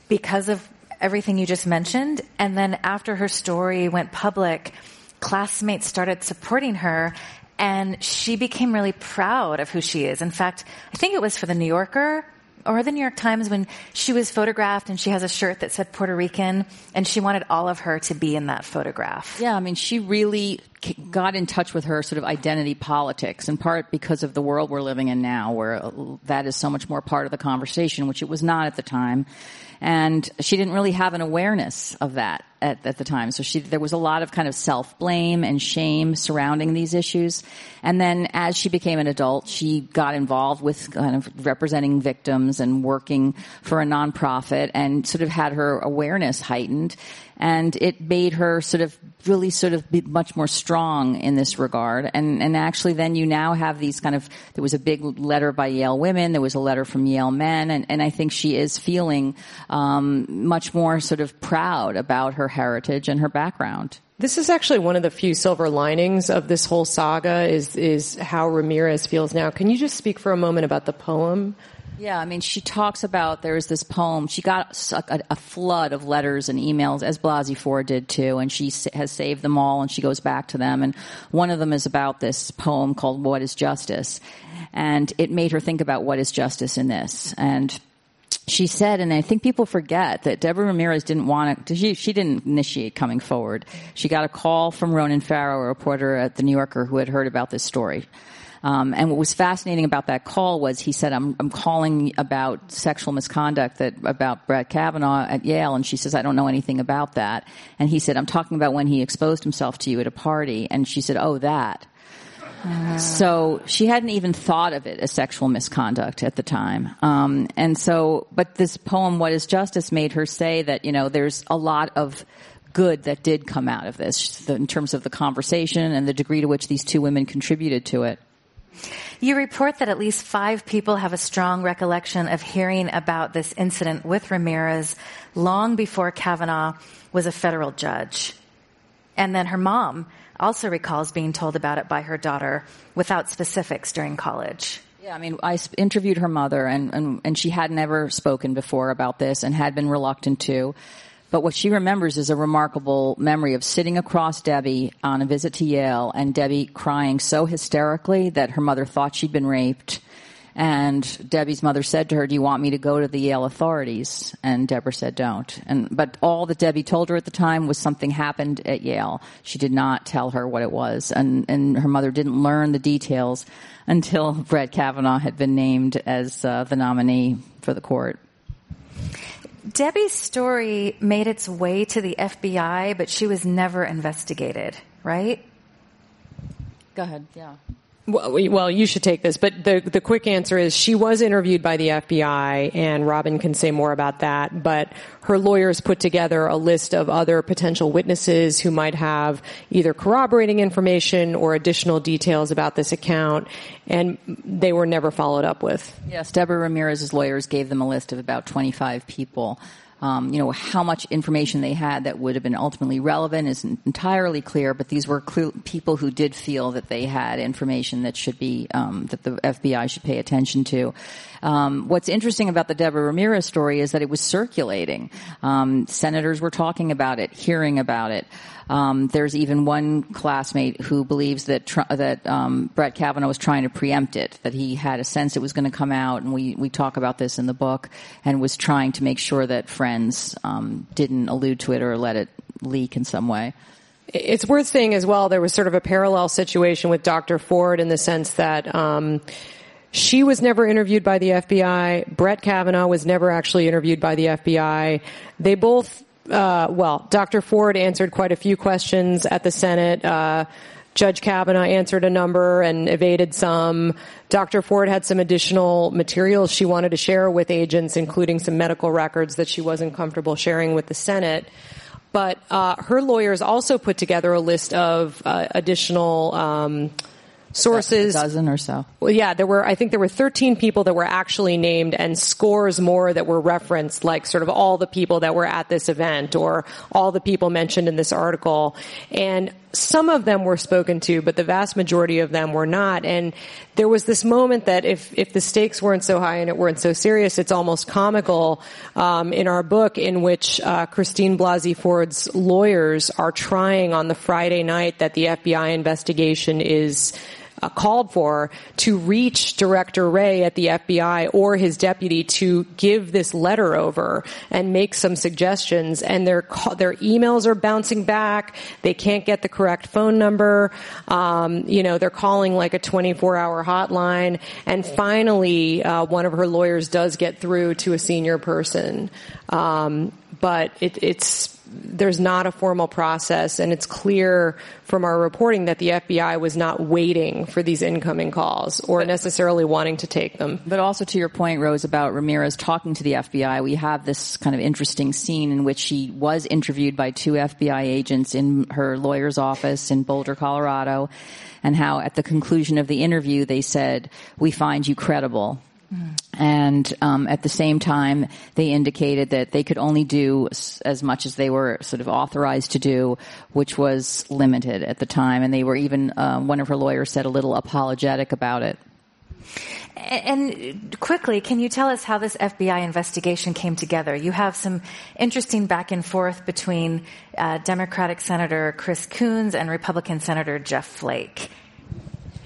because 0.09 0.49
of 0.49 0.67
everything 0.99 1.37
you 1.37 1.45
just 1.45 1.65
mentioned. 1.65 2.21
And 2.37 2.57
then 2.57 2.79
after 2.83 3.15
her 3.15 3.27
story 3.27 3.87
went 3.87 4.11
public, 4.11 4.73
classmates 5.19 5.87
started 5.87 6.23
supporting 6.23 6.75
her 6.75 7.13
and 7.57 8.01
she 8.03 8.37
became 8.37 8.73
really 8.73 8.93
proud 8.93 9.59
of 9.59 9.69
who 9.69 9.81
she 9.81 10.05
is. 10.05 10.21
In 10.21 10.31
fact, 10.31 10.63
I 10.93 10.97
think 10.97 11.13
it 11.13 11.21
was 11.21 11.37
for 11.37 11.45
the 11.45 11.55
New 11.55 11.65
Yorker 11.65 12.25
or 12.65 12.83
the 12.83 12.91
New 12.91 13.01
York 13.01 13.15
Times 13.15 13.49
when 13.49 13.67
she 13.93 14.13
was 14.13 14.31
photographed 14.31 14.89
and 14.89 14.99
she 14.99 15.09
has 15.09 15.23
a 15.23 15.29
shirt 15.29 15.61
that 15.61 15.71
said 15.71 15.91
Puerto 15.91 16.15
Rican 16.15 16.65
and 16.93 17.07
she 17.07 17.19
wanted 17.19 17.45
all 17.49 17.69
of 17.69 17.79
her 17.79 17.99
to 17.99 18.13
be 18.13 18.35
in 18.35 18.47
that 18.47 18.65
photograph. 18.65 19.39
Yeah, 19.41 19.55
I 19.55 19.59
mean, 19.59 19.75
she 19.75 19.99
really 19.99 20.59
got 21.11 21.35
in 21.35 21.45
touch 21.45 21.73
with 21.73 21.85
her 21.85 22.01
sort 22.03 22.17
of 22.17 22.23
identity 22.23 22.73
politics 22.73 23.49
in 23.49 23.57
part 23.57 23.91
because 23.91 24.23
of 24.23 24.33
the 24.33 24.41
world 24.41 24.69
we're 24.69 24.81
living 24.81 25.09
in 25.09 25.21
now 25.21 25.51
where 25.51 25.83
uh, 25.83 25.91
that 26.25 26.45
is 26.45 26.55
so 26.55 26.69
much 26.69 26.87
more 26.89 27.01
part 27.01 27.25
of 27.25 27.31
the 27.31 27.37
conversation, 27.37 28.07
which 28.07 28.21
it 28.21 28.29
was 28.29 28.41
not 28.41 28.67
at 28.67 28.75
the 28.75 28.81
time. 28.81 29.25
And 29.81 30.29
she 30.39 30.57
didn't 30.57 30.73
really 30.73 30.91
have 30.91 31.13
an 31.13 31.21
awareness 31.21 31.95
of 31.95 32.13
that 32.15 32.43
at, 32.61 32.85
at 32.85 32.97
the 32.97 33.03
time. 33.03 33.31
So 33.31 33.43
she, 33.43 33.59
there 33.59 33.79
was 33.79 33.91
a 33.91 33.97
lot 33.97 34.23
of 34.23 34.31
kind 34.31 34.47
of 34.47 34.55
self-blame 34.55 35.43
and 35.43 35.61
shame 35.61 36.15
surrounding 36.15 36.73
these 36.73 36.93
issues. 36.93 37.43
And 37.83 37.99
then 37.99 38.27
as 38.33 38.57
she 38.57 38.69
became 38.69 38.99
an 38.99 39.07
adult, 39.07 39.47
she 39.47 39.81
got 39.81 40.15
involved 40.15 40.61
with 40.61 40.91
kind 40.91 41.15
of 41.15 41.45
representing 41.45 42.01
victims 42.01 42.59
and 42.59 42.83
working 42.83 43.33
for 43.61 43.81
a 43.81 43.85
nonprofit 43.85 44.71
and 44.73 45.07
sort 45.07 45.21
of 45.21 45.29
had 45.29 45.53
her 45.53 45.79
awareness 45.79 46.41
heightened 46.41 46.95
and 47.39 47.77
it 47.77 48.01
made 48.01 48.33
her 48.33 48.59
sort 48.59 48.81
of 48.81 48.97
really 49.25 49.49
sort 49.49 49.71
of 49.71 49.89
be 49.89 50.01
much 50.01 50.35
more 50.35 50.47
strong 50.47 51.15
in 51.15 51.35
this 51.35 51.57
regard. 51.57 52.09
And 52.13 52.43
and 52.43 52.55
actually, 52.55 52.93
then 52.93 53.15
you 53.15 53.25
now 53.25 53.53
have 53.53 53.79
these 53.79 54.01
kind 54.01 54.13
of 54.13 54.27
there 54.53 54.61
was 54.61 54.73
a 54.73 54.79
big 54.79 55.01
letter 55.17 55.53
by 55.53 55.67
Yale 55.67 55.97
women, 55.97 56.33
there 56.33 56.41
was 56.41 56.55
a 56.55 56.59
letter 56.59 56.83
from 56.83 57.05
Yale 57.05 57.31
men, 57.31 57.71
and 57.71 57.85
and 57.87 58.03
I 58.03 58.09
think 58.09 58.33
she 58.33 58.57
is 58.57 58.77
feeling 58.77 59.35
um, 59.69 60.25
much 60.47 60.73
more 60.73 60.99
sort 60.99 61.21
of 61.21 61.39
proud 61.39 61.95
about 61.95 62.33
her 62.33 62.48
heritage 62.49 63.07
and 63.07 63.21
her 63.21 63.29
background. 63.29 63.99
This 64.17 64.37
is 64.37 64.49
actually 64.49 64.79
one 64.79 64.97
of 64.97 65.01
the 65.01 65.09
few 65.09 65.33
silver 65.33 65.69
linings 65.69 66.29
of 66.29 66.49
this 66.49 66.65
whole 66.65 66.83
saga 66.83 67.47
is 67.47 67.77
is 67.77 68.15
how 68.15 68.49
Ramirez 68.49 69.07
feels 69.07 69.33
now. 69.33 69.49
Can 69.49 69.69
you 69.69 69.77
just 69.77 69.95
speak 69.95 70.19
for 70.19 70.33
a 70.33 70.37
moment 70.37 70.65
about 70.65 70.85
the 70.85 70.91
poem 70.91 71.55
yeah, 71.99 72.17
I 72.17 72.23
mean, 72.23 72.39
she 72.39 72.61
talks 72.61 73.03
about 73.03 73.41
there's 73.41 73.67
this 73.67 73.83
poem. 73.83 74.27
She 74.27 74.41
got 74.41 74.91
a, 74.93 75.19
a, 75.31 75.35
flood 75.35 75.91
of 75.91 76.05
letters 76.05 76.47
and 76.47 76.57
emails, 76.57 77.03
as 77.03 77.17
Blasey 77.17 77.57
Ford 77.57 77.87
did 77.87 78.07
too, 78.07 78.37
and 78.37 78.49
she 78.49 78.71
has 78.93 79.11
saved 79.11 79.41
them 79.41 79.57
all, 79.57 79.81
and 79.81 79.91
she 79.91 80.01
goes 80.01 80.21
back 80.21 80.47
to 80.49 80.57
them. 80.57 80.81
And 80.81 80.95
one 81.31 81.49
of 81.49 81.59
them 81.59 81.73
is 81.73 81.85
about 81.85 82.21
this 82.21 82.51
poem 82.51 82.95
called 82.95 83.21
"What 83.21 83.41
Is 83.41 83.53
Justice," 83.53 84.21
and 84.71 85.11
it 85.17 85.29
made 85.29 85.51
her 85.51 85.59
think 85.59 85.81
about 85.81 86.03
what 86.03 86.19
is 86.19 86.31
justice 86.31 86.77
in 86.77 86.87
this. 86.87 87.33
And 87.37 87.77
she 88.47 88.67
said, 88.67 88.99
and 88.99 89.13
I 89.13 89.21
think 89.21 89.43
people 89.43 89.65
forget 89.65 90.23
that 90.23 90.39
Deborah 90.39 90.65
Ramirez 90.65 91.03
didn't 91.03 91.27
want 91.27 91.67
to, 91.67 91.75
she, 91.75 91.93
she 91.93 92.13
didn't 92.13 92.45
initiate 92.45 92.95
coming 92.95 93.19
forward. 93.19 93.65
She 93.93 94.09
got 94.09 94.23
a 94.23 94.29
call 94.29 94.71
from 94.71 94.93
Ronan 94.93 95.21
Farrow, 95.21 95.61
a 95.61 95.67
reporter 95.67 96.15
at 96.15 96.35
the 96.35 96.43
New 96.43 96.51
Yorker 96.51 96.85
who 96.85 96.97
had 96.97 97.09
heard 97.09 97.27
about 97.27 97.49
this 97.49 97.63
story. 97.63 98.05
Um, 98.61 98.93
and 98.93 99.09
what 99.09 99.17
was 99.17 99.33
fascinating 99.33 99.85
about 99.85 100.07
that 100.07 100.25
call 100.25 100.59
was 100.59 100.79
he 100.79 100.91
said, 100.91 101.13
I'm, 101.13 101.35
I'm 101.39 101.49
calling 101.49 102.13
about 102.17 102.71
sexual 102.71 103.13
misconduct 103.13 103.77
that 103.77 103.93
about 104.03 104.47
Brett 104.47 104.69
Kavanaugh 104.69 105.25
at 105.29 105.45
Yale. 105.45 105.75
And 105.75 105.85
she 105.85 105.95
says, 105.95 106.13
I 106.13 106.21
don't 106.21 106.35
know 106.35 106.47
anything 106.47 106.79
about 106.79 107.15
that. 107.15 107.47
And 107.77 107.89
he 107.89 107.99
said, 107.99 108.17
I'm 108.17 108.25
talking 108.25 108.55
about 108.55 108.73
when 108.73 108.87
he 108.87 109.01
exposed 109.01 109.43
himself 109.43 109.77
to 109.79 109.89
you 109.89 109.99
at 110.01 110.07
a 110.07 110.11
party. 110.11 110.67
And 110.69 110.87
she 110.87 110.99
said, 111.01 111.15
Oh, 111.17 111.37
that. 111.37 111.87
So 112.97 113.61
she 113.65 113.85
hadn't 113.85 114.09
even 114.09 114.33
thought 114.33 114.73
of 114.73 114.85
it 114.85 114.99
as 114.99 115.11
sexual 115.11 115.47
misconduct 115.47 116.23
at 116.23 116.35
the 116.35 116.43
time. 116.43 116.89
Um, 117.01 117.47
and 117.55 117.77
so, 117.77 118.27
but 118.31 118.55
this 118.55 118.75
poem, 118.77 119.19
What 119.19 119.31
is 119.31 119.45
Justice, 119.45 119.91
made 119.91 120.13
her 120.13 120.25
say 120.25 120.63
that, 120.63 120.83
you 120.83 120.91
know, 120.91 121.09
there's 121.09 121.43
a 121.47 121.55
lot 121.55 121.91
of 121.95 122.25
good 122.73 123.03
that 123.03 123.23
did 123.23 123.47
come 123.47 123.67
out 123.67 123.87
of 123.87 123.97
this 123.97 124.47
in 124.49 124.67
terms 124.67 124.93
of 124.93 125.03
the 125.03 125.09
conversation 125.09 125.91
and 125.91 126.07
the 126.07 126.13
degree 126.13 126.41
to 126.41 126.47
which 126.47 126.67
these 126.67 126.83
two 126.83 127.01
women 127.01 127.25
contributed 127.25 127.85
to 127.85 128.03
it. 128.03 128.19
You 129.19 129.35
report 129.35 129.79
that 129.79 129.89
at 129.89 129.99
least 129.99 130.23
five 130.23 130.65
people 130.65 130.95
have 130.95 131.11
a 131.11 131.17
strong 131.17 131.63
recollection 131.63 132.27
of 132.27 132.41
hearing 132.41 132.89
about 132.93 133.33
this 133.33 133.53
incident 133.57 134.05
with 134.05 134.31
Ramirez 134.31 134.95
long 135.35 135.75
before 135.75 136.11
Kavanaugh 136.11 136.73
was 137.11 137.25
a 137.25 137.31
federal 137.31 137.71
judge. 137.71 138.33
And 139.17 139.35
then 139.35 139.47
her 139.47 139.57
mom 139.57 140.05
also 140.39 140.69
recalls 140.69 141.11
being 141.11 141.33
told 141.33 141.55
about 141.55 141.77
it 141.77 141.87
by 141.87 142.01
her 142.01 142.17
daughter 142.17 142.63
without 142.95 143.29
specifics 143.29 143.91
during 143.91 144.17
college. 144.17 144.81
Yeah, 145.01 145.15
I 145.15 145.17
mean, 145.17 145.37
I 145.41 145.57
interviewed 145.77 146.17
her 146.17 146.27
mother, 146.27 146.65
and, 146.65 146.93
and, 146.93 147.21
and 147.23 147.37
she 147.37 147.49
had 147.49 147.71
never 147.71 148.09
spoken 148.09 148.53
before 148.53 148.89
about 148.89 149.17
this 149.17 149.43
and 149.43 149.55
had 149.55 149.73
been 149.73 149.89
reluctant 149.89 150.41
to. 150.41 150.75
But 151.31 151.41
what 151.41 151.53
she 151.53 151.69
remembers 151.69 152.17
is 152.17 152.29
a 152.29 152.35
remarkable 152.35 153.15
memory 153.19 153.53
of 153.53 153.63
sitting 153.63 153.97
across 153.97 154.41
Debbie 154.41 154.91
on 155.03 155.21
a 155.21 155.25
visit 155.25 155.53
to 155.55 155.65
Yale 155.65 156.11
and 156.13 156.33
Debbie 156.33 156.65
crying 156.65 157.19
so 157.19 157.45
hysterically 157.45 158.31
that 158.31 158.51
her 158.51 158.61
mother 158.61 158.85
thought 158.85 159.15
she'd 159.15 159.31
been 159.31 159.45
raped. 159.45 159.99
And 160.55 161.29
Debbie's 161.29 161.63
mother 161.63 161.83
said 161.83 162.09
to 162.09 162.15
her, 162.15 162.27
do 162.27 162.35
you 162.35 162.41
want 162.41 162.61
me 162.61 162.71
to 162.71 162.77
go 162.77 162.99
to 162.99 163.07
the 163.07 163.19
Yale 163.19 163.45
authorities? 163.45 164.35
And 164.43 164.67
Deborah 164.67 164.93
said, 164.93 165.15
don't. 165.15 165.59
And, 165.65 165.87
but 165.89 166.17
all 166.21 166.45
that 166.47 166.57
Debbie 166.57 166.83
told 166.83 167.09
her 167.09 167.15
at 167.15 167.25
the 167.25 167.31
time 167.31 167.67
was 167.67 167.77
something 167.77 168.11
happened 168.11 168.61
at 168.65 168.81
Yale. 168.81 169.21
She 169.43 169.57
did 169.57 169.71
not 169.71 170.05
tell 170.05 170.31
her 170.31 170.47
what 170.47 170.61
it 170.61 170.71
was. 170.71 171.11
And, 171.11 171.45
and 171.47 171.77
her 171.77 171.87
mother 171.87 172.11
didn't 172.11 172.41
learn 172.41 172.71
the 172.71 172.79
details 172.79 173.45
until 173.87 174.33
Brett 174.33 174.71
Kavanaugh 174.71 175.19
had 175.19 175.37
been 175.37 175.55
named 175.55 175.97
as 176.05 176.43
uh, 176.43 176.63
the 176.63 176.75
nominee 176.75 177.37
for 177.61 177.73
the 177.73 177.81
court. 177.81 178.19
Debbie's 179.71 180.13
story 180.13 180.95
made 180.99 181.27
its 181.27 181.47
way 181.47 181.85
to 181.85 182.01
the 182.01 182.15
FBI, 182.17 182.97
but 182.97 183.09
she 183.09 183.27
was 183.27 183.45
never 183.45 183.83
investigated, 183.83 184.75
right? 185.03 185.43
Go 186.95 187.03
ahead, 187.03 187.27
yeah. 187.35 187.55
Well, 188.11 188.71
you 188.71 188.85
should 188.85 189.03
take 189.03 189.21
this, 189.21 189.37
but 189.37 189.63
the 189.63 189.79
the 189.79 190.01
quick 190.01 190.27
answer 190.27 190.57
is 190.57 190.75
she 190.75 190.95
was 190.95 191.21
interviewed 191.21 191.61
by 191.61 191.77
the 191.77 191.89
FBI, 191.89 192.75
and 192.75 193.07
Robin 193.07 193.39
can 193.39 193.53
say 193.53 193.71
more 193.71 193.91
about 193.91 194.19
that. 194.19 194.63
But 194.63 194.93
her 195.21 195.37
lawyers 195.37 195.81
put 195.81 195.99
together 195.99 196.47
a 196.47 196.57
list 196.57 196.93
of 196.93 197.09
other 197.09 197.41
potential 197.41 197.91
witnesses 197.91 198.59
who 198.59 198.71
might 198.71 198.95
have 198.95 199.41
either 199.69 199.93
corroborating 199.93 200.59
information 200.59 201.35
or 201.35 201.55
additional 201.55 201.99
details 201.99 202.51
about 202.51 202.75
this 202.75 202.91
account, 202.91 203.47
and 203.87 204.17
they 204.27 204.73
were 204.73 204.85
never 204.85 205.11
followed 205.11 205.45
up 205.45 205.61
with. 205.63 205.99
Yes, 206.09 206.31
Deborah 206.31 206.59
Ramirez's 206.59 207.13
lawyers 207.13 207.47
gave 207.47 207.69
them 207.69 207.81
a 207.81 207.87
list 207.87 208.11
of 208.11 208.19
about 208.19 208.45
25 208.45 209.05
people 209.07 209.59
Um, 210.01 210.33
you 210.33 210.39
know, 210.39 210.51
how 210.51 210.83
much 210.83 211.05
information 211.09 211.61
they 211.61 211.73
had 211.73 212.05
that 212.05 212.19
would 212.19 212.35
have 212.35 212.43
been 212.43 212.55
ultimately 212.55 212.99
relevant 212.99 213.47
isn't 213.47 213.79
entirely 213.85 214.41
clear, 214.41 214.73
but 214.73 214.87
these 214.87 215.07
were 215.07 215.21
people 215.65 215.97
who 215.97 216.09
did 216.09 216.33
feel 216.33 216.71
that 216.71 216.87
they 216.87 217.05
had 217.05 217.39
information 217.39 218.03
that 218.03 218.15
should 218.15 218.39
be, 218.39 218.67
um, 218.73 219.07
that 219.07 219.23
the 219.23 219.31
FBI 219.31 219.89
should 219.89 220.03
pay 220.03 220.17
attention 220.19 220.63
to. 220.65 220.93
Um, 221.41 221.87
what's 221.87 222.09
interesting 222.09 222.49
about 222.49 222.67
the 222.67 222.75
Deborah 222.75 223.03
Ramirez 223.03 223.45
story 223.45 223.79
is 223.79 223.91
that 223.91 224.01
it 224.01 224.09
was 224.09 224.21
circulating. 224.21 225.11
Um, 225.41 225.87
senators 225.87 226.41
were 226.41 226.51
talking 226.51 226.91
about 226.91 227.19
it, 227.19 227.33
hearing 227.33 227.79
about 227.79 228.11
it. 228.11 228.25
Um, 228.69 229.07
there's 229.07 229.35
even 229.35 229.65
one 229.65 230.03
classmate 230.03 230.79
who 230.79 231.03
believes 231.03 231.45
that 231.45 231.65
tr- 231.65 231.81
that 231.89 232.25
um, 232.27 232.69
Brett 232.75 232.93
Kavanaugh 232.93 233.27
was 233.27 233.39
trying 233.39 233.63
to 233.63 233.69
preempt 233.69 234.15
it, 234.15 234.37
that 234.43 234.53
he 234.53 234.75
had 234.75 234.99
a 234.99 235.03
sense 235.03 235.35
it 235.35 235.41
was 235.41 235.53
going 235.53 235.69
to 235.69 235.75
come 235.75 235.91
out, 235.91 236.21
and 236.21 236.31
we 236.31 236.55
we 236.55 236.69
talk 236.69 236.95
about 236.95 237.17
this 237.17 237.39
in 237.39 237.47
the 237.47 237.53
book, 237.53 237.89
and 238.23 238.39
was 238.39 238.55
trying 238.55 238.91
to 238.93 239.03
make 239.03 239.17
sure 239.17 239.45
that 239.45 239.69
friends 239.69 240.35
um, 240.43 240.85
didn't 240.93 241.29
allude 241.29 241.61
to 241.61 241.73
it 241.73 241.81
or 241.81 241.97
let 241.97 242.15
it 242.15 242.29
leak 242.61 242.95
in 242.95 243.05
some 243.05 243.27
way. 243.27 243.53
It's 244.07 244.45
worth 244.45 244.67
saying 244.67 244.93
as 244.93 245.05
well. 245.05 245.29
There 245.29 245.41
was 245.41 245.53
sort 245.53 245.67
of 245.67 245.73
a 245.73 245.81
parallel 245.81 246.29
situation 246.29 246.91
with 246.91 247.01
Dr. 247.01 247.39
Ford 247.39 247.79
in 247.79 247.89
the 247.89 247.97
sense 247.97 248.33
that. 248.33 248.73
Um, 248.73 249.21
she 249.91 250.21
was 250.21 250.39
never 250.39 250.67
interviewed 250.67 251.03
by 251.03 251.17
the 251.17 251.29
FBI. 251.29 252.15
Brett 252.15 252.43
Kavanaugh 252.43 252.85
was 252.85 253.07
never 253.07 253.31
actually 253.31 253.67
interviewed 253.67 253.99
by 253.99 254.13
the 254.13 254.25
FBI. 254.27 255.01
They 255.39 255.55
both 255.55 256.03
uh, 256.29 256.67
well, 256.69 257.07
Dr. 257.09 257.41
Ford 257.41 257.77
answered 257.77 258.11
quite 258.11 258.31
a 258.31 258.35
few 258.35 258.57
questions 258.57 259.25
at 259.25 259.43
the 259.43 259.51
Senate. 259.51 260.03
Uh, 260.03 260.45
Judge 260.95 261.21
Kavanaugh 261.21 261.63
answered 261.63 262.03
a 262.03 262.09
number 262.09 262.61
and 262.61 262.89
evaded 262.89 263.33
some. 263.33 263.95
Dr. 264.29 264.61
Ford 264.61 264.89
had 264.89 265.05
some 265.05 265.19
additional 265.19 265.91
materials 265.91 266.51
she 266.51 266.65
wanted 266.65 266.89
to 266.89 266.97
share 266.97 267.29
with 267.29 267.51
agents, 267.51 267.95
including 267.95 268.39
some 268.39 268.57
medical 268.57 268.91
records 268.91 269.35
that 269.35 269.47
she 269.47 269.61
wasn't 269.61 269.93
comfortable 269.93 270.35
sharing 270.35 270.73
with 270.73 270.87
the 270.87 270.93
Senate. 270.93 271.47
But 272.11 272.39
uh, 272.49 272.75
her 272.83 273.01
lawyers 273.01 273.41
also 273.41 273.77
put 273.77 273.97
together 273.97 274.33
a 274.33 274.39
list 274.39 274.73
of 274.73 275.21
uh, 275.25 275.47
additional 275.51 276.33
um, 276.33 276.89
sources. 277.51 278.15
A 278.15 278.21
dozen 278.21 278.49
or 278.49 278.57
so. 278.57 278.85
Well, 278.99 279.11
yeah, 279.11 279.33
there 279.33 279.47
were, 279.47 279.65
I 279.65 279.75
think 279.75 279.91
there 279.91 279.99
were 279.99 280.07
13 280.07 280.55
people 280.55 280.83
that 280.85 280.93
were 280.93 281.03
actually 281.03 281.57
named 281.57 281.95
and 281.95 282.17
scores 282.17 282.79
more 282.79 283.11
that 283.13 283.25
were 283.27 283.39
referenced, 283.39 284.03
like 284.03 284.25
sort 284.25 284.43
of 284.43 284.49
all 284.49 284.77
the 284.77 284.87
people 284.87 285.21
that 285.21 285.35
were 285.35 285.45
at 285.45 285.69
this 285.69 285.89
event 285.89 286.35
or 286.35 286.65
all 286.91 287.11
the 287.11 287.21
people 287.21 287.49
mentioned 287.49 287.87
in 287.87 287.95
this 287.95 288.11
article. 288.11 288.75
And 289.11 289.53
some 289.71 290.09
of 290.09 290.25
them 290.25 290.45
were 290.45 290.57
spoken 290.57 290.99
to, 291.01 291.21
but 291.21 291.35
the 291.35 291.43
vast 291.43 291.75
majority 291.75 292.19
of 292.19 292.31
them 292.31 292.53
were 292.53 292.65
not. 292.65 293.05
And 293.05 293.33
there 293.75 293.87
was 293.87 294.05
this 294.05 294.25
moment 294.25 294.65
that 294.65 294.83
if, 294.83 295.17
if 295.17 295.33
the 295.33 295.41
stakes 295.41 295.81
weren't 295.81 296.03
so 296.03 296.19
high 296.19 296.37
and 296.37 296.49
it 296.49 296.57
weren't 296.57 296.79
so 296.79 296.93
serious, 296.93 297.37
it's 297.37 297.51
almost 297.51 297.87
comical 297.87 298.61
um, 298.95 299.31
in 299.31 299.47
our 299.47 299.61
book 299.61 299.97
in 299.97 300.21
which 300.21 300.59
uh, 300.61 300.87
Christine 300.87 301.37
Blasey 301.37 301.75
Ford's 301.75 302.33
lawyers 302.33 303.11
are 303.11 303.31
trying 303.31 303.93
on 303.93 304.07
the 304.07 304.15
Friday 304.15 304.63
night 304.63 304.99
that 304.99 305.13
the 305.13 305.25
FBI 305.25 305.73
investigation 305.73 306.61
is 306.61 307.13
uh, 307.61 307.69
called 307.69 308.11
for 308.11 308.49
to 308.77 308.97
reach 308.97 309.55
Director 309.55 310.09
Wray 310.09 310.43
at 310.43 310.55
the 310.55 310.67
FBI 310.67 311.29
or 311.33 311.57
his 311.57 311.77
deputy 311.77 312.23
to 312.23 312.63
give 312.77 313.11
this 313.11 313.33
letter 313.33 313.75
over 313.75 314.23
and 314.49 314.73
make 314.73 314.93
some 314.93 315.15
suggestions. 315.15 316.01
And 316.01 316.25
their 316.27 316.47
their 316.77 316.93
emails 316.95 317.45
are 317.45 317.55
bouncing 317.55 318.03
back. 318.03 318.55
They 318.81 318.93
can't 318.93 319.25
get 319.25 319.41
the 319.41 319.49
correct 319.49 319.87
phone 319.87 320.17
number. 320.17 320.71
Um, 321.07 321.65
you 321.67 321.83
know, 321.83 321.97
they're 321.97 322.09
calling 322.09 322.55
like 322.55 322.73
a 322.73 322.79
24 322.79 323.35
hour 323.35 323.63
hotline. 323.63 324.39
And 324.65 324.85
finally, 324.85 325.83
uh, 325.83 326.05
one 326.05 326.25
of 326.25 326.33
her 326.33 326.47
lawyers 326.47 326.87
does 326.87 327.17
get 327.17 327.39
through 327.39 327.75
to 327.75 327.93
a 327.93 327.99
senior 327.99 328.37
person. 328.37 329.09
Um, 329.49 330.11
but 330.39 330.71
it, 330.79 330.97
it's 331.01 331.58
there's 331.71 332.19
not 332.19 332.47
a 332.47 332.51
formal 332.51 332.87
process, 332.87 333.59
and 333.59 333.71
it's 333.71 333.85
clear 333.85 334.57
from 334.83 335.03
our 335.03 335.19
reporting 335.19 335.65
that 335.65 335.77
the 335.79 335.89
FBI 335.89 336.39
was 336.39 336.57
not 336.57 336.79
waiting 336.79 337.45
for 337.45 337.61
these 337.61 337.81
incoming 337.81 338.31
calls 338.31 338.79
or 338.81 339.03
necessarily 339.05 339.63
wanting 339.63 339.97
to 339.97 340.07
take 340.07 340.37
them. 340.37 340.59
But 340.65 340.79
also 340.79 341.05
to 341.05 341.17
your 341.17 341.29
point, 341.29 341.61
Rose, 341.61 341.83
about 341.83 342.13
Ramirez 342.13 342.55
talking 342.55 342.93
to 342.95 343.03
the 343.03 343.13
FBI, 343.13 343.63
we 343.63 343.75
have 343.75 344.05
this 344.05 344.37
kind 344.37 344.55
of 344.55 344.61
interesting 344.61 345.13
scene 345.13 345.51
in 345.51 345.63
which 345.63 345.79
she 345.79 346.11
was 346.11 346.45
interviewed 346.45 346.95
by 346.95 347.11
two 347.11 347.33
FBI 347.33 347.81
agents 347.83 348.35
in 348.35 348.67
her 348.71 348.97
lawyer's 348.97 349.37
office 349.37 349.91
in 349.91 350.03
Boulder, 350.03 350.35
Colorado, 350.35 351.09
and 351.63 351.75
how 351.75 351.99
at 351.99 352.15
the 352.15 352.23
conclusion 352.23 352.77
of 352.77 352.87
the 352.87 353.03
interview 353.03 353.45
they 353.45 353.61
said, 353.61 354.09
"We 354.37 354.51
find 354.51 354.87
you 354.87 354.95
credible." 354.95 355.59
And 356.37 356.93
um, 357.01 357.27
at 357.27 357.41
the 357.41 357.49
same 357.49 357.79
time, 357.79 358.27
they 358.55 358.71
indicated 358.71 359.31
that 359.31 359.51
they 359.51 359.63
could 359.63 359.77
only 359.77 360.03
do 360.03 360.47
as 360.85 361.01
much 361.01 361.25
as 361.25 361.35
they 361.35 361.49
were 361.49 361.79
sort 361.81 362.01
of 362.01 362.07
authorized 362.07 362.71
to 362.71 362.79
do, 362.79 363.17
which 363.53 363.77
was 363.77 364.29
limited 364.29 364.83
at 364.83 364.99
the 364.99 365.05
time. 365.05 365.43
And 365.43 365.53
they 365.53 365.63
were 365.63 365.75
even, 365.75 366.11
uh, 366.11 366.39
one 366.39 366.59
of 366.59 366.67
her 366.67 366.75
lawyers 366.75 367.11
said, 367.11 367.25
a 367.25 367.29
little 367.29 367.55
apologetic 367.55 368.31
about 368.31 368.61
it. 368.61 368.77
And 369.95 370.97
quickly, 370.99 371.41
can 371.41 371.59
you 371.59 371.69
tell 371.69 371.89
us 371.89 372.03
how 372.03 372.19
this 372.19 372.37
FBI 372.37 372.83
investigation 372.83 373.53
came 373.53 373.75
together? 373.75 374.15
You 374.15 374.31
have 374.31 374.55
some 374.55 374.81
interesting 375.17 375.65
back 375.65 375.91
and 375.91 376.05
forth 376.05 376.45
between 376.45 377.05
uh, 377.37 377.57
Democratic 377.59 378.21
Senator 378.21 378.73
Chris 378.77 379.05
Coons 379.05 379.55
and 379.55 379.69
Republican 379.69 380.19
Senator 380.19 380.57
Jeff 380.57 380.87
Flake. 380.87 381.49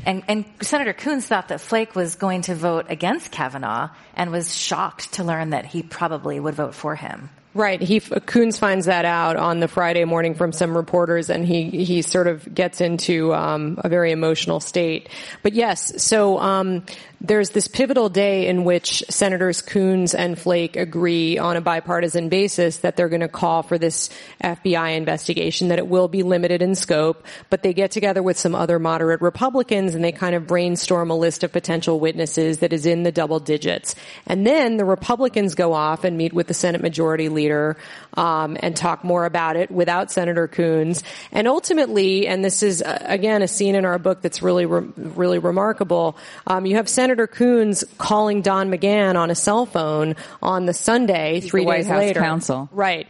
And, 0.06 0.24
and, 0.28 0.46
Senator 0.62 0.94
Coons 0.94 1.28
thought 1.28 1.50
that 1.50 1.62
Flake 1.62 1.96
was 1.96 2.16
going 2.16 2.44
to 2.44 2.56
vote 2.56 2.88
against 2.90 3.32
Kavanaugh 3.32 3.90
and 4.16 4.32
was 4.32 4.56
shocked 4.56 5.14
to 5.14 5.24
learn 5.24 5.52
that 5.52 5.66
he 5.66 5.84
probably 5.84 6.40
would 6.40 6.56
vote 6.56 6.76
for 6.76 6.96
him. 6.96 7.30
Right. 7.56 7.80
He 7.80 8.00
Coons 8.00 8.58
finds 8.58 8.88
that 8.88 9.06
out 9.06 9.36
on 9.36 9.60
the 9.60 9.68
Friday 9.68 10.06
morning 10.06 10.34
from 10.34 10.54
some 10.54 10.76
reporters, 10.76 11.30
and 11.30 11.46
he 11.46 11.70
he 11.70 12.02
sort 12.02 12.26
of 12.26 12.52
gets 12.54 12.82
into 12.82 13.32
um, 13.32 13.78
a 13.84 13.90
very 13.90 14.12
emotional 14.12 14.60
state. 14.60 15.08
But 15.44 15.54
yes, 15.54 16.02
so 16.02 16.40
um, 16.40 16.84
there's 17.24 17.52
this 17.52 17.70
pivotal 17.70 18.10
day 18.10 18.48
in 18.48 18.66
which 18.66 19.02
Senators 19.10 19.62
Coons 19.62 20.14
and 20.14 20.38
Flake 20.38 20.76
agree 20.76 21.38
on 21.38 21.56
a 21.56 21.62
bipartisan 21.62 22.28
basis 22.28 22.80
that 22.80 22.98
they're 22.98 23.08
going 23.08 23.22
to 23.22 23.30
call 23.30 23.64
for 23.64 23.78
this 23.78 24.10
FBI 24.44 24.98
investigation, 24.98 25.70
that 25.70 25.80
it 25.80 25.88
will 25.88 26.10
be 26.10 26.22
limited 26.22 26.62
in 26.62 26.76
scope, 26.76 27.26
but 27.50 27.64
they 27.64 27.74
get 27.74 27.92
together 27.92 28.22
with 28.22 28.38
some 28.38 28.54
other 28.54 28.78
moderate 28.78 29.22
Republicans 29.22 29.96
and 29.96 30.04
they 30.04 30.12
kind 30.12 30.36
of 30.36 30.46
brainstorm 30.46 31.10
a 31.10 31.16
list 31.16 31.46
of 31.46 31.54
potential 31.54 31.98
witnesses 31.98 32.60
that 32.60 32.74
is 32.74 32.86
in 32.86 33.04
the 33.04 33.12
double 33.12 33.40
digits. 33.40 33.96
And 34.28 34.46
then 34.46 34.76
the 34.76 34.86
Republicans 34.86 35.56
go 35.56 35.72
off 35.72 36.04
and 36.04 36.18
meet 36.18 36.34
with 36.34 36.48
the 36.48 36.54
Senate 36.54 36.82
Majority 36.82 37.30
Leader 37.30 37.78
um, 38.16 38.58
and 38.60 38.76
talk 38.76 39.06
more 39.06 39.26
about 39.26 39.56
it 39.56 39.72
without 39.72 40.12
Senator 40.12 40.50
Coons. 40.50 41.04
And 41.32 41.48
ultimately, 41.48 42.28
and 42.28 42.44
this 42.44 42.64
is 42.64 42.82
uh, 42.82 43.02
again 43.04 43.42
a 43.42 43.48
scene 43.48 43.76
in 43.76 43.86
our 43.86 43.98
book 43.98 44.22
that's 44.22 44.42
really, 44.42 44.66
re- 44.66 44.90
really 44.98 45.40
remarkable. 45.40 46.18
Um, 46.46 46.66
you 46.66 46.76
have 46.76 46.90
Senator 46.90 47.13
Coons 47.28 47.84
calling 47.98 48.42
Don 48.42 48.70
McGahn 48.70 49.16
on 49.16 49.30
a 49.32 49.36
cell 49.36 49.66
phone 49.66 50.16
on 50.42 50.66
the 50.66 50.74
Sunday, 50.74 51.40
He's 51.40 51.50
three 51.50 51.66
the 51.66 51.72
days 51.72 51.88
House 51.88 52.00
later. 52.00 52.20
Counsel. 52.20 52.70
Right. 52.72 53.08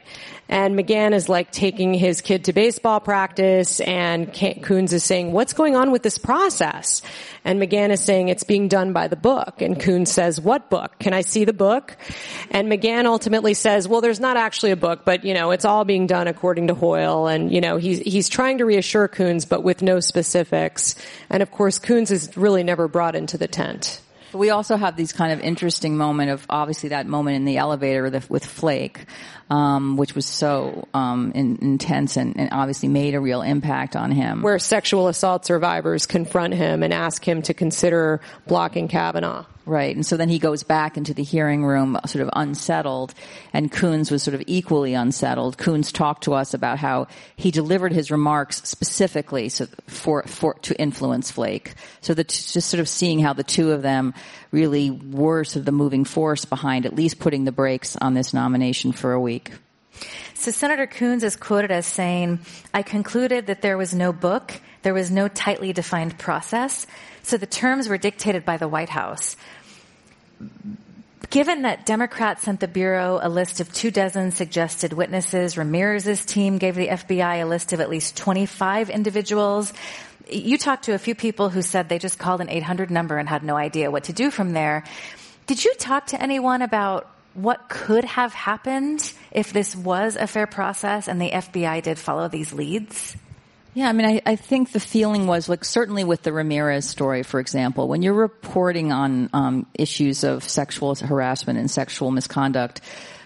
And 0.50 0.78
McGahn 0.78 1.14
is 1.14 1.30
like 1.30 1.52
taking 1.52 1.94
his 1.94 2.22
kid 2.22 2.46
to 2.46 2.54
baseball 2.54 3.00
practice 3.00 3.80
and 3.80 4.32
Coons 4.62 4.94
is 4.94 5.04
saying, 5.04 5.32
what's 5.32 5.54
going 5.54 5.76
on 5.76 5.92
with 5.92 6.04
this 6.04 6.18
process? 6.18 7.02
And 7.44 7.62
McGahn 7.62 7.90
is 7.90 8.02
saying 8.04 8.28
it's 8.28 8.44
being 8.44 8.68
done 8.68 8.94
by 8.94 9.08
the 9.08 9.16
book. 9.16 9.62
And 9.62 9.80
Coons 9.80 10.12
says, 10.12 10.40
what 10.40 10.70
book? 10.70 11.00
Can 11.00 11.14
I 11.14 11.22
see 11.22 11.46
the 11.46 11.54
book? 11.54 11.98
And 12.52 12.72
McGahn 12.72 13.06
ultimately 13.06 13.54
says, 13.54 13.88
well, 13.88 14.02
there's 14.02 14.20
not 14.20 14.38
actually 14.38 14.72
a 14.72 14.78
book, 14.78 15.06
but 15.06 15.24
you 15.24 15.34
know, 15.34 15.52
it's 15.52 15.66
all 15.66 15.86
being 15.86 16.08
done 16.08 16.28
according 16.28 16.68
to 16.68 16.76
Hoyle. 16.76 17.28
And 17.28 17.52
you 17.52 17.62
know, 17.62 17.78
he's, 17.78 18.00
he's 18.00 18.30
trying 18.30 18.60
to 18.60 18.66
reassure 18.66 19.08
Coons, 19.08 19.46
but 19.46 19.64
with 19.64 19.82
no 19.82 20.02
specifics. 20.02 20.96
And 21.30 21.42
of 21.42 21.52
course, 21.52 21.80
Coons 21.80 22.12
is 22.12 22.38
really 22.38 22.64
never 22.64 22.88
brought 22.88 23.16
into 23.16 23.38
the 23.38 23.48
tent. 23.48 24.03
We 24.34 24.50
also 24.50 24.76
have 24.78 24.96
these 24.96 25.14
kind 25.14 25.32
of 25.32 25.40
interesting 25.40 25.98
moment 25.98 26.32
of 26.32 26.46
obviously 26.50 26.90
that 26.90 27.08
moment 27.08 27.38
in 27.38 27.46
the 27.46 27.58
elevator 27.58 28.04
with, 28.04 28.30
with 28.30 28.46
Flake, 28.46 29.06
um, 29.50 29.98
which 29.98 30.16
was 30.16 30.26
so 30.26 30.88
um, 30.94 31.32
in, 31.36 31.58
intense 31.62 32.18
and, 32.18 32.40
and, 32.40 32.50
obviously 32.52 32.90
made 32.90 33.14
a 33.16 33.20
real 33.20 33.42
impact 33.42 33.96
on 33.96 34.12
him. 34.12 34.42
Where 34.42 34.60
sexual 34.60 35.08
assault 35.08 35.46
survivors 35.46 36.06
confront 36.06 36.54
him 36.54 36.84
and 36.84 36.94
ask 36.94 37.28
him 37.28 37.42
to 37.44 37.54
consider 37.54 38.22
blocking 38.48 38.88
Kavanaugh. 38.88 39.46
Right. 39.66 39.96
And 39.96 40.06
so 40.06 40.18
then 40.18 40.28
he 40.28 40.40
goes 40.40 40.64
back 40.64 40.98
into 40.98 41.14
the 41.14 41.24
hearing 41.24 41.64
room 41.64 41.96
uh, 41.96 42.06
sort 42.06 42.24
of 42.24 42.30
unsettled 42.34 43.14
and 43.54 43.72
Coons 43.72 44.12
was 44.12 44.22
sort 44.22 44.36
of 44.36 44.44
equally 44.46 44.94
unsettled. 44.94 45.58
Coons 45.58 45.94
talked 45.94 46.26
to 46.26 46.34
us 46.34 46.54
about 46.54 46.80
how 46.80 47.08
he 47.38 47.50
delivered 47.50 47.94
his 47.94 48.12
remarks 48.12 48.62
specifically 48.66 49.50
for, 49.88 50.24
for, 50.24 50.56
to 50.56 50.78
influence 50.82 51.32
Flake. 51.32 51.76
So 52.02 52.14
that 52.14 52.28
just 52.28 52.70
sort 52.70 52.82
of 52.82 52.90
seeing 52.90 53.20
how 53.20 53.32
the 53.32 53.44
two 53.44 53.72
of 53.72 53.82
them 53.82 54.14
really 54.52 54.92
were 54.92 55.46
sort 55.46 55.62
of 55.62 55.66
the 55.66 55.72
moving 55.72 56.04
force 56.04 56.44
behind 56.44 56.86
at 56.86 56.94
least 56.94 57.20
putting 57.20 57.46
the 57.46 57.54
brakes 57.54 57.96
on 57.96 58.16
this 58.16 58.34
nomination 58.34 58.92
for 58.92 59.14
a 59.14 59.20
week. 59.20 59.54
So 60.34 60.52
Senator 60.52 60.88
Coons 60.88 61.24
is 61.24 61.36
quoted 61.36 61.72
as 61.72 61.86
saying, 61.86 62.40
I 62.74 62.82
concluded 62.82 63.48
that 63.48 63.62
there 63.62 63.78
was 63.78 63.94
no 63.94 64.12
book, 64.12 64.60
there 64.82 64.94
was 64.94 65.10
no 65.10 65.28
tightly 65.28 65.72
defined 65.74 66.18
process, 66.18 66.86
so 67.22 67.38
the 67.38 67.46
terms 67.46 67.88
were 67.88 67.98
dictated 67.98 68.44
by 68.44 68.58
the 68.58 68.68
White 68.68 68.90
House. 68.90 69.38
Given 71.30 71.64
that 71.64 71.86
Democrats 71.86 72.44
sent 72.44 72.60
the 72.60 72.68
Bureau 72.68 73.20
a 73.22 73.30
list 73.30 73.60
of 73.60 73.72
two 73.74 73.90
dozen 73.90 74.32
suggested 74.32 74.94
witnesses, 74.94 75.58
Ramirez's 75.58 76.26
team 76.26 76.58
gave 76.58 76.76
the 76.76 76.90
FBI 76.90 77.42
a 77.42 77.46
list 77.46 77.74
of 77.74 77.80
at 77.80 77.90
least 77.90 78.18
25 78.18 78.90
individuals. 78.90 79.74
You 80.30 80.58
talked 80.58 80.86
to 80.86 80.94
a 80.94 81.00
few 81.00 81.16
people 81.16 81.50
who 81.50 81.62
said 81.62 81.90
they 81.90 82.00
just 82.00 82.20
called 82.20 82.42
an 82.42 82.50
800 82.50 82.92
number 82.92 83.18
and 83.18 83.28
had 83.28 83.44
no 83.44 83.56
idea 83.56 83.90
what 83.90 84.06
to 84.06 84.14
do 84.14 84.30
from 84.30 84.54
there. 84.54 84.84
Did 85.48 85.64
you 85.64 85.74
talk 85.76 86.08
to 86.08 86.22
anyone 86.22 86.62
about 86.62 87.10
what 87.34 87.70
could 87.70 88.04
have 88.06 88.34
happened 88.34 89.14
if 89.32 89.54
this 89.54 89.76
was 89.76 90.16
a 90.16 90.28
fair 90.28 90.48
process 90.48 91.08
and 91.08 91.22
the 91.22 91.32
FBI 91.32 91.82
did 91.82 91.98
follow 91.98 92.28
these 92.28 92.54
leads? 92.54 93.16
Yeah, 93.74 93.90
I 93.90 93.94
mean, 93.94 94.06
I, 94.06 94.22
I, 94.24 94.36
think 94.36 94.72
the 94.72 94.80
feeling 94.80 95.26
was 95.26 95.50
like 95.50 95.66
certainly 95.66 96.04
with 96.04 96.22
the 96.22 96.32
Ramirez 96.32 96.88
story, 96.88 97.24
for 97.24 97.40
example, 97.40 97.88
when 97.88 98.04
you're 98.04 98.14
reporting 98.14 98.92
on 98.92 99.32
um, 99.34 99.66
issues 99.74 100.24
of 100.24 100.44
sexual 100.44 100.94
harassment 100.94 101.58
and 101.58 101.72
sexual 101.72 102.12
misconduct, 102.12 102.82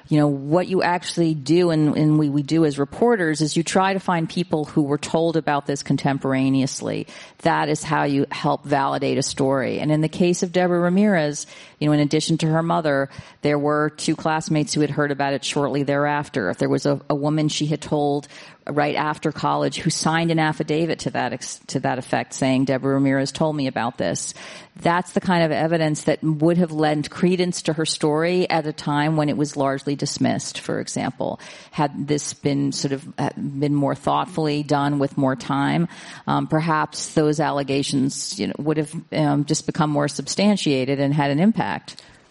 you 0.08 0.18
know, 0.18 0.28
what 0.28 0.68
you 0.68 0.82
actually 0.82 1.34
do 1.34 1.70
and, 1.70 1.98
and 1.98 2.18
we, 2.18 2.30
we 2.30 2.44
do 2.44 2.64
as 2.64 2.80
reporters 2.80 3.42
is 3.42 3.58
you 3.58 3.64
try 3.64 3.94
to 3.94 4.00
find 4.00 4.30
people 4.30 4.64
who 4.66 4.84
were 4.84 4.98
told 4.98 5.36
about 5.36 5.66
this 5.66 5.84
contemporaneously. 5.84 7.08
That 7.40 7.68
is 7.68 7.84
how 7.84 8.04
you 8.04 8.26
help 8.32 8.64
validate 8.64 9.18
a 9.18 9.24
story. 9.24 9.80
And 9.80 9.92
in 9.92 10.02
the 10.02 10.08
case 10.08 10.44
of 10.44 10.54
Deborah 10.54 10.80
Ramirez, 10.80 11.46
you 11.80 11.88
know, 11.88 11.94
in 11.94 12.00
addition 12.00 12.38
to 12.40 12.48
her 12.48 12.64
mother, 12.64 13.10
there 13.42 13.60
were 13.60 13.92
two 13.92 14.16
classmates 14.16 14.74
who 14.74 14.82
had 14.82 14.90
heard 14.90 15.12
about 15.12 15.34
it 15.34 15.44
shortly 15.44 15.84
thereafter. 15.84 16.54
There 16.54 16.70
was 16.70 16.86
a, 16.86 17.00
a 17.10 17.16
woman 17.16 17.50
she 17.50 17.68
had 17.68 17.82
told 17.82 18.28
right 18.70 18.96
after 18.96 19.32
college 19.32 19.78
who 19.78 19.90
signed 19.90 20.32
an 20.32 20.40
affidavit 20.40 21.00
to 21.00 21.12
that 21.12 21.34
ex- 21.34 21.60
to 21.68 21.80
that 21.80 21.98
effect 21.98 22.34
saying 22.34 22.66
Deborah 22.66 22.96
Ramirez 22.96 23.32
told 23.32 23.56
me 23.56 23.68
about 23.68 23.98
this. 23.98 24.34
That's 24.80 25.14
the 25.14 25.22
kind 25.22 25.44
of 25.44 25.52
evidence 25.52 26.04
that 26.04 26.24
would 26.24 26.58
have 26.58 26.72
lent 26.72 27.10
credence 27.10 27.64
to 27.64 27.74
her 27.74 27.86
story 27.86 28.48
at 28.50 28.68
a 28.68 28.74
time 28.74 29.16
when 29.16 29.30
it 29.30 29.38
was 29.38 29.58
largely 29.58 29.96
dismissed, 29.96 30.60
for 30.60 30.80
example. 30.80 31.40
Had 31.72 32.08
this 32.08 32.34
been 32.34 32.72
sort 32.72 32.92
of 32.92 33.08
uh, 33.18 33.30
been 33.36 33.74
more 33.74 33.96
thoughtfully 33.96 34.64
done 34.64 35.00
with 35.00 35.18
more 35.18 35.36
time, 35.36 35.88
um, 36.28 36.48
perhaps 36.48 37.14
those 37.14 37.40
allegations 37.40 38.40
you 38.40 38.48
know, 38.48 38.54
would 38.60 38.78
have 38.78 38.94
um, 39.14 39.46
just 39.46 39.66
become 39.66 39.90
more 39.90 40.08
substantiated 40.08 41.00
and 41.00 41.14
had 41.14 41.32
an 41.32 41.40
impact. 41.40 41.67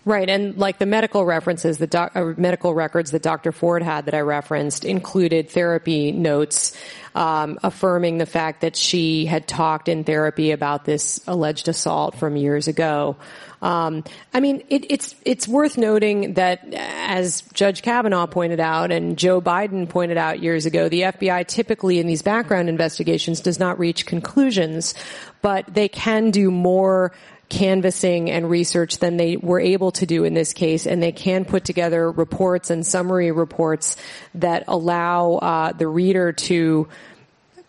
Right, 0.06 0.30
and 0.30 0.56
like 0.56 0.78
the 0.78 0.86
medical 0.86 1.24
references, 1.24 1.78
the 1.78 1.88
doc, 1.88 2.12
uh, 2.14 2.32
medical 2.36 2.72
records 2.72 3.10
that 3.10 3.22
Dr. 3.22 3.50
Ford 3.50 3.82
had 3.82 4.04
that 4.04 4.14
I 4.14 4.20
referenced 4.20 4.84
included 4.84 5.50
therapy 5.50 6.12
notes 6.12 6.78
um, 7.16 7.58
affirming 7.64 8.18
the 8.18 8.26
fact 8.26 8.60
that 8.60 8.76
she 8.76 9.26
had 9.26 9.48
talked 9.48 9.88
in 9.88 10.04
therapy 10.04 10.52
about 10.52 10.84
this 10.84 11.20
alleged 11.26 11.66
assault 11.66 12.14
from 12.14 12.36
years 12.36 12.68
ago. 12.68 13.16
Um, 13.60 14.04
I 14.32 14.38
mean, 14.38 14.62
it, 14.68 14.88
it's 14.92 15.16
it's 15.24 15.48
worth 15.48 15.76
noting 15.76 16.34
that, 16.34 16.72
as 16.72 17.40
Judge 17.52 17.82
Kavanaugh 17.82 18.26
pointed 18.26 18.60
out 18.60 18.92
and 18.92 19.18
Joe 19.18 19.40
Biden 19.40 19.88
pointed 19.88 20.18
out 20.18 20.40
years 20.40 20.66
ago, 20.66 20.88
the 20.88 21.00
FBI 21.00 21.48
typically 21.48 21.98
in 21.98 22.06
these 22.06 22.22
background 22.22 22.68
investigations 22.68 23.40
does 23.40 23.58
not 23.58 23.76
reach 23.80 24.06
conclusions, 24.06 24.94
but 25.42 25.66
they 25.66 25.88
can 25.88 26.30
do 26.30 26.52
more 26.52 27.10
canvassing 27.48 28.30
and 28.30 28.50
research 28.50 28.98
than 28.98 29.16
they 29.16 29.36
were 29.36 29.60
able 29.60 29.92
to 29.92 30.06
do 30.06 30.24
in 30.24 30.34
this 30.34 30.52
case, 30.52 30.86
and 30.86 31.02
they 31.02 31.12
can 31.12 31.44
put 31.44 31.64
together 31.64 32.10
reports 32.10 32.70
and 32.70 32.84
summary 32.84 33.30
reports 33.30 33.96
that 34.34 34.64
allow 34.68 35.34
uh, 35.34 35.72
the 35.72 35.86
reader 35.86 36.32
to 36.32 36.88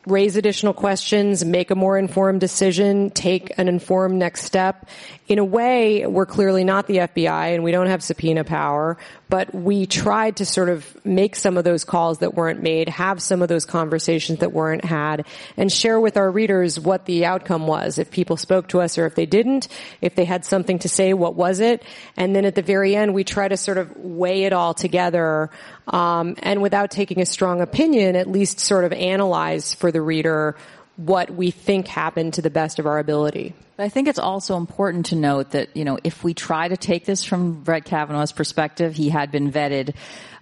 raise 0.07 0.37
additional 0.37 0.73
questions, 0.73 1.43
make 1.43 1.69
a 1.69 1.75
more 1.75 1.97
informed 1.97 2.39
decision, 2.39 3.09
take 3.09 3.51
an 3.57 3.67
informed 3.67 4.15
next 4.15 4.43
step. 4.43 4.87
In 5.27 5.37
a 5.37 5.45
way, 5.45 6.07
we're 6.07 6.25
clearly 6.25 6.63
not 6.63 6.87
the 6.87 6.97
FBI 6.97 7.53
and 7.53 7.63
we 7.63 7.71
don't 7.71 7.87
have 7.87 8.01
subpoena 8.01 8.45
power, 8.45 8.97
but 9.29 9.53
we 9.53 9.85
tried 9.85 10.37
to 10.37 10.45
sort 10.45 10.69
of 10.69 11.05
make 11.05 11.35
some 11.35 11.57
of 11.57 11.63
those 11.63 11.83
calls 11.83 12.19
that 12.19 12.33
weren't 12.33 12.61
made, 12.61 12.87
have 12.89 13.21
some 13.21 13.41
of 13.41 13.49
those 13.49 13.65
conversations 13.65 14.39
that 14.39 14.53
weren't 14.53 14.85
had, 14.85 15.25
and 15.57 15.71
share 15.71 15.99
with 15.99 16.15
our 16.17 16.29
readers 16.31 16.79
what 16.79 17.05
the 17.05 17.25
outcome 17.25 17.67
was. 17.67 17.97
If 17.97 18.09
people 18.09 18.37
spoke 18.37 18.69
to 18.69 18.81
us 18.81 18.97
or 18.97 19.05
if 19.05 19.15
they 19.15 19.25
didn't, 19.25 19.67
if 20.01 20.15
they 20.15 20.25
had 20.25 20.45
something 20.45 20.79
to 20.79 20.89
say, 20.89 21.13
what 21.13 21.35
was 21.35 21.59
it? 21.59 21.83
And 22.15 22.35
then 22.35 22.45
at 22.45 22.55
the 22.55 22.61
very 22.61 22.95
end, 22.95 23.13
we 23.13 23.23
try 23.23 23.47
to 23.47 23.57
sort 23.57 23.77
of 23.77 23.95
weigh 23.97 24.43
it 24.43 24.53
all 24.53 24.73
together, 24.73 25.49
um, 25.87 26.35
and 26.39 26.61
without 26.61 26.91
taking 26.91 27.21
a 27.21 27.25
strong 27.25 27.61
opinion, 27.61 28.15
at 28.15 28.29
least 28.29 28.59
sort 28.59 28.85
of 28.85 28.93
analyze 28.93 29.73
for 29.73 29.91
the 29.91 30.01
reader 30.01 30.55
what 30.95 31.29
we 31.29 31.51
think 31.51 31.87
happened 31.87 32.33
to 32.33 32.41
the 32.41 32.49
best 32.49 32.79
of 32.79 32.87
our 32.87 32.97
ability. 32.97 33.53
But 33.77 33.83
I 33.83 33.89
think 33.89 34.07
it's 34.07 34.17
also 34.17 34.57
important 34.57 35.07
to 35.07 35.15
note 35.15 35.51
that, 35.51 35.77
you 35.77 35.85
know, 35.85 35.99
if 36.03 36.23
we 36.23 36.33
try 36.33 36.67
to 36.67 36.75
take 36.75 37.05
this 37.05 37.23
from 37.23 37.61
Brett 37.61 37.85
Kavanaugh's 37.85 38.31
perspective, 38.31 38.95
he 38.95 39.09
had 39.09 39.31
been 39.31 39.51
vetted 39.51 39.93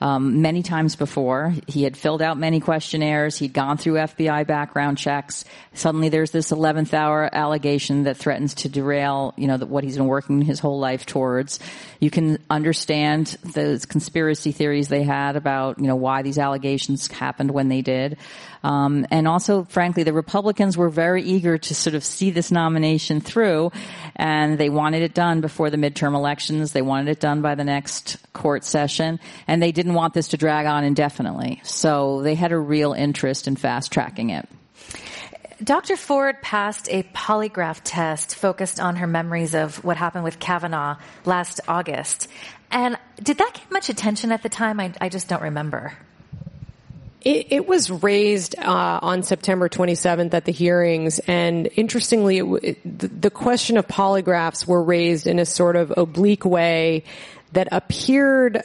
um, 0.02 0.42
many 0.42 0.64
times 0.64 0.96
before. 0.96 1.54
He 1.68 1.84
had 1.84 1.98
filled 1.98 2.22
out 2.22 2.38
many 2.38 2.60
questionnaires. 2.60 3.38
He'd 3.38 3.54
gone 3.54 3.78
through 3.78 3.96
FBI 3.96 4.46
background 4.48 4.98
checks. 4.98 5.46
Suddenly 5.74 6.10
there's 6.10 6.32
this 6.32 6.52
11th 6.52 6.94
hour 6.94 7.30
allegation 7.32 8.04
that 8.04 8.18
threatens 8.18 8.54
to 8.56 8.70
derail, 8.70 9.34
you 9.38 9.48
know, 9.48 9.58
what 9.58 9.84
he's 9.84 9.98
been 9.98 10.08
working 10.08 10.42
his 10.42 10.60
whole 10.60 10.80
life 10.80 11.06
towards. 11.06 11.60
You 12.00 12.10
can 12.10 12.38
understand 12.50 13.28
the 13.44 13.86
conspiracy 13.88 14.52
theories 14.52 14.90
they 14.90 15.04
had 15.04 15.36
about, 15.36 15.80
you 15.80 15.88
know, 15.88 15.96
why 15.96 16.22
these 16.22 16.38
allegations 16.38 17.08
happened 17.08 17.52
when 17.52 17.70
they 17.70 17.82
did. 17.82 18.18
Um, 18.66 19.06
and 19.12 19.28
also, 19.28 19.64
frankly, 19.66 20.02
the 20.02 20.12
Republicans 20.12 20.76
were 20.76 20.90
very 20.90 21.22
eager 21.22 21.60
to 21.60 21.76
sort 21.76 21.94
of 21.94 22.04
see 22.04 22.32
this 22.32 22.52
nomination 22.52 23.22
through, 23.22 23.72
and 24.16 24.58
they 24.58 24.70
wanted 24.70 25.04
it 25.04 25.14
done 25.14 25.40
before 25.40 25.70
the 25.70 25.78
midterm 25.78 26.16
elections. 26.16 26.72
They 26.72 26.82
wanted 26.82 27.12
it 27.12 27.20
done 27.20 27.44
by 27.44 27.54
the 27.54 27.64
next 27.64 28.18
court 28.34 28.64
session, 28.64 29.20
and 29.48 29.62
they 29.62 29.72
didn't 29.72 29.85
want 29.94 30.14
this 30.14 30.30
to 30.30 30.38
drag 30.38 30.66
on 30.66 30.84
indefinitely. 30.84 31.62
So 31.64 32.22
they 32.22 32.36
had 32.36 32.52
a 32.52 32.58
real 32.58 32.94
interest 32.94 33.48
in 33.48 33.56
fast 33.56 33.92
tracking 33.92 34.32
it. 34.32 34.48
Dr. 35.64 35.96
Ford 35.96 36.42
passed 36.42 36.90
a 36.92 37.04
polygraph 37.04 37.80
test 37.84 38.36
focused 38.36 38.80
on 38.80 38.98
her 38.98 39.08
memories 39.08 39.56
of 39.56 39.82
what 39.84 39.96
happened 39.96 40.26
with 40.26 40.38
Kavanaugh 40.38 40.98
last 41.24 41.62
August. 41.68 42.28
And 42.72 42.98
did 43.24 43.38
that 43.38 43.54
get 43.54 43.72
much 43.72 43.90
attention 43.90 44.32
at 44.32 44.44
the 44.44 44.50
time? 44.50 44.80
I, 44.80 44.94
I 45.00 45.08
just 45.08 45.30
don't 45.30 45.42
remember. 45.42 45.94
It, 47.22 47.48
it 47.52 47.68
was 47.68 47.90
raised 47.90 48.58
uh, 48.60 49.00
on 49.02 49.24
September 49.24 49.70
27th 49.70 50.34
at 50.34 50.46
the 50.46 50.52
hearings, 50.52 51.20
and 51.20 51.70
interestingly, 51.76 52.38
it, 52.38 52.44
it, 52.64 53.00
the, 53.00 53.08
the 53.08 53.30
question 53.32 53.78
of 53.78 53.88
polygraphs 53.88 54.68
were 54.68 54.84
raised 54.84 55.26
in 55.26 55.40
a 55.40 55.46
sort 55.46 55.76
of 55.76 55.92
oblique 55.96 56.46
way 56.46 57.04
that 57.54 57.70
appeared 57.72 58.62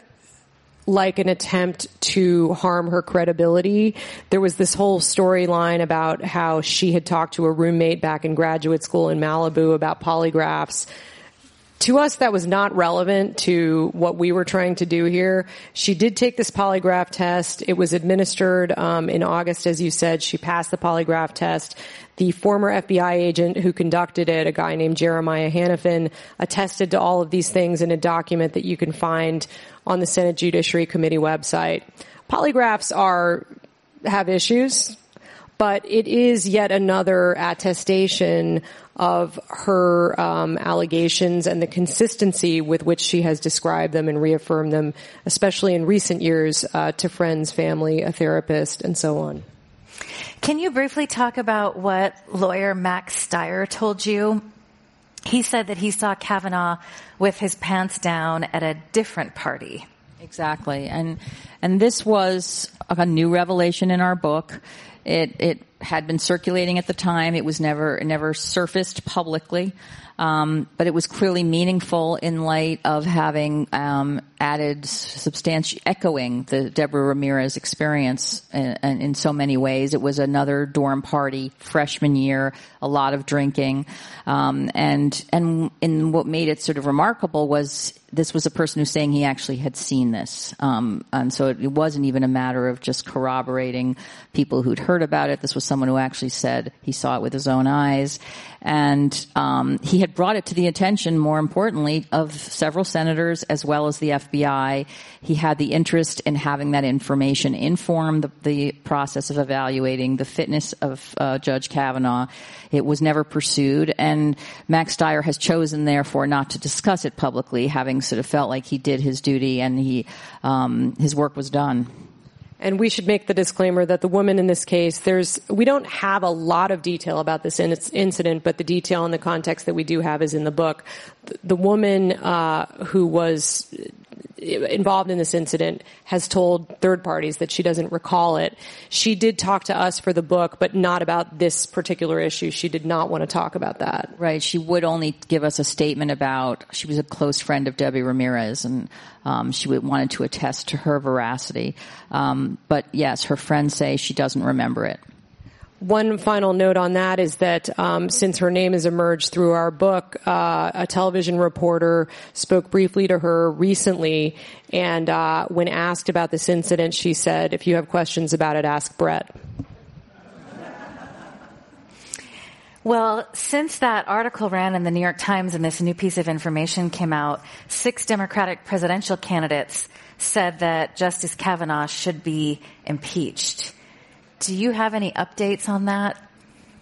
like 0.90 1.18
an 1.18 1.28
attempt 1.28 1.86
to 2.00 2.52
harm 2.54 2.90
her 2.90 3.02
credibility. 3.02 3.94
There 4.30 4.40
was 4.40 4.56
this 4.56 4.74
whole 4.74 5.00
storyline 5.00 5.80
about 5.80 6.22
how 6.22 6.60
she 6.60 6.92
had 6.92 7.06
talked 7.06 7.34
to 7.34 7.46
a 7.46 7.52
roommate 7.52 8.00
back 8.00 8.24
in 8.24 8.34
graduate 8.34 8.82
school 8.82 9.08
in 9.08 9.20
Malibu 9.20 9.74
about 9.74 10.00
polygraphs 10.00 10.86
to 11.80 11.98
us, 11.98 12.16
that 12.16 12.30
was 12.30 12.46
not 12.46 12.76
relevant 12.76 13.38
to 13.38 13.88
what 13.94 14.16
we 14.16 14.32
were 14.32 14.44
trying 14.44 14.74
to 14.76 14.86
do 14.86 15.06
here. 15.06 15.46
She 15.72 15.94
did 15.94 16.14
take 16.14 16.36
this 16.36 16.50
polygraph 16.50 17.08
test. 17.08 17.62
It 17.66 17.72
was 17.72 17.94
administered 17.94 18.76
um, 18.76 19.08
in 19.08 19.22
August, 19.22 19.66
as 19.66 19.80
you 19.80 19.90
said. 19.90 20.22
She 20.22 20.36
passed 20.36 20.70
the 20.70 20.76
polygraph 20.76 21.32
test. 21.32 21.78
The 22.16 22.32
former 22.32 22.82
FBI 22.82 23.12
agent 23.12 23.56
who 23.56 23.72
conducted 23.72 24.28
it, 24.28 24.46
a 24.46 24.52
guy 24.52 24.74
named 24.74 24.98
Jeremiah 24.98 25.50
Hanafin, 25.50 26.10
attested 26.38 26.90
to 26.90 27.00
all 27.00 27.22
of 27.22 27.30
these 27.30 27.48
things 27.48 27.80
in 27.80 27.90
a 27.90 27.96
document 27.96 28.52
that 28.52 28.66
you 28.66 28.76
can 28.76 28.92
find 28.92 29.46
on 29.86 30.00
the 30.00 30.06
Senate 30.06 30.36
Judiciary 30.36 30.86
Committee 30.86 31.18
website. 31.18 31.82
Polygraphs 32.28 32.96
are 32.96 33.46
have 34.04 34.28
issues, 34.28 34.96
but 35.58 35.84
it 35.84 36.08
is 36.08 36.48
yet 36.48 36.72
another 36.72 37.34
attestation 37.36 38.62
of 38.96 39.38
her 39.48 40.18
um, 40.20 40.58
allegations 40.58 41.46
and 41.46 41.62
the 41.62 41.66
consistency 41.66 42.60
with 42.60 42.84
which 42.84 43.00
she 43.00 43.22
has 43.22 43.40
described 43.40 43.92
them 43.92 44.08
and 44.08 44.20
reaffirmed 44.20 44.72
them, 44.72 44.94
especially 45.24 45.74
in 45.74 45.86
recent 45.86 46.22
years, 46.22 46.66
uh, 46.74 46.92
to 46.92 47.08
friends, 47.08 47.50
family, 47.50 48.02
a 48.02 48.12
therapist, 48.12 48.82
and 48.82 48.96
so 48.96 49.18
on. 49.18 49.42
Can 50.40 50.58
you 50.58 50.70
briefly 50.70 51.06
talk 51.06 51.38
about 51.38 51.78
what 51.78 52.14
lawyer 52.32 52.74
Max 52.74 53.14
Stier 53.14 53.66
told 53.66 54.04
you? 54.04 54.42
He 55.24 55.42
said 55.42 55.66
that 55.68 55.78
he 55.78 55.90
saw 55.90 56.14
Kavanaugh 56.14 56.78
with 57.18 57.38
his 57.38 57.54
pants 57.56 57.98
down 57.98 58.44
at 58.44 58.62
a 58.62 58.74
different 58.92 59.34
party. 59.34 59.86
Exactly, 60.20 60.86
and 60.86 61.18
and 61.62 61.80
this 61.80 62.04
was 62.04 62.70
a 62.88 63.06
new 63.06 63.30
revelation 63.30 63.90
in 63.90 64.00
our 64.00 64.14
book. 64.14 64.60
It 65.04 65.36
it 65.38 65.62
had 65.80 66.06
been 66.06 66.18
circulating 66.18 66.78
at 66.78 66.86
the 66.86 66.94
time. 66.94 67.34
It 67.34 67.44
was 67.44 67.60
never 67.60 68.00
never 68.02 68.34
surfaced 68.34 69.04
publicly, 69.04 69.72
um, 70.18 70.68
but 70.76 70.86
it 70.86 70.94
was 70.94 71.06
clearly 71.06 71.42
meaningful 71.42 72.16
in 72.16 72.42
light 72.44 72.80
of 72.84 73.06
having 73.06 73.68
um, 73.72 74.20
added 74.38 74.84
substantial 74.84 75.80
echoing 75.86 76.42
the 76.44 76.68
Deborah 76.68 77.04
Ramirez 77.04 77.56
experience 77.56 78.42
in, 78.52 78.76
in, 78.82 79.14
so 79.14 79.32
many 79.32 79.56
ways. 79.56 79.94
It 79.94 80.02
was 80.02 80.18
another 80.18 80.66
dorm 80.66 81.02
party 81.02 81.52
freshman 81.58 82.16
year, 82.16 82.52
a 82.82 82.88
lot 82.88 83.14
of 83.14 83.24
drinking, 83.24 83.86
um, 84.26 84.70
and 84.74 85.24
and 85.32 85.70
in 85.80 86.12
what 86.12 86.26
made 86.26 86.48
it 86.48 86.62
sort 86.62 86.78
of 86.78 86.86
remarkable 86.86 87.48
was 87.48 87.98
this 88.12 88.34
was 88.34 88.44
a 88.44 88.50
person 88.50 88.80
who's 88.80 88.90
saying 88.90 89.12
he 89.12 89.24
actually 89.24 89.56
had 89.56 89.76
seen 89.76 90.10
this. 90.10 90.54
Um, 90.58 91.04
and 91.12 91.32
so 91.32 91.48
it, 91.48 91.60
it, 91.60 91.68
wasn't 91.68 92.06
even 92.06 92.24
a 92.24 92.28
matter 92.28 92.68
of 92.68 92.80
just 92.80 93.06
corroborating 93.06 93.96
people 94.32 94.62
who'd 94.62 94.78
heard 94.80 95.02
about 95.02 95.30
it. 95.30 95.40
This 95.40 95.54
was 95.54 95.64
someone 95.64 95.88
who 95.88 95.96
actually 95.96 96.30
said 96.30 96.72
he 96.82 96.92
saw 96.92 97.16
it 97.16 97.22
with 97.22 97.32
his 97.32 97.46
own 97.46 97.66
eyes. 97.66 98.18
And 98.62 99.26
um, 99.36 99.78
he 99.78 100.00
had 100.00 100.14
brought 100.14 100.36
it 100.36 100.46
to 100.46 100.54
the 100.54 100.66
attention, 100.66 101.18
more 101.18 101.38
importantly, 101.38 102.06
of 102.12 102.32
several 102.32 102.84
senators 102.84 103.42
as 103.44 103.64
well 103.64 103.86
as 103.86 103.98
the 103.98 104.10
FBI. 104.10 104.86
He 105.22 105.34
had 105.34 105.56
the 105.56 105.72
interest 105.72 106.20
in 106.20 106.34
having 106.34 106.72
that 106.72 106.84
information 106.84 107.54
inform 107.54 108.20
the, 108.20 108.30
the 108.42 108.72
process 108.72 109.30
of 109.30 109.38
evaluating 109.38 110.16
the 110.16 110.26
fitness 110.26 110.74
of 110.74 111.14
uh, 111.16 111.38
Judge 111.38 111.70
Kavanaugh. 111.70 112.26
It 112.70 112.84
was 112.84 113.00
never 113.00 113.24
pursued, 113.24 113.94
and 113.98 114.36
Max 114.68 114.92
Stier 114.92 115.22
has 115.22 115.38
chosen, 115.38 115.86
therefore, 115.86 116.26
not 116.26 116.50
to 116.50 116.58
discuss 116.58 117.04
it 117.04 117.16
publicly, 117.16 117.66
having 117.66 118.02
sort 118.02 118.18
of 118.18 118.26
felt 118.26 118.50
like 118.50 118.66
he 118.66 118.78
did 118.78 119.00
his 119.00 119.20
duty 119.20 119.60
and 119.60 119.78
he 119.78 120.06
um, 120.42 120.94
his 120.96 121.14
work 121.14 121.34
was 121.34 121.50
done. 121.50 121.86
And 122.60 122.78
we 122.78 122.90
should 122.90 123.06
make 123.06 123.26
the 123.26 123.34
disclaimer 123.34 123.86
that 123.86 124.02
the 124.02 124.08
woman 124.08 124.38
in 124.38 124.46
this 124.46 124.66
case, 124.66 125.00
there's, 125.00 125.40
we 125.48 125.64
don't 125.64 125.86
have 125.86 126.22
a 126.22 126.28
lot 126.28 126.70
of 126.70 126.82
detail 126.82 127.18
about 127.18 127.42
this 127.42 127.58
in- 127.58 127.74
incident, 127.92 128.44
but 128.44 128.58
the 128.58 128.64
detail 128.64 129.04
and 129.06 129.14
the 129.14 129.18
context 129.18 129.64
that 129.66 129.74
we 129.74 129.82
do 129.82 130.00
have 130.00 130.20
is 130.20 130.34
in 130.34 130.44
the 130.44 130.50
book. 130.50 130.84
The, 131.42 131.56
woman 131.56 132.12
uh, 132.12 132.66
who 132.84 133.06
was 133.06 133.74
involved 134.38 135.10
in 135.10 135.18
this 135.18 135.34
incident 135.34 135.84
has 136.04 136.28
told 136.28 136.80
third 136.80 137.04
parties 137.04 137.38
that 137.38 137.50
she 137.50 137.62
doesn't 137.62 137.92
recall 137.92 138.36
it. 138.36 138.56
She 138.88 139.14
did 139.14 139.38
talk 139.38 139.64
to 139.64 139.76
us 139.76 140.00
for 140.00 140.12
the 140.12 140.22
book, 140.22 140.58
but 140.58 140.74
not 140.74 141.02
about 141.02 141.38
this 141.38 141.66
particular 141.66 142.20
issue. 142.20 142.50
She 142.50 142.68
did 142.68 142.86
not 142.86 143.10
want 143.10 143.22
to 143.22 143.26
talk 143.26 143.54
about 143.54 143.80
that. 143.80 144.14
Right. 144.18 144.42
She 144.42 144.58
would 144.58 144.84
only 144.84 145.12
give 145.28 145.44
us 145.44 145.58
a 145.58 145.64
statement 145.64 146.10
about, 146.10 146.64
she 146.72 146.86
was 146.86 146.98
a 146.98 147.02
close 147.02 147.40
friend 147.40 147.68
of 147.68 147.76
Debbie 147.76 148.02
Ramirez 148.02 148.64
and 148.64 148.88
um, 149.24 149.52
she 149.52 149.68
wanted 149.68 150.12
to 150.12 150.24
attest 150.24 150.68
to 150.68 150.76
her 150.78 150.98
veracity. 150.98 151.76
Um, 152.10 152.58
but 152.68 152.86
yes, 152.92 153.24
her 153.24 153.36
friends 153.36 153.74
say 153.74 153.96
she 153.96 154.14
doesn't 154.14 154.42
remember 154.42 154.86
it. 154.86 155.00
One 155.80 156.18
final 156.18 156.52
note 156.52 156.76
on 156.76 156.92
that 156.92 157.18
is 157.18 157.36
that 157.36 157.78
um, 157.78 158.10
since 158.10 158.38
her 158.38 158.50
name 158.50 158.74
has 158.74 158.84
emerged 158.84 159.32
through 159.32 159.52
our 159.52 159.70
book, 159.70 160.16
uh, 160.26 160.70
a 160.74 160.86
television 160.86 161.38
reporter 161.38 162.06
spoke 162.34 162.70
briefly 162.70 163.08
to 163.08 163.18
her 163.18 163.50
recently, 163.50 164.36
and 164.74 165.08
uh, 165.08 165.46
when 165.48 165.68
asked 165.68 166.10
about 166.10 166.30
this 166.30 166.50
incident, 166.50 166.92
she 166.92 167.14
said, 167.14 167.54
"If 167.54 167.66
you 167.66 167.76
have 167.76 167.88
questions 167.88 168.34
about 168.34 168.56
it, 168.56 168.66
ask 168.66 168.96
Brett." 168.98 169.34
Well, 172.84 173.26
since 173.32 173.78
that 173.78 174.06
article 174.06 174.50
ran 174.50 174.74
in 174.74 174.84
the 174.84 174.90
New 174.90 175.00
York 175.00 175.18
Times 175.18 175.54
and 175.54 175.64
this 175.64 175.80
new 175.80 175.94
piece 175.94 176.18
of 176.18 176.28
information 176.28 176.90
came 176.90 177.14
out, 177.14 177.40
six 177.68 178.04
Democratic 178.04 178.66
presidential 178.66 179.16
candidates 179.16 179.88
said 180.18 180.58
that 180.58 180.96
Justice 180.96 181.34
Kavanaugh 181.34 181.86
should 181.86 182.22
be 182.22 182.60
impeached. 182.84 183.72
Do 184.40 184.54
you 184.54 184.70
have 184.72 184.94
any 184.94 185.12
updates 185.12 185.68
on 185.68 185.84
that? 185.84 186.29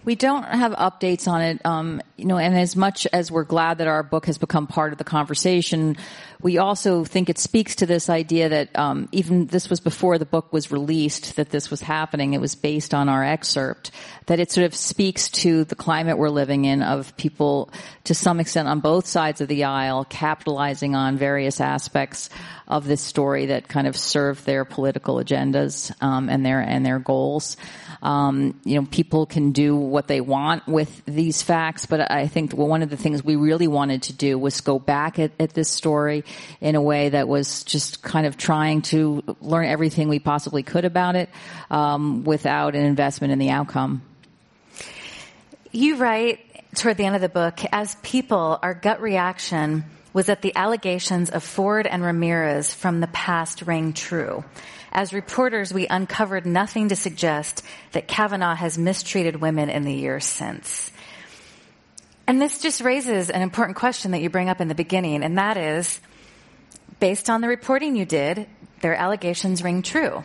We 0.05 0.15
don't 0.15 0.45
have 0.45 0.73
updates 0.73 1.29
on 1.29 1.43
it, 1.43 1.61
um, 1.67 2.01
you 2.17 2.25
know, 2.25 2.39
and 2.39 2.57
as 2.57 2.77
much 2.77 3.07
as 3.13 3.31
we're 3.31 3.45
glad 3.45 3.79
that 3.79 3.89
our 3.89 4.03
book 4.03 4.27
has 4.27 4.39
become 4.39 4.67
part 4.67 4.93
of 4.93 4.99
the 4.99 5.05
conversation, 5.05 5.97
we 6.41 6.59
also 6.59 7.05
think 7.05 7.29
it 7.29 7.39
speaks 7.39 7.77
to 7.77 7.87
this 7.87 8.09
idea 8.09 8.49
that 8.49 8.79
um, 8.79 9.09
even 9.11 9.47
this 9.47 9.69
was 9.69 9.81
before 9.81 10.19
the 10.19 10.25
book 10.25 10.53
was 10.53 10.71
released 10.71 11.37
that 11.37 11.51
this 11.51 11.69
was 11.69 11.81
happening. 11.81 12.33
It 12.33 12.41
was 12.41 12.55
based 12.55 12.95
on 12.95 13.09
our 13.09 13.25
excerpt. 13.25 13.91
That 14.27 14.39
it 14.39 14.53
sort 14.53 14.65
of 14.65 14.75
speaks 14.75 15.31
to 15.31 15.65
the 15.65 15.75
climate 15.75 16.17
we're 16.17 16.31
living 16.31 16.65
in 16.65 16.83
of 16.83 17.17
people, 17.17 17.71
to 18.05 18.15
some 18.15 18.39
extent, 18.39 18.69
on 18.69 18.81
both 18.81 19.07
sides 19.07 19.41
of 19.41 19.49
the 19.49 19.65
aisle, 19.65 20.05
capitalizing 20.05 20.95
on 20.95 21.17
various 21.19 21.61
aspects 21.61 22.31
of 22.69 22.87
this 22.87 23.01
story 23.01 23.47
that 23.47 23.67
kind 23.67 23.87
of 23.87 23.97
serve 23.97 24.45
their 24.45 24.65
political 24.65 25.17
agendas 25.17 25.91
um, 26.03 26.29
and 26.29 26.47
their 26.47 26.61
and 26.61 26.87
their 26.87 27.01
goals. 27.01 27.57
Um, 28.01 28.61
you 28.65 28.81
know, 28.81 28.87
people 28.87 29.27
can 29.27 29.51
do 29.51 29.77
what 29.89 30.07
they 30.07 30.21
want 30.21 30.67
with 30.67 31.05
these 31.05 31.43
facts, 31.43 31.87
but 31.87 32.11
I 32.11 32.27
think 32.27 32.53
one 32.53 32.83
of 32.83 32.91
the 32.91 32.97
things 32.97 33.25
we 33.25 33.37
really 33.37 33.69
wanted 33.69 34.03
to 34.05 34.13
do 34.13 34.39
was 34.39 34.61
go 34.61 34.79
back 34.79 35.19
at, 35.19 35.33
at 35.41 35.55
this 35.55 35.69
story 35.69 36.25
in 36.61 36.75
a 36.75 36.83
way 36.83 37.09
that 37.09 37.29
was 37.29 37.65
just 37.65 38.03
kind 38.03 38.27
of 38.27 38.37
trying 38.37 38.83
to 38.83 39.23
learn 39.41 39.67
everything 39.67 40.09
we 40.09 40.19
possibly 40.19 40.63
could 40.63 40.85
about 40.85 41.17
it 41.17 41.29
um, 41.71 42.25
without 42.25 42.75
an 42.75 42.85
investment 42.85 43.33
in 43.33 43.39
the 43.39 43.51
outcome. 43.51 44.03
You 45.73 45.97
write 45.97 46.41
toward 46.75 46.97
the 46.97 47.05
end 47.05 47.15
of 47.15 47.21
the 47.21 47.29
book, 47.29 47.61
as 47.73 47.97
people, 48.03 48.59
our 48.63 48.75
gut 48.75 49.01
reaction 49.01 49.85
was 50.13 50.27
that 50.27 50.43
the 50.43 50.55
allegations 50.57 51.31
of 51.31 51.45
Ford 51.45 51.87
and 51.87 52.03
Ramirez 52.03 52.75
from 52.75 53.01
the 53.01 53.07
past 53.09 53.63
rang 53.63 53.93
true. 53.93 54.45
As 54.93 55.13
reporters, 55.13 55.73
we 55.73 55.87
uncovered 55.87 56.47
nothing 56.47 56.89
to 56.89 56.97
suggest 56.97 57.63
that 57.93 58.09
Kavanaugh 58.09 58.55
has 58.55 58.79
mistreated 58.79 59.37
women 59.37 59.69
in 59.71 59.85
the 59.85 59.93
years 59.93 60.25
since. 60.25 60.91
And 62.27 62.41
this 62.41 62.61
just 62.61 62.81
raises 62.81 63.31
an 63.31 63.43
important 63.43 63.77
question 63.77 64.11
that 64.11 64.21
you 64.21 64.31
bring 64.31 64.49
up 64.49 64.61
in 64.61 64.69
the 64.69 64.75
beginning, 64.75 65.23
and 65.23 65.39
that 65.39 65.57
is, 65.57 66.01
based 67.01 67.31
on 67.31 67.41
the 67.41 67.49
reporting 67.49 67.97
you 67.97 68.05
did, 68.05 68.47
their 68.81 68.95
allegations 68.95 69.63
ring 69.63 69.83
true. 69.83 70.23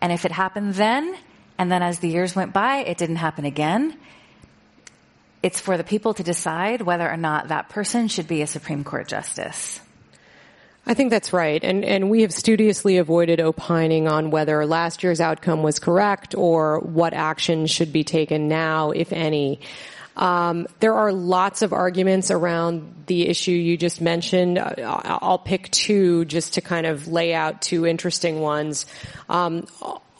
And 0.00 0.12
if 0.12 0.24
it 0.24 0.32
happened 0.32 0.74
then, 0.74 1.16
and 1.58 1.70
then 1.70 1.82
as 1.82 2.00
the 2.00 2.08
years 2.08 2.34
went 2.34 2.52
by, 2.52 2.78
it 2.78 2.98
didn't 2.98 3.16
happen 3.16 3.44
again, 3.44 3.96
it's 5.42 5.60
for 5.60 5.76
the 5.76 5.84
people 5.84 6.14
to 6.14 6.22
decide 6.22 6.82
whether 6.82 7.08
or 7.08 7.16
not 7.16 7.48
that 7.48 7.68
person 7.68 8.08
should 8.08 8.28
be 8.28 8.42
a 8.42 8.46
Supreme 8.46 8.84
Court 8.84 9.08
justice. 9.08 9.80
I 10.84 10.94
think 10.94 11.10
that's 11.10 11.32
right. 11.32 11.62
And, 11.62 11.84
and 11.84 12.10
we 12.10 12.22
have 12.22 12.32
studiously 12.32 12.96
avoided 12.98 13.40
opining 13.40 14.08
on 14.08 14.30
whether 14.30 14.66
last 14.66 15.02
year's 15.02 15.20
outcome 15.20 15.62
was 15.62 15.78
correct 15.78 16.34
or 16.34 16.80
what 16.80 17.14
action 17.14 17.66
should 17.66 17.92
be 17.92 18.02
taken 18.02 18.48
now, 18.48 18.90
if 18.90 19.12
any. 19.12 19.60
Um, 20.16 20.66
there 20.80 20.94
are 20.94 21.12
lots 21.12 21.62
of 21.62 21.72
arguments 21.72 22.30
around 22.30 23.04
the 23.06 23.28
issue 23.28 23.52
you 23.52 23.76
just 23.76 24.00
mentioned. 24.00 24.58
Uh, 24.58 24.74
I'll 25.04 25.38
pick 25.38 25.70
two 25.70 26.24
just 26.24 26.54
to 26.54 26.60
kind 26.60 26.86
of 26.86 27.08
lay 27.08 27.32
out 27.32 27.62
two 27.62 27.86
interesting 27.86 28.40
ones. 28.40 28.84
Um, 29.28 29.66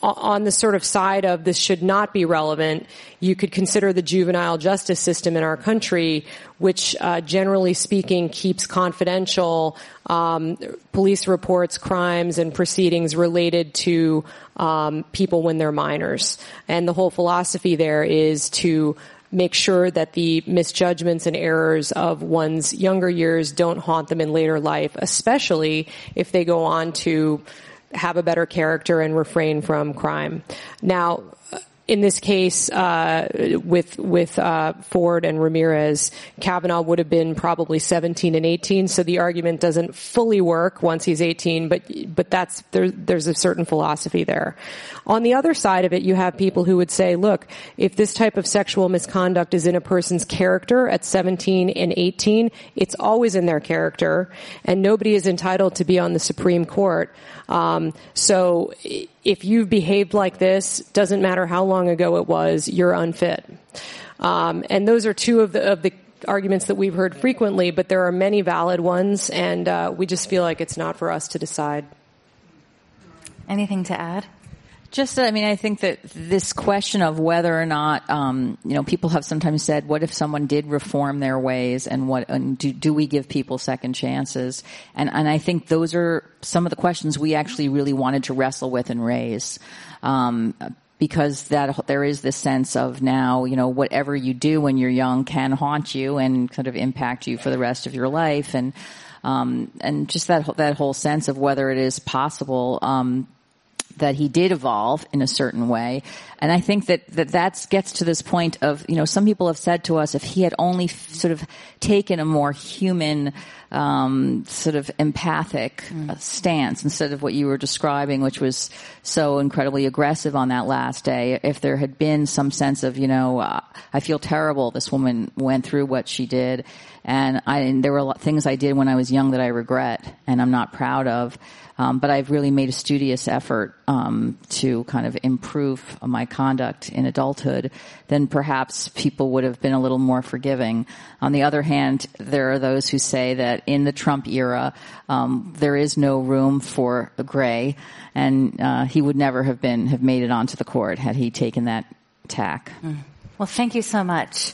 on 0.03 0.45
the 0.45 0.51
sort 0.51 0.75
of 0.75 0.85
side 0.85 1.25
of 1.25 1.45
this 1.45 1.57
should 1.57 1.83
not 1.83 2.13
be 2.13 2.25
relevant, 2.25 2.87
you 3.21 3.37
could 3.37 3.53
consider 3.53 3.93
the 3.93 4.03
juvenile 4.03 4.59
justice 4.59 4.99
system 4.99 5.37
in 5.37 5.45
our 5.45 5.57
country, 5.57 6.25
which 6.59 6.97
uh, 7.01 7.21
generally 7.21 7.73
speaking 7.73 8.29
keeps 8.29 8.67
confidential 8.67 9.77
um, 10.07 10.59
police 10.93 11.29
reports, 11.29 11.79
crimes, 11.79 12.39
and 12.39 12.53
proceedings 12.53 13.15
related 13.15 13.75
to 13.75 14.25
um, 14.57 15.05
people 15.13 15.43
when 15.43 15.59
they're 15.59 15.73
minors. 15.73 16.37
And 16.67 16.89
the 16.89 16.93
whole 16.93 17.11
philosophy 17.11 17.77
there 17.77 18.03
is 18.03 18.51
to 18.51 18.97
make 19.31 19.55
sure 19.55 19.91
that 19.91 20.13
the 20.13 20.43
misjudgments 20.47 21.27
and 21.27 21.35
errors 21.35 21.91
of 21.93 22.23
one's 22.23 22.75
younger 22.75 23.09
years 23.09 23.53
don't 23.53 23.79
haunt 23.79 24.09
them 24.09 24.21
in 24.21 24.33
later 24.33 24.61
life, 24.61 24.95
especially 24.97 25.89
if 26.15 26.33
they 26.33 26.45
go 26.45 26.65
on 26.65 26.93
to 26.93 27.41
have 27.95 28.17
a 28.17 28.23
better 28.23 28.47
character 28.47 29.01
and 29.01 29.17
refrain 29.17 29.63
from 29.63 29.95
crime. 29.95 30.43
Now, 30.81 31.23
in 31.93 32.01
this 32.01 32.21
case, 32.21 32.71
uh, 32.71 33.29
with 33.63 33.99
with 33.99 34.39
uh, 34.39 34.73
Ford 34.81 35.27
and 35.27 35.39
Ramirez, 35.39 36.11
Kavanaugh 36.41 36.81
would 36.81 36.99
have 36.99 37.11
been 37.11 37.35
probably 37.35 37.79
17 37.79 38.35
and 38.35 38.47
18. 38.47 38.89
So 38.89 39.03
the 39.03 39.19
argument 39.19 39.61
doesn't 39.61 39.95
fully 39.95 40.41
work 40.41 40.83
once 40.83 41.05
he's 41.05 41.21
18, 41.21 41.69
but 41.69 41.83
but 42.15 42.31
that's 42.31 42.63
there, 42.71 42.91
there's 42.91 43.27
a 43.27 43.35
certain 43.35 43.67
philosophy 43.67 44.25
there. 44.25 44.57
On 45.07 45.23
the 45.23 45.35
other 45.35 45.53
side 45.53 45.85
of 45.85 45.93
it, 45.93 46.01
you 46.01 46.15
have 46.15 46.39
people 46.39 46.65
who 46.65 46.79
would 46.79 46.91
say, 46.91 47.15
look, 47.15 47.47
if 47.77 47.95
this 47.95 48.15
type 48.15 48.39
of 48.39 48.47
sexual 48.47 48.89
misconduct 48.89 49.53
is 49.53 49.67
in 49.67 49.77
a 49.77 49.81
person's 49.83 50.25
character 50.25 50.89
at 50.89 51.05
17 51.05 51.69
and 51.69 51.93
18, 51.95 52.51
it's 52.75 52.95
always 52.99 53.35
in 53.35 53.45
their 53.45 53.61
character, 53.61 54.31
and 54.65 54.81
nobody 54.81 55.15
is 55.15 55.27
entitled 55.27 55.75
to 55.75 55.85
be 55.85 55.99
on 55.99 56.15
the 56.15 56.21
Supreme 56.21 56.65
Court. 56.65 57.15
Um, 57.51 57.93
so 58.15 58.73
if 59.25 59.45
you've 59.45 59.71
behaved 59.71 60.15
like 60.15 60.39
this, 60.39 60.79
doesn't 60.93 61.23
matter 61.23 61.47
how 61.47 61.65
long 61.65 61.89
ago 61.89 62.17
it 62.17 62.27
was, 62.27 62.69
you're 62.69 62.93
unfit. 62.93 63.45
Um, 64.19 64.65
and 64.71 64.87
those 64.87 65.07
are 65.07 65.15
two 65.15 65.41
of 65.41 65.53
the, 65.53 65.73
of 65.73 65.83
the 65.83 65.93
arguments 66.27 66.67
that 66.67 66.75
we've 66.77 66.95
heard 66.95 67.17
frequently, 67.17 67.71
but 67.71 67.89
there 67.89 68.07
are 68.07 68.13
many 68.13 68.41
valid 68.43 68.81
ones, 68.81 69.31
and 69.31 69.69
uh, 69.69 69.93
we 69.97 70.07
just 70.07 70.29
feel 70.29 70.43
like 70.43 70.61
it's 70.61 70.77
not 70.77 70.97
for 70.97 71.11
us 71.11 71.29
to 71.29 71.39
decide. 71.39 71.85
Anything 73.49 73.85
to 73.85 74.01
add? 74.01 74.27
Just, 74.93 75.19
I 75.19 75.31
mean, 75.31 75.45
I 75.45 75.57
think 75.57 75.81
that 75.81 76.03
this 76.03 76.53
question 76.53 77.01
of 77.01 77.19
whether 77.19 77.59
or 77.59 77.65
not, 77.65 78.09
um, 78.11 78.59
you 78.63 78.75
know, 78.75 78.83
people 78.83 79.09
have 79.11 79.25
sometimes 79.25 79.63
said, 79.63 79.89
what 79.89 80.03
if 80.03 80.13
someone 80.13 80.47
did 80.47 80.67
reform 80.67 81.19
their 81.19 81.39
ways 81.39 81.87
and 81.87 82.09
what, 82.09 82.29
and 82.29 82.59
do, 82.59 82.75
do 82.75 82.93
we 82.93 83.07
give 83.07 83.27
people 83.27 83.57
second 83.57 83.95
chances? 83.95 84.63
And, 84.95 85.09
and 85.11 85.27
I 85.27 85.39
think 85.39 85.67
those 85.67 85.95
are 85.95 86.29
some 86.43 86.67
of 86.67 86.71
the 86.71 86.77
questions 86.77 87.19
we 87.19 87.35
actually 87.35 87.71
really 87.71 87.95
wanted 87.95 88.25
to 88.25 88.35
wrestle 88.35 88.71
with 88.71 88.91
and 88.91 89.03
raise. 89.03 89.59
Um, 90.03 90.55
because 90.99 91.49
that 91.49 91.89
there 91.89 92.05
is 92.05 92.21
this 92.21 92.37
sense 92.37 92.77
of 92.77 93.03
now, 93.03 93.45
you 93.45 93.57
know, 93.57 93.69
whatever 93.69 94.15
you 94.15 94.35
do 94.35 94.61
when 94.61 94.77
you're 94.77 94.91
young 94.91 95.25
can 95.25 95.51
haunt 95.51 95.97
you 95.97 96.19
and 96.19 96.49
kind 96.49 96.69
of 96.69 96.77
impact 96.77 97.27
you 97.27 97.39
for 97.39 97.51
the 97.51 97.59
rest 97.59 97.89
of 97.89 97.95
your 97.95 98.09
life, 98.09 98.55
and 98.55 98.73
um, 99.25 99.73
and 99.81 100.09
just 100.09 100.29
that 100.29 100.57
that 100.59 100.77
whole 100.77 100.95
sense 100.95 101.27
of 101.27 101.37
whether 101.37 101.71
it 101.71 101.79
is 101.79 101.99
possible 101.99 102.79
um, 102.83 103.27
that 103.99 104.15
he 104.15 104.29
did 104.29 104.53
evolve 104.53 105.07
in 105.13 105.23
a 105.23 105.27
certain 105.27 105.69
way. 105.69 106.03
And 106.39 106.51
I 106.51 106.61
think 106.61 106.87
that, 106.87 107.07
that 107.09 107.29
that 107.29 107.67
gets 107.71 107.93
to 107.95 108.05
this 108.05 108.23
point 108.23 108.59
of, 108.63 108.85
you 108.89 108.97
know, 108.97 109.05
some 109.05 109.25
people 109.25 109.47
have 109.47 109.59
said 109.59 109.85
to 109.85 109.97
us 109.99 110.15
if 110.15 110.23
he 110.23 110.43
had 110.43 110.55
only 110.59 110.87
f- 110.87 111.09
sort 111.11 111.33
of 111.33 111.45
taken 111.81 112.19
a 112.19 112.25
more 112.25 112.53
human, 112.53 113.33
um, 113.71 114.45
sort 114.47 114.77
of 114.77 114.91
empathic 114.99 115.85
mm. 115.89 116.19
stance 116.21 116.85
instead 116.85 117.13
of 117.13 117.23
what 117.23 117.35
you 117.35 117.47
were 117.47 117.59
describing, 117.59 118.23
which 118.23 118.41
was 118.41 118.71
so 119.03 119.39
incredibly 119.39 119.87
aggressive 119.87 120.35
on 120.35 120.49
that 120.49 120.67
last 120.67 121.05
day. 121.05 121.39
If 121.43 121.61
there 121.61 121.77
had 121.77 121.99
been 121.99 122.27
some 122.27 122.51
sense 122.51 122.83
of, 122.83 122.99
you 122.99 123.09
know, 123.09 123.39
uh, 123.39 123.61
I 123.93 124.01
feel 124.01 124.19
terrible 124.19 124.71
this 124.71 124.91
woman 124.91 125.31
went 125.37 125.65
through 125.65 125.87
what 125.87 126.09
she 126.09 126.27
did. 126.27 126.65
And 127.05 127.43
I, 127.47 127.61
and 127.61 127.85
there 127.85 127.93
were 127.93 128.15
things 128.15 128.47
I 128.47 128.57
did 128.57 128.75
when 128.75 128.89
I 128.89 128.95
was 128.95 129.11
young 129.11 129.33
that 129.33 129.41
I 129.41 129.49
regret 129.49 130.15
and 130.27 130.41
I'm 130.41 130.51
not 130.51 130.73
proud 130.73 131.07
of. 131.09 131.37
Um, 131.79 131.99
but 131.99 132.11
I've 132.11 132.31
really 132.31 132.51
made 132.51 132.69
a 132.69 132.73
studious 132.73 133.29
effort 133.29 133.75
um, 133.89 134.39
to 134.51 134.85
kind 134.85 135.07
of 135.07 135.17
improve 135.23 135.99
my 136.03 136.27
conduct 136.27 136.91
in 136.91 137.07
adulthood. 137.07 137.71
Then 138.09 138.27
perhaps 138.27 138.89
people 138.89 139.31
would 139.31 139.45
have 139.45 139.61
been 139.61 139.73
a 139.73 139.81
little 139.81 139.99
more 139.99 140.23
forgiving. 140.23 140.87
On 141.21 141.33
the 141.33 141.43
other 141.43 141.63
hand, 141.63 142.07
there 142.19 142.53
are 142.53 142.59
those 142.59 142.89
who 142.89 142.99
say 142.99 143.35
that 143.35 143.63
in 143.67 143.85
the 143.85 143.93
Trump 143.93 144.29
era, 144.29 144.75
um, 145.09 145.55
there 145.57 145.77
is 145.77 145.97
no 145.97 146.21
room 146.21 146.61
for 146.61 147.11
gray, 147.25 147.77
and 148.15 148.61
uh, 148.61 148.85
he 148.85 149.01
would 149.01 149.17
never 149.17 149.43
have 149.43 149.61
been 149.61 149.87
have 149.87 150.03
made 150.03 150.23
it 150.23 150.31
onto 150.31 150.57
the 150.57 150.65
court 150.65 150.99
had 150.99 151.17
he 151.17 151.31
taken 151.31 151.65
that 151.65 151.87
tack. 152.29 152.73
Mm. 152.83 152.99
Well, 153.39 153.47
thank 153.47 153.75
you 153.75 153.83
so 153.83 154.05
much. 154.05 154.53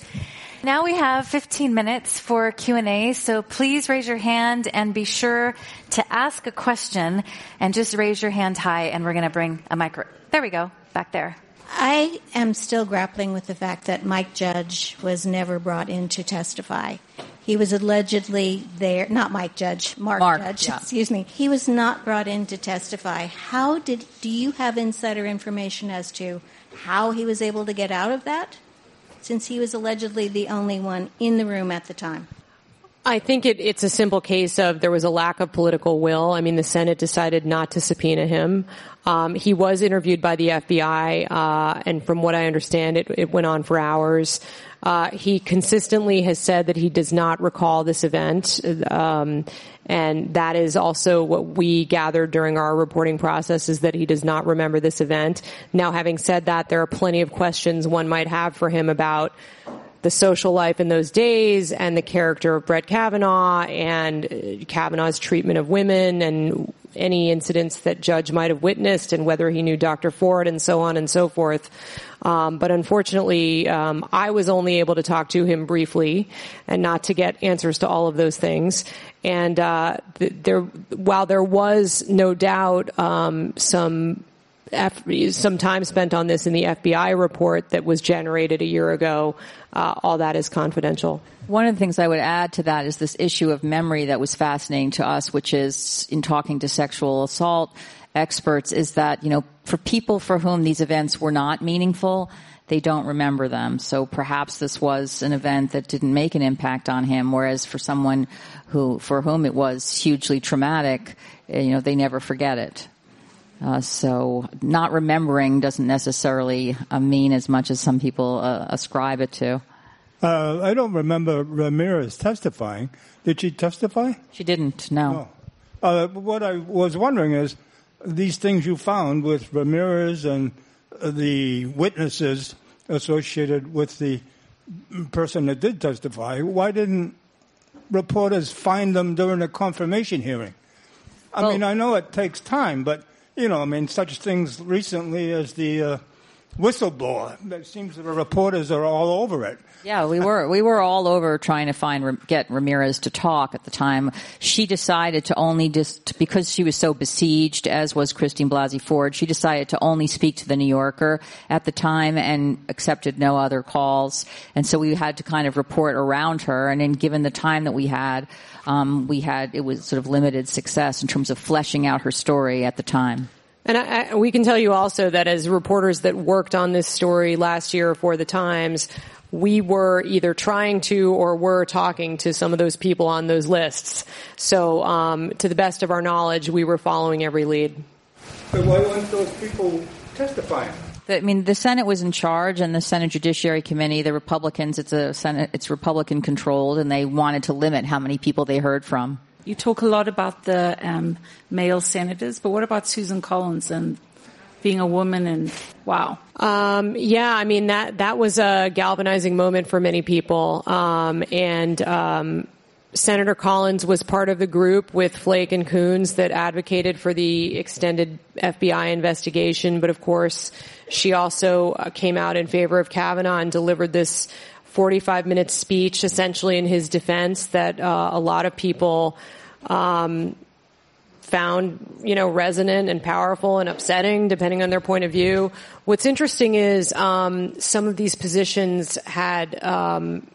Now 0.62 0.82
we 0.82 0.96
have 0.96 1.28
15 1.28 1.72
minutes 1.72 2.18
for 2.18 2.50
Q&A, 2.50 3.12
so 3.12 3.42
please 3.42 3.88
raise 3.88 4.08
your 4.08 4.16
hand 4.16 4.66
and 4.66 4.92
be 4.92 5.04
sure 5.04 5.54
to 5.90 6.12
ask 6.12 6.48
a 6.48 6.52
question 6.52 7.22
and 7.60 7.72
just 7.72 7.94
raise 7.94 8.20
your 8.20 8.32
hand 8.32 8.58
high 8.58 8.86
and 8.86 9.04
we're 9.04 9.12
going 9.12 9.22
to 9.22 9.30
bring 9.30 9.62
a 9.70 9.76
micro. 9.76 10.04
There 10.32 10.42
we 10.42 10.50
go, 10.50 10.72
back 10.92 11.12
there. 11.12 11.36
I 11.70 12.20
am 12.34 12.54
still 12.54 12.84
grappling 12.84 13.32
with 13.32 13.46
the 13.46 13.54
fact 13.54 13.84
that 13.84 14.04
Mike 14.04 14.34
Judge 14.34 14.96
was 15.00 15.24
never 15.24 15.60
brought 15.60 15.88
in 15.88 16.08
to 16.10 16.24
testify. 16.24 16.96
He 17.42 17.56
was 17.56 17.72
allegedly 17.72 18.64
there, 18.78 19.06
not 19.08 19.30
Mike 19.30 19.54
Judge, 19.54 19.96
Mark, 19.96 20.18
Mark 20.18 20.40
Judge, 20.40 20.66
yeah. 20.66 20.78
excuse 20.78 21.10
me. 21.10 21.22
He 21.22 21.48
was 21.48 21.68
not 21.68 22.04
brought 22.04 22.26
in 22.26 22.46
to 22.46 22.56
testify. 22.56 23.26
How 23.26 23.78
did, 23.78 24.06
do 24.20 24.28
you 24.28 24.50
have 24.52 24.76
insider 24.76 25.24
information 25.24 25.88
as 25.88 26.10
to 26.12 26.40
how 26.74 27.12
he 27.12 27.24
was 27.24 27.40
able 27.40 27.64
to 27.64 27.72
get 27.72 27.92
out 27.92 28.10
of 28.10 28.24
that? 28.24 28.58
Since 29.20 29.46
he 29.46 29.58
was 29.58 29.74
allegedly 29.74 30.28
the 30.28 30.48
only 30.48 30.80
one 30.80 31.10
in 31.18 31.38
the 31.38 31.46
room 31.46 31.70
at 31.70 31.86
the 31.86 31.94
time? 31.94 32.28
I 33.08 33.20
think 33.20 33.46
it, 33.46 33.58
it's 33.58 33.82
a 33.84 33.88
simple 33.88 34.20
case 34.20 34.58
of 34.58 34.80
there 34.80 34.90
was 34.90 35.04
a 35.04 35.10
lack 35.10 35.40
of 35.40 35.50
political 35.50 35.98
will. 35.98 36.32
I 36.32 36.42
mean, 36.42 36.56
the 36.56 36.62
Senate 36.62 36.98
decided 36.98 37.46
not 37.46 37.70
to 37.70 37.80
subpoena 37.80 38.26
him. 38.26 38.66
Um, 39.06 39.34
he 39.34 39.54
was 39.54 39.80
interviewed 39.80 40.20
by 40.20 40.36
the 40.36 40.48
FBI, 40.48 41.30
uh, 41.30 41.82
and 41.86 42.04
from 42.04 42.20
what 42.20 42.34
I 42.34 42.46
understand, 42.46 42.98
it, 42.98 43.06
it 43.16 43.30
went 43.30 43.46
on 43.46 43.62
for 43.62 43.78
hours. 43.78 44.40
Uh, 44.82 45.10
he 45.10 45.40
consistently 45.40 46.20
has 46.22 46.38
said 46.38 46.66
that 46.66 46.76
he 46.76 46.90
does 46.90 47.10
not 47.10 47.40
recall 47.40 47.82
this 47.82 48.04
event, 48.04 48.60
um, 48.90 49.46
and 49.86 50.34
that 50.34 50.54
is 50.54 50.76
also 50.76 51.24
what 51.24 51.46
we 51.46 51.86
gathered 51.86 52.30
during 52.30 52.58
our 52.58 52.76
reporting 52.76 53.16
process 53.16 53.70
is 53.70 53.80
that 53.80 53.94
he 53.94 54.04
does 54.04 54.22
not 54.22 54.44
remember 54.44 54.80
this 54.80 55.00
event. 55.00 55.40
Now, 55.72 55.92
having 55.92 56.18
said 56.18 56.44
that, 56.44 56.68
there 56.68 56.82
are 56.82 56.86
plenty 56.86 57.22
of 57.22 57.32
questions 57.32 57.88
one 57.88 58.06
might 58.06 58.28
have 58.28 58.54
for 58.54 58.68
him 58.68 58.90
about 58.90 59.32
the 60.08 60.12
social 60.12 60.54
life 60.54 60.80
in 60.80 60.88
those 60.88 61.10
days 61.10 61.70
and 61.70 61.94
the 61.94 62.00
character 62.00 62.54
of 62.56 62.64
Brett 62.64 62.86
Kavanaugh 62.86 63.64
and 63.64 64.24
uh, 64.24 64.64
Kavanaugh's 64.66 65.18
treatment 65.18 65.58
of 65.58 65.68
women 65.68 66.22
and 66.22 66.72
any 66.96 67.30
incidents 67.30 67.80
that 67.80 68.00
Judge 68.00 68.32
might 68.32 68.50
have 68.50 68.62
witnessed 68.62 69.12
and 69.12 69.26
whether 69.26 69.50
he 69.50 69.60
knew 69.60 69.76
Dr. 69.76 70.10
Ford 70.10 70.48
and 70.48 70.62
so 70.62 70.80
on 70.80 70.96
and 70.96 71.10
so 71.10 71.28
forth. 71.28 71.70
Um, 72.22 72.56
but 72.56 72.70
unfortunately, 72.70 73.68
um, 73.68 74.08
I 74.10 74.30
was 74.30 74.48
only 74.48 74.78
able 74.78 74.94
to 74.94 75.02
talk 75.02 75.28
to 75.30 75.44
him 75.44 75.66
briefly 75.66 76.30
and 76.66 76.80
not 76.80 77.04
to 77.04 77.14
get 77.14 77.42
answers 77.42 77.80
to 77.80 77.88
all 77.88 78.06
of 78.06 78.16
those 78.16 78.38
things. 78.38 78.86
And 79.22 79.60
uh, 79.60 79.98
there, 80.14 80.62
while 80.62 81.26
there 81.26 81.44
was 81.44 82.08
no 82.08 82.32
doubt 82.32 82.98
um, 82.98 83.52
some 83.58 84.24
F- 84.72 85.04
some 85.32 85.58
time 85.58 85.84
spent 85.84 86.14
on 86.14 86.26
this 86.26 86.46
in 86.46 86.52
the 86.52 86.64
FBI 86.64 87.18
report 87.18 87.70
that 87.70 87.84
was 87.84 88.00
generated 88.00 88.62
a 88.62 88.64
year 88.64 88.90
ago. 88.90 89.36
Uh, 89.72 89.94
all 90.02 90.18
that 90.18 90.36
is 90.36 90.48
confidential. 90.48 91.22
One 91.46 91.66
of 91.66 91.74
the 91.74 91.78
things 91.78 91.98
I 91.98 92.08
would 92.08 92.18
add 92.18 92.54
to 92.54 92.64
that 92.64 92.86
is 92.86 92.96
this 92.96 93.16
issue 93.18 93.50
of 93.50 93.64
memory 93.64 94.06
that 94.06 94.20
was 94.20 94.34
fascinating 94.34 94.92
to 94.92 95.06
us, 95.06 95.32
which 95.32 95.54
is 95.54 96.06
in 96.10 96.22
talking 96.22 96.58
to 96.60 96.68
sexual 96.68 97.24
assault 97.24 97.74
experts, 98.14 98.72
is 98.72 98.92
that, 98.92 99.22
you 99.24 99.30
know, 99.30 99.44
for 99.64 99.76
people 99.76 100.20
for 100.20 100.38
whom 100.38 100.62
these 100.62 100.80
events 100.80 101.20
were 101.20 101.32
not 101.32 101.62
meaningful, 101.62 102.30
they 102.68 102.80
don't 102.80 103.06
remember 103.06 103.48
them. 103.48 103.78
So 103.78 104.06
perhaps 104.06 104.58
this 104.58 104.80
was 104.80 105.22
an 105.22 105.32
event 105.32 105.72
that 105.72 105.88
didn't 105.88 106.12
make 106.12 106.34
an 106.34 106.42
impact 106.42 106.88
on 106.88 107.04
him, 107.04 107.32
whereas 107.32 107.64
for 107.64 107.78
someone 107.78 108.28
who, 108.68 108.98
for 108.98 109.22
whom 109.22 109.46
it 109.46 109.54
was 109.54 109.96
hugely 109.96 110.40
traumatic, 110.40 111.16
eh, 111.48 111.60
you 111.60 111.70
know, 111.72 111.80
they 111.80 111.96
never 111.96 112.20
forget 112.20 112.58
it. 112.58 112.88
Uh, 113.60 113.80
so 113.80 114.48
not 114.62 114.92
remembering 114.92 115.60
doesn't 115.60 115.86
necessarily 115.86 116.76
uh, 116.90 117.00
mean 117.00 117.32
as 117.32 117.48
much 117.48 117.70
as 117.70 117.80
some 117.80 117.98
people 117.98 118.38
uh, 118.38 118.66
ascribe 118.68 119.20
it 119.20 119.32
to. 119.32 119.60
Uh, 120.22 120.60
I 120.62 120.74
don't 120.74 120.92
remember 120.92 121.42
Ramirez 121.44 122.16
testifying. 122.16 122.90
Did 123.24 123.40
she 123.40 123.50
testify? 123.50 124.14
She 124.32 124.44
didn't. 124.44 124.90
No. 124.90 125.12
no. 125.12 125.28
Uh, 125.82 126.08
what 126.08 126.42
I 126.42 126.58
was 126.58 126.96
wondering 126.96 127.32
is 127.32 127.56
these 128.04 128.36
things 128.36 128.66
you 128.66 128.76
found 128.76 129.24
with 129.24 129.52
Ramirez 129.52 130.24
and 130.24 130.52
uh, 131.00 131.10
the 131.10 131.66
witnesses 131.66 132.54
associated 132.88 133.72
with 133.72 133.98
the 133.98 134.20
person 135.12 135.46
that 135.46 135.60
did 135.60 135.80
testify. 135.80 136.40
Why 136.40 136.70
didn't 136.70 137.14
reporters 137.90 138.52
find 138.52 138.94
them 138.94 139.14
during 139.14 139.40
the 139.40 139.48
confirmation 139.48 140.22
hearing? 140.22 140.54
I 141.32 141.42
well, 141.42 141.52
mean, 141.52 141.62
I 141.62 141.74
know 141.74 141.94
it 141.94 142.12
takes 142.12 142.40
time, 142.40 142.84
but 142.84 143.04
you 143.38 143.48
know, 143.48 143.62
I 143.62 143.66
mean, 143.66 143.86
such 143.86 144.18
things 144.18 144.60
recently 144.60 145.30
as 145.30 145.52
the 145.52 145.82
uh, 145.82 145.98
whistleblower. 146.58 147.52
It 147.52 147.66
seems 147.66 147.96
the 147.96 148.02
reporters 148.02 148.70
are 148.70 148.84
all 148.84 149.22
over 149.22 149.44
it. 149.44 149.58
Yeah, 149.84 150.06
we 150.06 150.18
were 150.18 150.48
we 150.48 150.60
were 150.60 150.80
all 150.80 151.06
over 151.06 151.38
trying 151.38 151.68
to 151.68 151.72
find 151.72 152.18
get 152.26 152.50
Ramirez 152.50 152.98
to 153.00 153.10
talk 153.10 153.54
at 153.54 153.62
the 153.62 153.70
time. 153.70 154.10
She 154.40 154.66
decided 154.66 155.26
to 155.26 155.36
only 155.36 155.68
just 155.68 156.18
because 156.18 156.52
she 156.52 156.64
was 156.64 156.74
so 156.74 156.92
besieged, 156.92 157.68
as 157.68 157.94
was 157.94 158.12
Christine 158.12 158.50
Blasey 158.50 158.80
Ford. 158.80 159.14
She 159.14 159.24
decided 159.24 159.68
to 159.70 159.78
only 159.80 160.08
speak 160.08 160.36
to 160.36 160.48
the 160.48 160.56
New 160.56 160.66
Yorker 160.66 161.20
at 161.48 161.64
the 161.64 161.72
time 161.72 162.18
and 162.18 162.58
accepted 162.68 163.18
no 163.20 163.36
other 163.36 163.62
calls. 163.62 164.26
And 164.56 164.66
so 164.66 164.80
we 164.80 164.94
had 164.94 165.18
to 165.18 165.22
kind 165.22 165.46
of 165.46 165.56
report 165.56 165.94
around 165.94 166.42
her. 166.42 166.68
And 166.68 166.80
then, 166.80 166.92
given 166.92 167.22
the 167.22 167.30
time 167.30 167.64
that 167.64 167.72
we 167.72 167.86
had, 167.86 168.26
um, 168.66 169.06
we 169.06 169.20
had 169.20 169.54
it 169.54 169.60
was 169.60 169.84
sort 169.84 169.98
of 169.98 170.08
limited 170.08 170.48
success 170.48 171.02
in 171.02 171.08
terms 171.08 171.30
of 171.30 171.38
fleshing 171.38 171.86
out 171.86 172.02
her 172.02 172.10
story 172.10 172.64
at 172.64 172.76
the 172.76 172.82
time. 172.82 173.28
And 173.64 173.76
I, 173.76 174.10
I, 174.10 174.14
we 174.14 174.32
can 174.32 174.44
tell 174.44 174.58
you 174.58 174.72
also 174.72 175.10
that 175.10 175.28
as 175.28 175.48
reporters 175.48 176.00
that 176.00 176.14
worked 176.14 176.54
on 176.54 176.72
this 176.72 176.86
story 176.86 177.36
last 177.36 177.74
year 177.74 177.94
for 177.94 178.16
the 178.16 178.24
Times, 178.24 178.88
we 179.30 179.60
were 179.60 180.02
either 180.06 180.32
trying 180.32 180.80
to 180.82 181.12
or 181.12 181.36
were 181.36 181.64
talking 181.64 182.16
to 182.18 182.32
some 182.32 182.52
of 182.52 182.58
those 182.58 182.76
people 182.76 183.06
on 183.08 183.26
those 183.26 183.46
lists. 183.46 184.04
So, 184.36 184.82
um, 184.82 185.30
to 185.38 185.48
the 185.48 185.54
best 185.54 185.82
of 185.82 185.90
our 185.90 186.00
knowledge, 186.00 186.48
we 186.48 186.64
were 186.64 186.78
following 186.78 187.24
every 187.24 187.44
lead. 187.44 187.76
But 188.52 188.64
why 188.64 188.78
weren't 188.78 189.10
those 189.10 189.30
people 189.34 189.84
testifying? 190.14 190.72
I 191.10 191.20
mean, 191.20 191.44
the 191.44 191.54
Senate 191.54 191.86
was 191.86 192.02
in 192.02 192.12
charge, 192.12 192.60
and 192.60 192.74
the 192.74 192.82
Senate 192.82 193.10
Judiciary 193.10 193.62
Committee, 193.62 194.02
the 194.02 194.12
Republicans, 194.12 194.78
it's 194.78 194.92
a 194.92 195.14
Senate, 195.14 195.50
it's 195.54 195.70
Republican 195.70 196.20
controlled, 196.20 196.78
and 196.78 196.90
they 196.92 197.06
wanted 197.06 197.44
to 197.44 197.54
limit 197.54 197.86
how 197.86 197.98
many 197.98 198.18
people 198.18 198.44
they 198.44 198.58
heard 198.58 198.84
from. 198.84 199.18
You 199.48 199.54
talk 199.54 199.80
a 199.80 199.86
lot 199.86 200.08
about 200.08 200.44
the 200.44 200.76
um, 200.86 201.16
male 201.50 201.80
senators, 201.80 202.38
but 202.38 202.50
what 202.50 202.62
about 202.62 202.86
Susan 202.86 203.22
Collins 203.22 203.70
and 203.70 203.96
being 204.60 204.78
a 204.78 204.86
woman 204.86 205.26
and 205.26 205.50
wow. 205.86 206.18
Um, 206.36 206.96
yeah, 206.96 207.34
I 207.34 207.44
mean 207.44 207.68
that 207.68 207.96
that 207.96 208.18
was 208.18 208.38
a 208.38 208.68
galvanizing 208.68 209.36
moment 209.36 209.66
for 209.66 209.80
many 209.80 210.02
people, 210.02 210.64
um, 210.66 211.24
and 211.32 211.80
um, 211.80 212.46
Senator 212.92 213.34
Collins 213.34 213.86
was 213.86 214.02
part 214.02 214.28
of 214.28 214.38
the 214.38 214.46
group 214.46 214.92
with 214.92 215.16
Flake 215.16 215.52
and 215.52 215.66
Coons 215.66 216.16
that 216.16 216.30
advocated 216.30 217.00
for 217.00 217.14
the 217.14 217.56
extended 217.56 218.18
FBI 218.36 218.92
investigation. 218.92 219.80
But 219.80 219.88
of 219.88 220.02
course, 220.02 220.52
she 220.90 221.14
also 221.14 221.72
uh, 221.72 221.88
came 221.88 222.18
out 222.18 222.36
in 222.36 222.48
favor 222.48 222.78
of 222.78 222.90
Kavanaugh 222.90 223.38
and 223.38 223.50
delivered 223.50 223.94
this 223.94 224.28
45 224.64 225.24
minute 225.26 225.50
speech 225.50 226.04
essentially 226.04 226.58
in 226.58 226.66
his 226.66 226.90
defense 226.90 227.46
that 227.46 227.80
uh, 227.80 228.10
a 228.12 228.20
lot 228.20 228.44
of 228.44 228.54
people 228.54 229.16
um, 229.66 230.36
found, 231.22 232.00
you 232.02 232.14
know, 232.14 232.28
resonant 232.28 232.88
and 232.88 233.02
powerful 233.02 233.58
and 233.58 233.68
upsetting, 233.68 234.28
depending 234.28 234.62
on 234.62 234.70
their 234.70 234.80
point 234.80 235.04
of 235.04 235.12
view. 235.12 235.52
What's 235.84 236.06
interesting 236.06 236.54
is 236.54 236.92
um, 236.92 237.58
some 237.60 237.86
of 237.86 237.96
these 237.96 238.14
positions 238.14 238.96
had 239.04 239.62
um, 239.62 240.26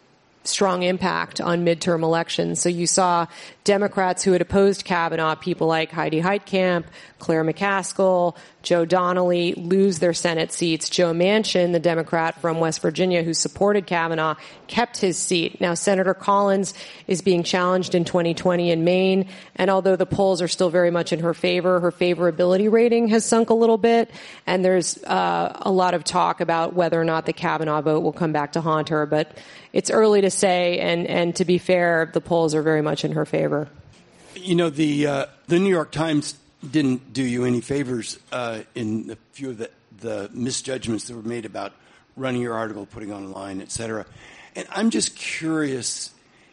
strong 0.43 0.84
impact 0.84 1.41
on 1.41 1.65
midterm 1.65 2.03
elections. 2.03 2.61
So 2.61 2.69
you 2.69 2.88
saw 2.88 3.28
Democrats 3.64 4.24
who 4.24 4.34
had 4.34 4.41
opposed 4.41 4.84
Kavanaugh, 4.84 5.36
people 5.36 5.68
like 5.68 5.91
Heidi 5.91 6.22
Heitkamp, 6.22 6.86
Claire 7.20 7.45
McCaskill, 7.45 8.36
Joe 8.61 8.84
Donnelly, 8.84 9.53
lose 9.53 9.99
their 9.99 10.14
Senate 10.14 10.51
seats. 10.51 10.89
Joe 10.89 11.14
Manchin, 11.14 11.72
the 11.72 11.80
Democrat 11.80 12.41
from 12.41 12.59
West 12.59 12.82
Virginia 12.82 13.24
who 13.24 13.34
supported 13.34 13.88
Kavanaugh, 13.88 14.36
kept 14.68 14.97
his 14.97 15.18
seat. 15.18 15.61
Now 15.61 15.74
Senator 15.74 16.14
Collins 16.14 16.74
is 17.07 17.22
being 17.22 17.43
challenged 17.43 17.95
in 17.95 18.03
2020 18.03 18.72
in 18.72 18.84
Maine, 18.84 19.30
and 19.55 19.70
although 19.70 19.95
the 19.95 20.05
polls 20.05 20.41
are 20.41 20.47
still 20.49 20.70
very 20.70 20.91
much 20.91 21.14
in 21.14 21.20
her 21.20 21.34
favor, 21.34 21.80
her 21.80 21.91
favorability 21.91 22.70
rating 22.70 23.07
has 23.09 23.24
sunk 23.24 23.49
a 23.49 23.53
little 23.53 23.78
bit, 23.78 24.11
and 24.45 24.64
there's 24.66 25.01
uh, 25.05 25.57
a 25.61 25.72
lot 25.72 25.93
of 25.93 26.03
talk 26.03 26.41
about 26.41 26.74
whether 26.74 26.99
or 26.99 27.05
not 27.05 27.26
the 27.26 27.34
Kavanaugh 27.34 27.82
vote 27.82 28.01
will 28.01 28.14
come 28.14 28.34
back 28.34 28.53
to 28.53 28.61
haunt 28.61 28.89
her. 28.89 29.05
But 29.05 29.38
it's 29.72 29.89
early 29.89 30.22
to 30.22 30.30
say, 30.30 30.80
and, 30.80 31.07
and 31.07 31.36
to 31.38 31.45
be 31.45 31.57
fair, 31.57 32.09
the 32.14 32.22
polls 32.22 32.53
are 32.53 32.61
very 32.61 32.82
much 32.82 33.05
in 33.05 33.14
her 33.14 33.26
favor. 33.26 33.53
You 34.36 34.56
know, 34.56 34.70
the 34.70 35.08
uh, 35.08 35.26
the 35.47 35.60
New 35.60 35.70
York 35.70 35.91
Times 35.91 36.36
didn't 36.70 37.14
do 37.14 37.24
you 37.24 37.45
any 37.45 37.62
favors 37.62 38.20
uh, 38.32 38.62
in 38.74 39.10
a 39.12 39.18
few 39.34 39.51
of 39.51 39.58
the, 39.58 39.70
the 39.99 40.30
misjudgments 40.34 41.08
that 41.08 41.16
were 41.16 41.22
made 41.22 41.45
about 41.45 41.74
running 42.16 42.41
your 42.41 42.54
article, 42.54 42.86
putting 42.86 43.12
online, 43.12 43.62
et 43.62 43.72
cetera. 43.72 44.06
And 44.56 44.68
I'm 44.72 44.89
just 44.89 45.16
curious. 45.16 46.12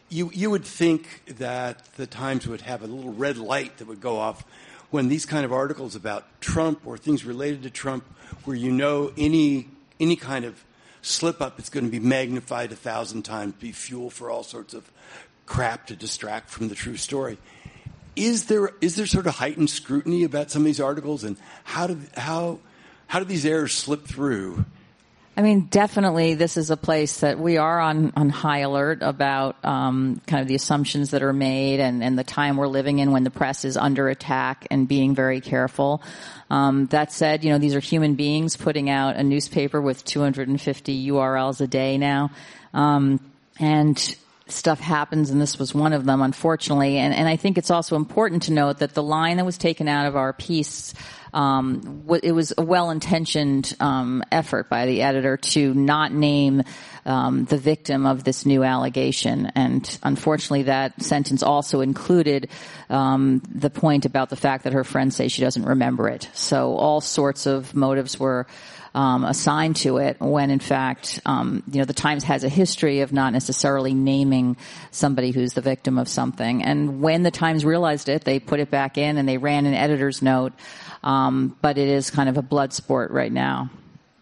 You 0.09 0.29
you 0.33 0.49
would 0.49 0.65
think 0.65 1.23
that 1.37 1.85
the 1.95 2.05
Times 2.05 2.47
would 2.47 2.61
have 2.61 2.83
a 2.83 2.87
little 2.87 3.13
red 3.13 3.37
light 3.37 3.77
that 3.77 3.87
would 3.87 4.01
go 4.01 4.17
off 4.17 4.43
when 4.91 5.07
these 5.07 5.25
kind 5.25 5.45
of 5.45 5.53
articles 5.53 5.95
about 5.95 6.25
Trump 6.41 6.81
or 6.85 6.97
things 6.97 7.23
related 7.25 7.63
to 7.63 7.69
Trump, 7.69 8.03
where 8.43 8.55
you 8.55 8.71
know 8.71 9.11
any 9.17 9.69
any 9.99 10.15
kind 10.15 10.45
of 10.45 10.63
slip 11.01 11.41
up, 11.41 11.57
it's 11.57 11.69
going 11.69 11.85
to 11.85 11.91
be 11.91 11.99
magnified 11.99 12.71
a 12.71 12.75
thousand 12.75 13.23
times, 13.23 13.53
be 13.53 13.71
fuel 13.71 14.09
for 14.09 14.29
all 14.29 14.43
sorts 14.43 14.73
of 14.73 14.91
crap 15.51 15.87
to 15.87 15.97
distract 15.97 16.49
from 16.49 16.69
the 16.69 16.75
true 16.75 16.95
story. 16.95 17.37
Is 18.15 18.45
there 18.45 18.71
is 18.79 18.95
there 18.95 19.05
sort 19.05 19.27
of 19.27 19.35
heightened 19.35 19.69
scrutiny 19.69 20.23
about 20.23 20.49
some 20.49 20.61
of 20.61 20.65
these 20.65 20.79
articles, 20.79 21.25
and 21.25 21.35
how 21.65 21.87
do 21.87 21.99
how 22.15 22.59
how 23.07 23.19
do 23.19 23.25
these 23.25 23.45
errors 23.45 23.73
slip 23.73 24.05
through? 24.05 24.63
I 25.35 25.41
mean, 25.41 25.67
definitely, 25.69 26.35
this 26.35 26.55
is 26.55 26.71
a 26.71 26.77
place 26.77 27.19
that 27.19 27.37
we 27.37 27.57
are 27.57 27.79
on, 27.79 28.13
on 28.15 28.29
high 28.29 28.59
alert 28.59 28.99
about 29.01 29.63
um, 29.63 30.21
kind 30.27 30.41
of 30.41 30.47
the 30.47 30.55
assumptions 30.55 31.11
that 31.11 31.23
are 31.23 31.33
made 31.33 31.79
and, 31.79 32.03
and 32.03 32.19
the 32.19 32.23
time 32.23 32.57
we're 32.57 32.67
living 32.67 32.99
in 32.99 33.11
when 33.11 33.23
the 33.23 33.31
press 33.31 33.63
is 33.63 33.77
under 33.77 34.09
attack 34.09 34.67
and 34.69 34.89
being 34.89 35.15
very 35.15 35.39
careful. 35.39 36.01
Um, 36.49 36.87
that 36.87 37.13
said, 37.13 37.45
you 37.45 37.49
know, 37.49 37.59
these 37.59 37.75
are 37.75 37.79
human 37.79 38.15
beings 38.15 38.57
putting 38.57 38.89
out 38.89 39.15
a 39.15 39.23
newspaper 39.23 39.81
with 39.81 40.03
250 40.03 41.07
URLs 41.07 41.61
a 41.61 41.67
day 41.67 41.97
now. 41.97 42.31
Um, 42.73 43.21
and 43.57 44.15
stuff 44.51 44.79
happens, 44.79 45.29
and 45.29 45.39
this 45.39 45.57
was 45.57 45.73
one 45.73 45.93
of 45.93 46.05
them, 46.05 46.21
unfortunately. 46.21 46.97
And, 46.97 47.13
and 47.13 47.27
I 47.27 47.35
think 47.35 47.57
it's 47.57 47.71
also 47.71 47.95
important 47.95 48.43
to 48.43 48.53
note 48.53 48.79
that 48.79 48.93
the 48.93 49.03
line 49.03 49.37
that 49.37 49.45
was 49.45 49.57
taken 49.57 49.87
out 49.87 50.05
of 50.05 50.15
our 50.15 50.33
piece 50.33 50.93
um, 51.33 52.03
it 52.23 52.33
was 52.33 52.53
a 52.57 52.61
well-intentioned 52.61 53.75
um, 53.79 54.23
effort 54.31 54.69
by 54.69 54.85
the 54.85 55.01
editor 55.01 55.37
to 55.37 55.73
not 55.73 56.11
name 56.11 56.63
um, 57.05 57.45
the 57.45 57.57
victim 57.57 58.05
of 58.05 58.23
this 58.23 58.45
new 58.45 58.63
allegation, 58.63 59.51
and 59.55 59.99
unfortunately, 60.03 60.63
that 60.63 61.01
sentence 61.01 61.41
also 61.41 61.81
included 61.81 62.49
um, 62.89 63.41
the 63.49 63.69
point 63.69 64.05
about 64.05 64.29
the 64.29 64.35
fact 64.35 64.65
that 64.65 64.73
her 64.73 64.83
friends 64.83 65.15
say 65.15 65.27
she 65.27 65.41
doesn't 65.41 65.65
remember 65.65 66.09
it. 66.09 66.29
So 66.33 66.75
all 66.75 67.01
sorts 67.01 67.45
of 67.45 67.73
motives 67.73 68.19
were 68.19 68.45
um, 68.93 69.23
assigned 69.23 69.77
to 69.77 69.97
it 69.97 70.19
when 70.19 70.49
in 70.51 70.59
fact, 70.59 71.21
um, 71.25 71.63
you 71.71 71.79
know, 71.79 71.85
the 71.85 71.93
Times 71.93 72.23
has 72.25 72.43
a 72.43 72.49
history 72.49 73.01
of 73.01 73.13
not 73.13 73.33
necessarily 73.33 73.93
naming 73.93 74.57
somebody 74.91 75.31
who's 75.31 75.53
the 75.53 75.61
victim 75.61 75.97
of 75.97 76.07
something. 76.07 76.63
And 76.63 77.01
when 77.01 77.23
the 77.23 77.31
Times 77.31 77.63
realized 77.63 78.09
it, 78.09 78.23
they 78.23 78.39
put 78.39 78.59
it 78.59 78.69
back 78.69 78.97
in 78.97 79.17
and 79.17 79.27
they 79.27 79.37
ran 79.37 79.65
an 79.65 79.73
editor's 79.73 80.21
note. 80.21 80.53
Um, 81.03 81.55
but 81.61 81.77
it 81.77 81.87
is 81.87 82.11
kind 82.11 82.29
of 82.29 82.37
a 82.37 82.41
blood 82.41 82.73
sport 82.73 83.11
right 83.11 83.31
now. 83.31 83.69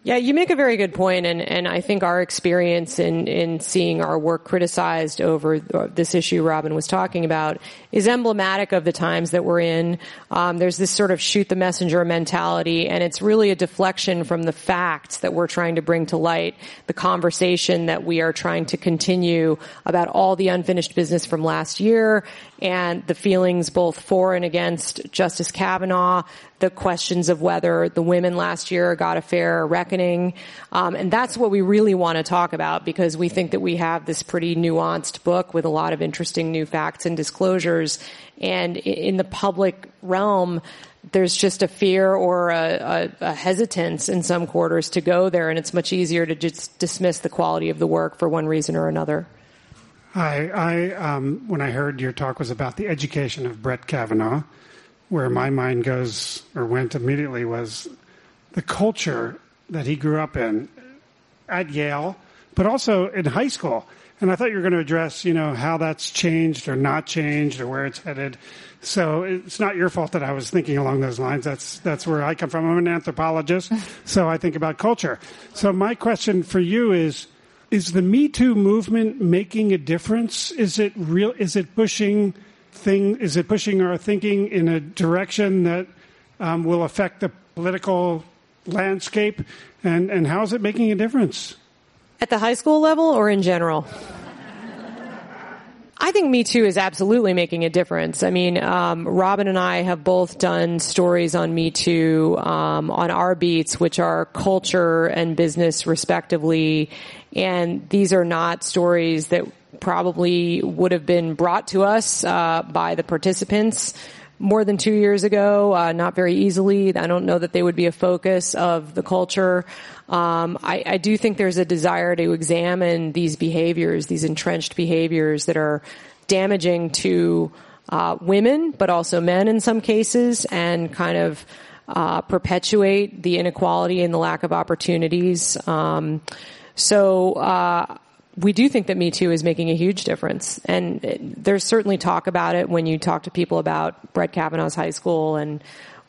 Yeah, 0.02 0.16
you 0.16 0.32
make 0.32 0.48
a 0.48 0.56
very 0.56 0.78
good 0.78 0.94
point, 0.94 1.26
and, 1.26 1.42
and 1.42 1.68
I 1.68 1.82
think 1.82 2.02
our 2.02 2.22
experience 2.22 2.98
in, 2.98 3.28
in 3.28 3.60
seeing 3.60 4.00
our 4.00 4.18
work 4.18 4.44
criticized 4.44 5.20
over 5.20 5.58
this 5.60 6.14
issue 6.14 6.42
Robin 6.42 6.74
was 6.74 6.86
talking 6.86 7.26
about 7.26 7.58
is 7.92 8.08
emblematic 8.08 8.72
of 8.72 8.84
the 8.84 8.92
times 8.92 9.32
that 9.32 9.44
we're 9.44 9.60
in. 9.60 9.98
Um, 10.30 10.56
there's 10.56 10.78
this 10.78 10.90
sort 10.90 11.10
of 11.10 11.20
shoot 11.20 11.50
the 11.50 11.56
messenger 11.56 12.02
mentality, 12.02 12.88
and 12.88 13.04
it's 13.04 13.20
really 13.20 13.50
a 13.50 13.54
deflection 13.54 14.24
from 14.24 14.44
the 14.44 14.52
facts 14.52 15.18
that 15.18 15.34
we're 15.34 15.46
trying 15.46 15.74
to 15.74 15.82
bring 15.82 16.06
to 16.06 16.16
light, 16.16 16.54
the 16.86 16.94
conversation 16.94 17.84
that 17.84 18.02
we 18.02 18.22
are 18.22 18.32
trying 18.32 18.64
to 18.66 18.78
continue 18.78 19.58
about 19.84 20.08
all 20.08 20.34
the 20.34 20.48
unfinished 20.48 20.94
business 20.94 21.26
from 21.26 21.44
last 21.44 21.78
year 21.78 22.24
and 22.62 23.06
the 23.06 23.14
feelings 23.14 23.68
both 23.68 24.00
for 24.00 24.34
and 24.34 24.46
against 24.46 25.12
Justice 25.12 25.50
Kavanaugh, 25.50 26.22
the 26.58 26.70
questions 26.70 27.28
of 27.28 27.40
whether 27.40 27.88
the 27.88 28.02
women 28.02 28.36
last 28.36 28.70
year 28.70 28.94
got 28.94 29.16
a 29.16 29.22
fair 29.22 29.66
reckoning. 29.66 29.89
Um, 30.72 30.94
and 30.94 31.10
that's 31.10 31.36
what 31.36 31.50
we 31.50 31.60
really 31.60 31.94
want 31.94 32.16
to 32.16 32.22
talk 32.22 32.52
about 32.52 32.84
because 32.84 33.16
we 33.16 33.28
think 33.28 33.50
that 33.50 33.60
we 33.60 33.76
have 33.76 34.06
this 34.06 34.22
pretty 34.22 34.54
nuanced 34.54 35.24
book 35.24 35.54
with 35.54 35.64
a 35.64 35.68
lot 35.68 35.92
of 35.92 36.02
interesting 36.02 36.52
new 36.52 36.66
facts 36.66 37.06
and 37.06 37.16
disclosures. 37.16 37.98
And 38.40 38.76
in 38.76 39.16
the 39.16 39.24
public 39.24 39.88
realm, 40.02 40.62
there's 41.12 41.34
just 41.34 41.62
a 41.62 41.68
fear 41.68 42.14
or 42.14 42.50
a, 42.50 43.10
a, 43.20 43.28
a, 43.28 43.32
hesitance 43.32 44.08
in 44.08 44.22
some 44.22 44.46
quarters 44.46 44.90
to 44.90 45.00
go 45.00 45.30
there, 45.30 45.48
and 45.48 45.58
it's 45.58 45.72
much 45.72 45.92
easier 45.92 46.26
to 46.26 46.34
just 46.34 46.78
dismiss 46.78 47.20
the 47.20 47.28
quality 47.28 47.70
of 47.70 47.78
the 47.78 47.86
work 47.86 48.18
for 48.18 48.28
one 48.28 48.46
reason 48.46 48.76
or 48.76 48.88
another. 48.88 49.26
Hi, 50.12 50.48
I 50.48 50.90
um, 50.94 51.44
when 51.46 51.60
I 51.60 51.70
heard 51.70 52.00
your 52.00 52.12
talk 52.12 52.38
was 52.38 52.50
about 52.50 52.76
the 52.76 52.88
education 52.88 53.46
of 53.46 53.62
Brett 53.62 53.86
Kavanaugh, 53.86 54.42
where 55.08 55.30
my 55.30 55.50
mind 55.50 55.84
goes 55.84 56.42
or 56.54 56.66
went 56.66 56.94
immediately 56.94 57.44
was 57.44 57.88
the 58.52 58.62
culture 58.62 59.40
that 59.70 59.86
he 59.86 59.96
grew 59.96 60.20
up 60.20 60.36
in 60.36 60.68
at 61.48 61.70
Yale, 61.70 62.16
but 62.54 62.66
also 62.66 63.08
in 63.08 63.24
high 63.24 63.48
school. 63.48 63.86
And 64.20 64.30
I 64.30 64.36
thought 64.36 64.50
you 64.50 64.56
were 64.56 64.62
going 64.62 64.74
to 64.74 64.78
address, 64.78 65.24
you 65.24 65.32
know, 65.32 65.54
how 65.54 65.78
that's 65.78 66.10
changed 66.10 66.68
or 66.68 66.76
not 66.76 67.06
changed 67.06 67.60
or 67.60 67.66
where 67.66 67.86
it's 67.86 67.98
headed. 68.00 68.36
So 68.82 69.22
it's 69.22 69.58
not 69.58 69.76
your 69.76 69.88
fault 69.88 70.12
that 70.12 70.22
I 70.22 70.32
was 70.32 70.50
thinking 70.50 70.76
along 70.76 71.00
those 71.00 71.18
lines. 71.18 71.44
That's 71.44 71.78
that's 71.80 72.06
where 72.06 72.22
I 72.22 72.34
come 72.34 72.50
from. 72.50 72.66
I'm 72.66 72.78
an 72.78 72.88
anthropologist, 72.88 73.72
so 74.04 74.28
I 74.28 74.38
think 74.38 74.56
about 74.56 74.78
culture. 74.78 75.18
So 75.54 75.72
my 75.72 75.94
question 75.94 76.42
for 76.42 76.60
you 76.60 76.92
is 76.92 77.26
is 77.70 77.92
the 77.92 78.02
Me 78.02 78.28
Too 78.28 78.54
movement 78.54 79.20
making 79.20 79.72
a 79.72 79.78
difference? 79.78 80.50
Is 80.50 80.78
it 80.78 80.92
real? 80.96 81.32
Is 81.38 81.56
it 81.56 81.74
pushing 81.74 82.34
thing? 82.72 83.16
Is 83.16 83.36
it 83.36 83.48
pushing 83.48 83.80
our 83.82 83.96
thinking 83.96 84.48
in 84.48 84.68
a 84.68 84.80
direction 84.80 85.64
that 85.64 85.86
um, 86.40 86.64
will 86.64 86.82
affect 86.82 87.20
the 87.20 87.30
political 87.54 88.24
landscape? 88.66 89.42
And 89.82 90.10
and 90.10 90.26
how 90.26 90.42
is 90.42 90.52
it 90.52 90.60
making 90.60 90.92
a 90.92 90.94
difference? 90.94 91.56
At 92.20 92.30
the 92.30 92.38
high 92.38 92.54
school 92.54 92.80
level 92.80 93.04
or 93.04 93.30
in 93.30 93.42
general? 93.42 93.86
I 96.02 96.12
think 96.12 96.30
Me 96.30 96.44
Too 96.44 96.64
is 96.64 96.78
absolutely 96.78 97.34
making 97.34 97.66
a 97.66 97.68
difference. 97.68 98.22
I 98.22 98.30
mean, 98.30 98.56
um, 98.62 99.06
Robin 99.06 99.48
and 99.48 99.58
I 99.58 99.82
have 99.82 100.02
both 100.02 100.38
done 100.38 100.78
stories 100.78 101.34
on 101.34 101.54
Me 101.54 101.70
Too 101.70 102.38
um, 102.38 102.90
on 102.90 103.10
our 103.10 103.34
beats, 103.34 103.78
which 103.78 103.98
are 103.98 104.24
culture 104.24 105.06
and 105.06 105.36
business, 105.36 105.86
respectively. 105.86 106.88
And 107.36 107.86
these 107.90 108.14
are 108.14 108.24
not 108.24 108.64
stories 108.64 109.28
that 109.28 109.44
probably 109.78 110.62
would 110.62 110.92
have 110.92 111.04
been 111.04 111.34
brought 111.34 111.68
to 111.68 111.84
us 111.84 112.24
uh, 112.24 112.62
by 112.62 112.94
the 112.94 113.04
participants 113.04 113.92
more 114.40 114.64
than 114.64 114.78
two 114.78 114.92
years 114.92 115.22
ago, 115.22 115.76
uh, 115.76 115.92
not 115.92 116.14
very 116.14 116.34
easily. 116.34 116.96
I 116.96 117.06
don't 117.06 117.26
know 117.26 117.38
that 117.38 117.52
they 117.52 117.62
would 117.62 117.76
be 117.76 117.86
a 117.86 117.92
focus 117.92 118.54
of 118.54 118.94
the 118.94 119.02
culture. 119.02 119.66
Um, 120.08 120.58
I, 120.62 120.82
I, 120.86 120.96
do 120.96 121.16
think 121.18 121.36
there's 121.36 121.58
a 121.58 121.64
desire 121.64 122.16
to 122.16 122.32
examine 122.32 123.12
these 123.12 123.36
behaviors, 123.36 124.06
these 124.06 124.24
entrenched 124.24 124.74
behaviors 124.74 125.44
that 125.44 125.56
are 125.56 125.82
damaging 126.26 126.90
to 126.90 127.52
uh, 127.90 128.16
women, 128.20 128.70
but 128.72 128.88
also 128.88 129.20
men 129.20 129.46
in 129.46 129.60
some 129.60 129.80
cases, 129.80 130.46
and 130.46 130.92
kind 130.92 131.18
of 131.18 131.44
uh, 131.86 132.22
perpetuate 132.22 133.22
the 133.22 133.36
inequality 133.38 134.02
and 134.02 134.12
the 134.12 134.18
lack 134.18 134.42
of 134.42 134.52
opportunities. 134.52 135.56
Um, 135.68 136.22
so 136.74 137.34
uh, 137.34 137.98
we 138.40 138.52
do 138.52 138.68
think 138.68 138.86
that 138.88 138.96
Me 138.96 139.10
Too 139.10 139.30
is 139.30 139.44
making 139.44 139.70
a 139.70 139.76
huge 139.76 140.04
difference. 140.04 140.60
And 140.64 141.04
it, 141.04 141.44
there's 141.44 141.64
certainly 141.64 141.98
talk 141.98 142.26
about 142.26 142.56
it 142.56 142.68
when 142.68 142.86
you 142.86 142.98
talk 142.98 143.24
to 143.24 143.30
people 143.30 143.58
about 143.58 144.12
Brett 144.12 144.32
Kavanaugh's 144.32 144.74
high 144.74 144.90
school 144.90 145.36
and 145.36 145.62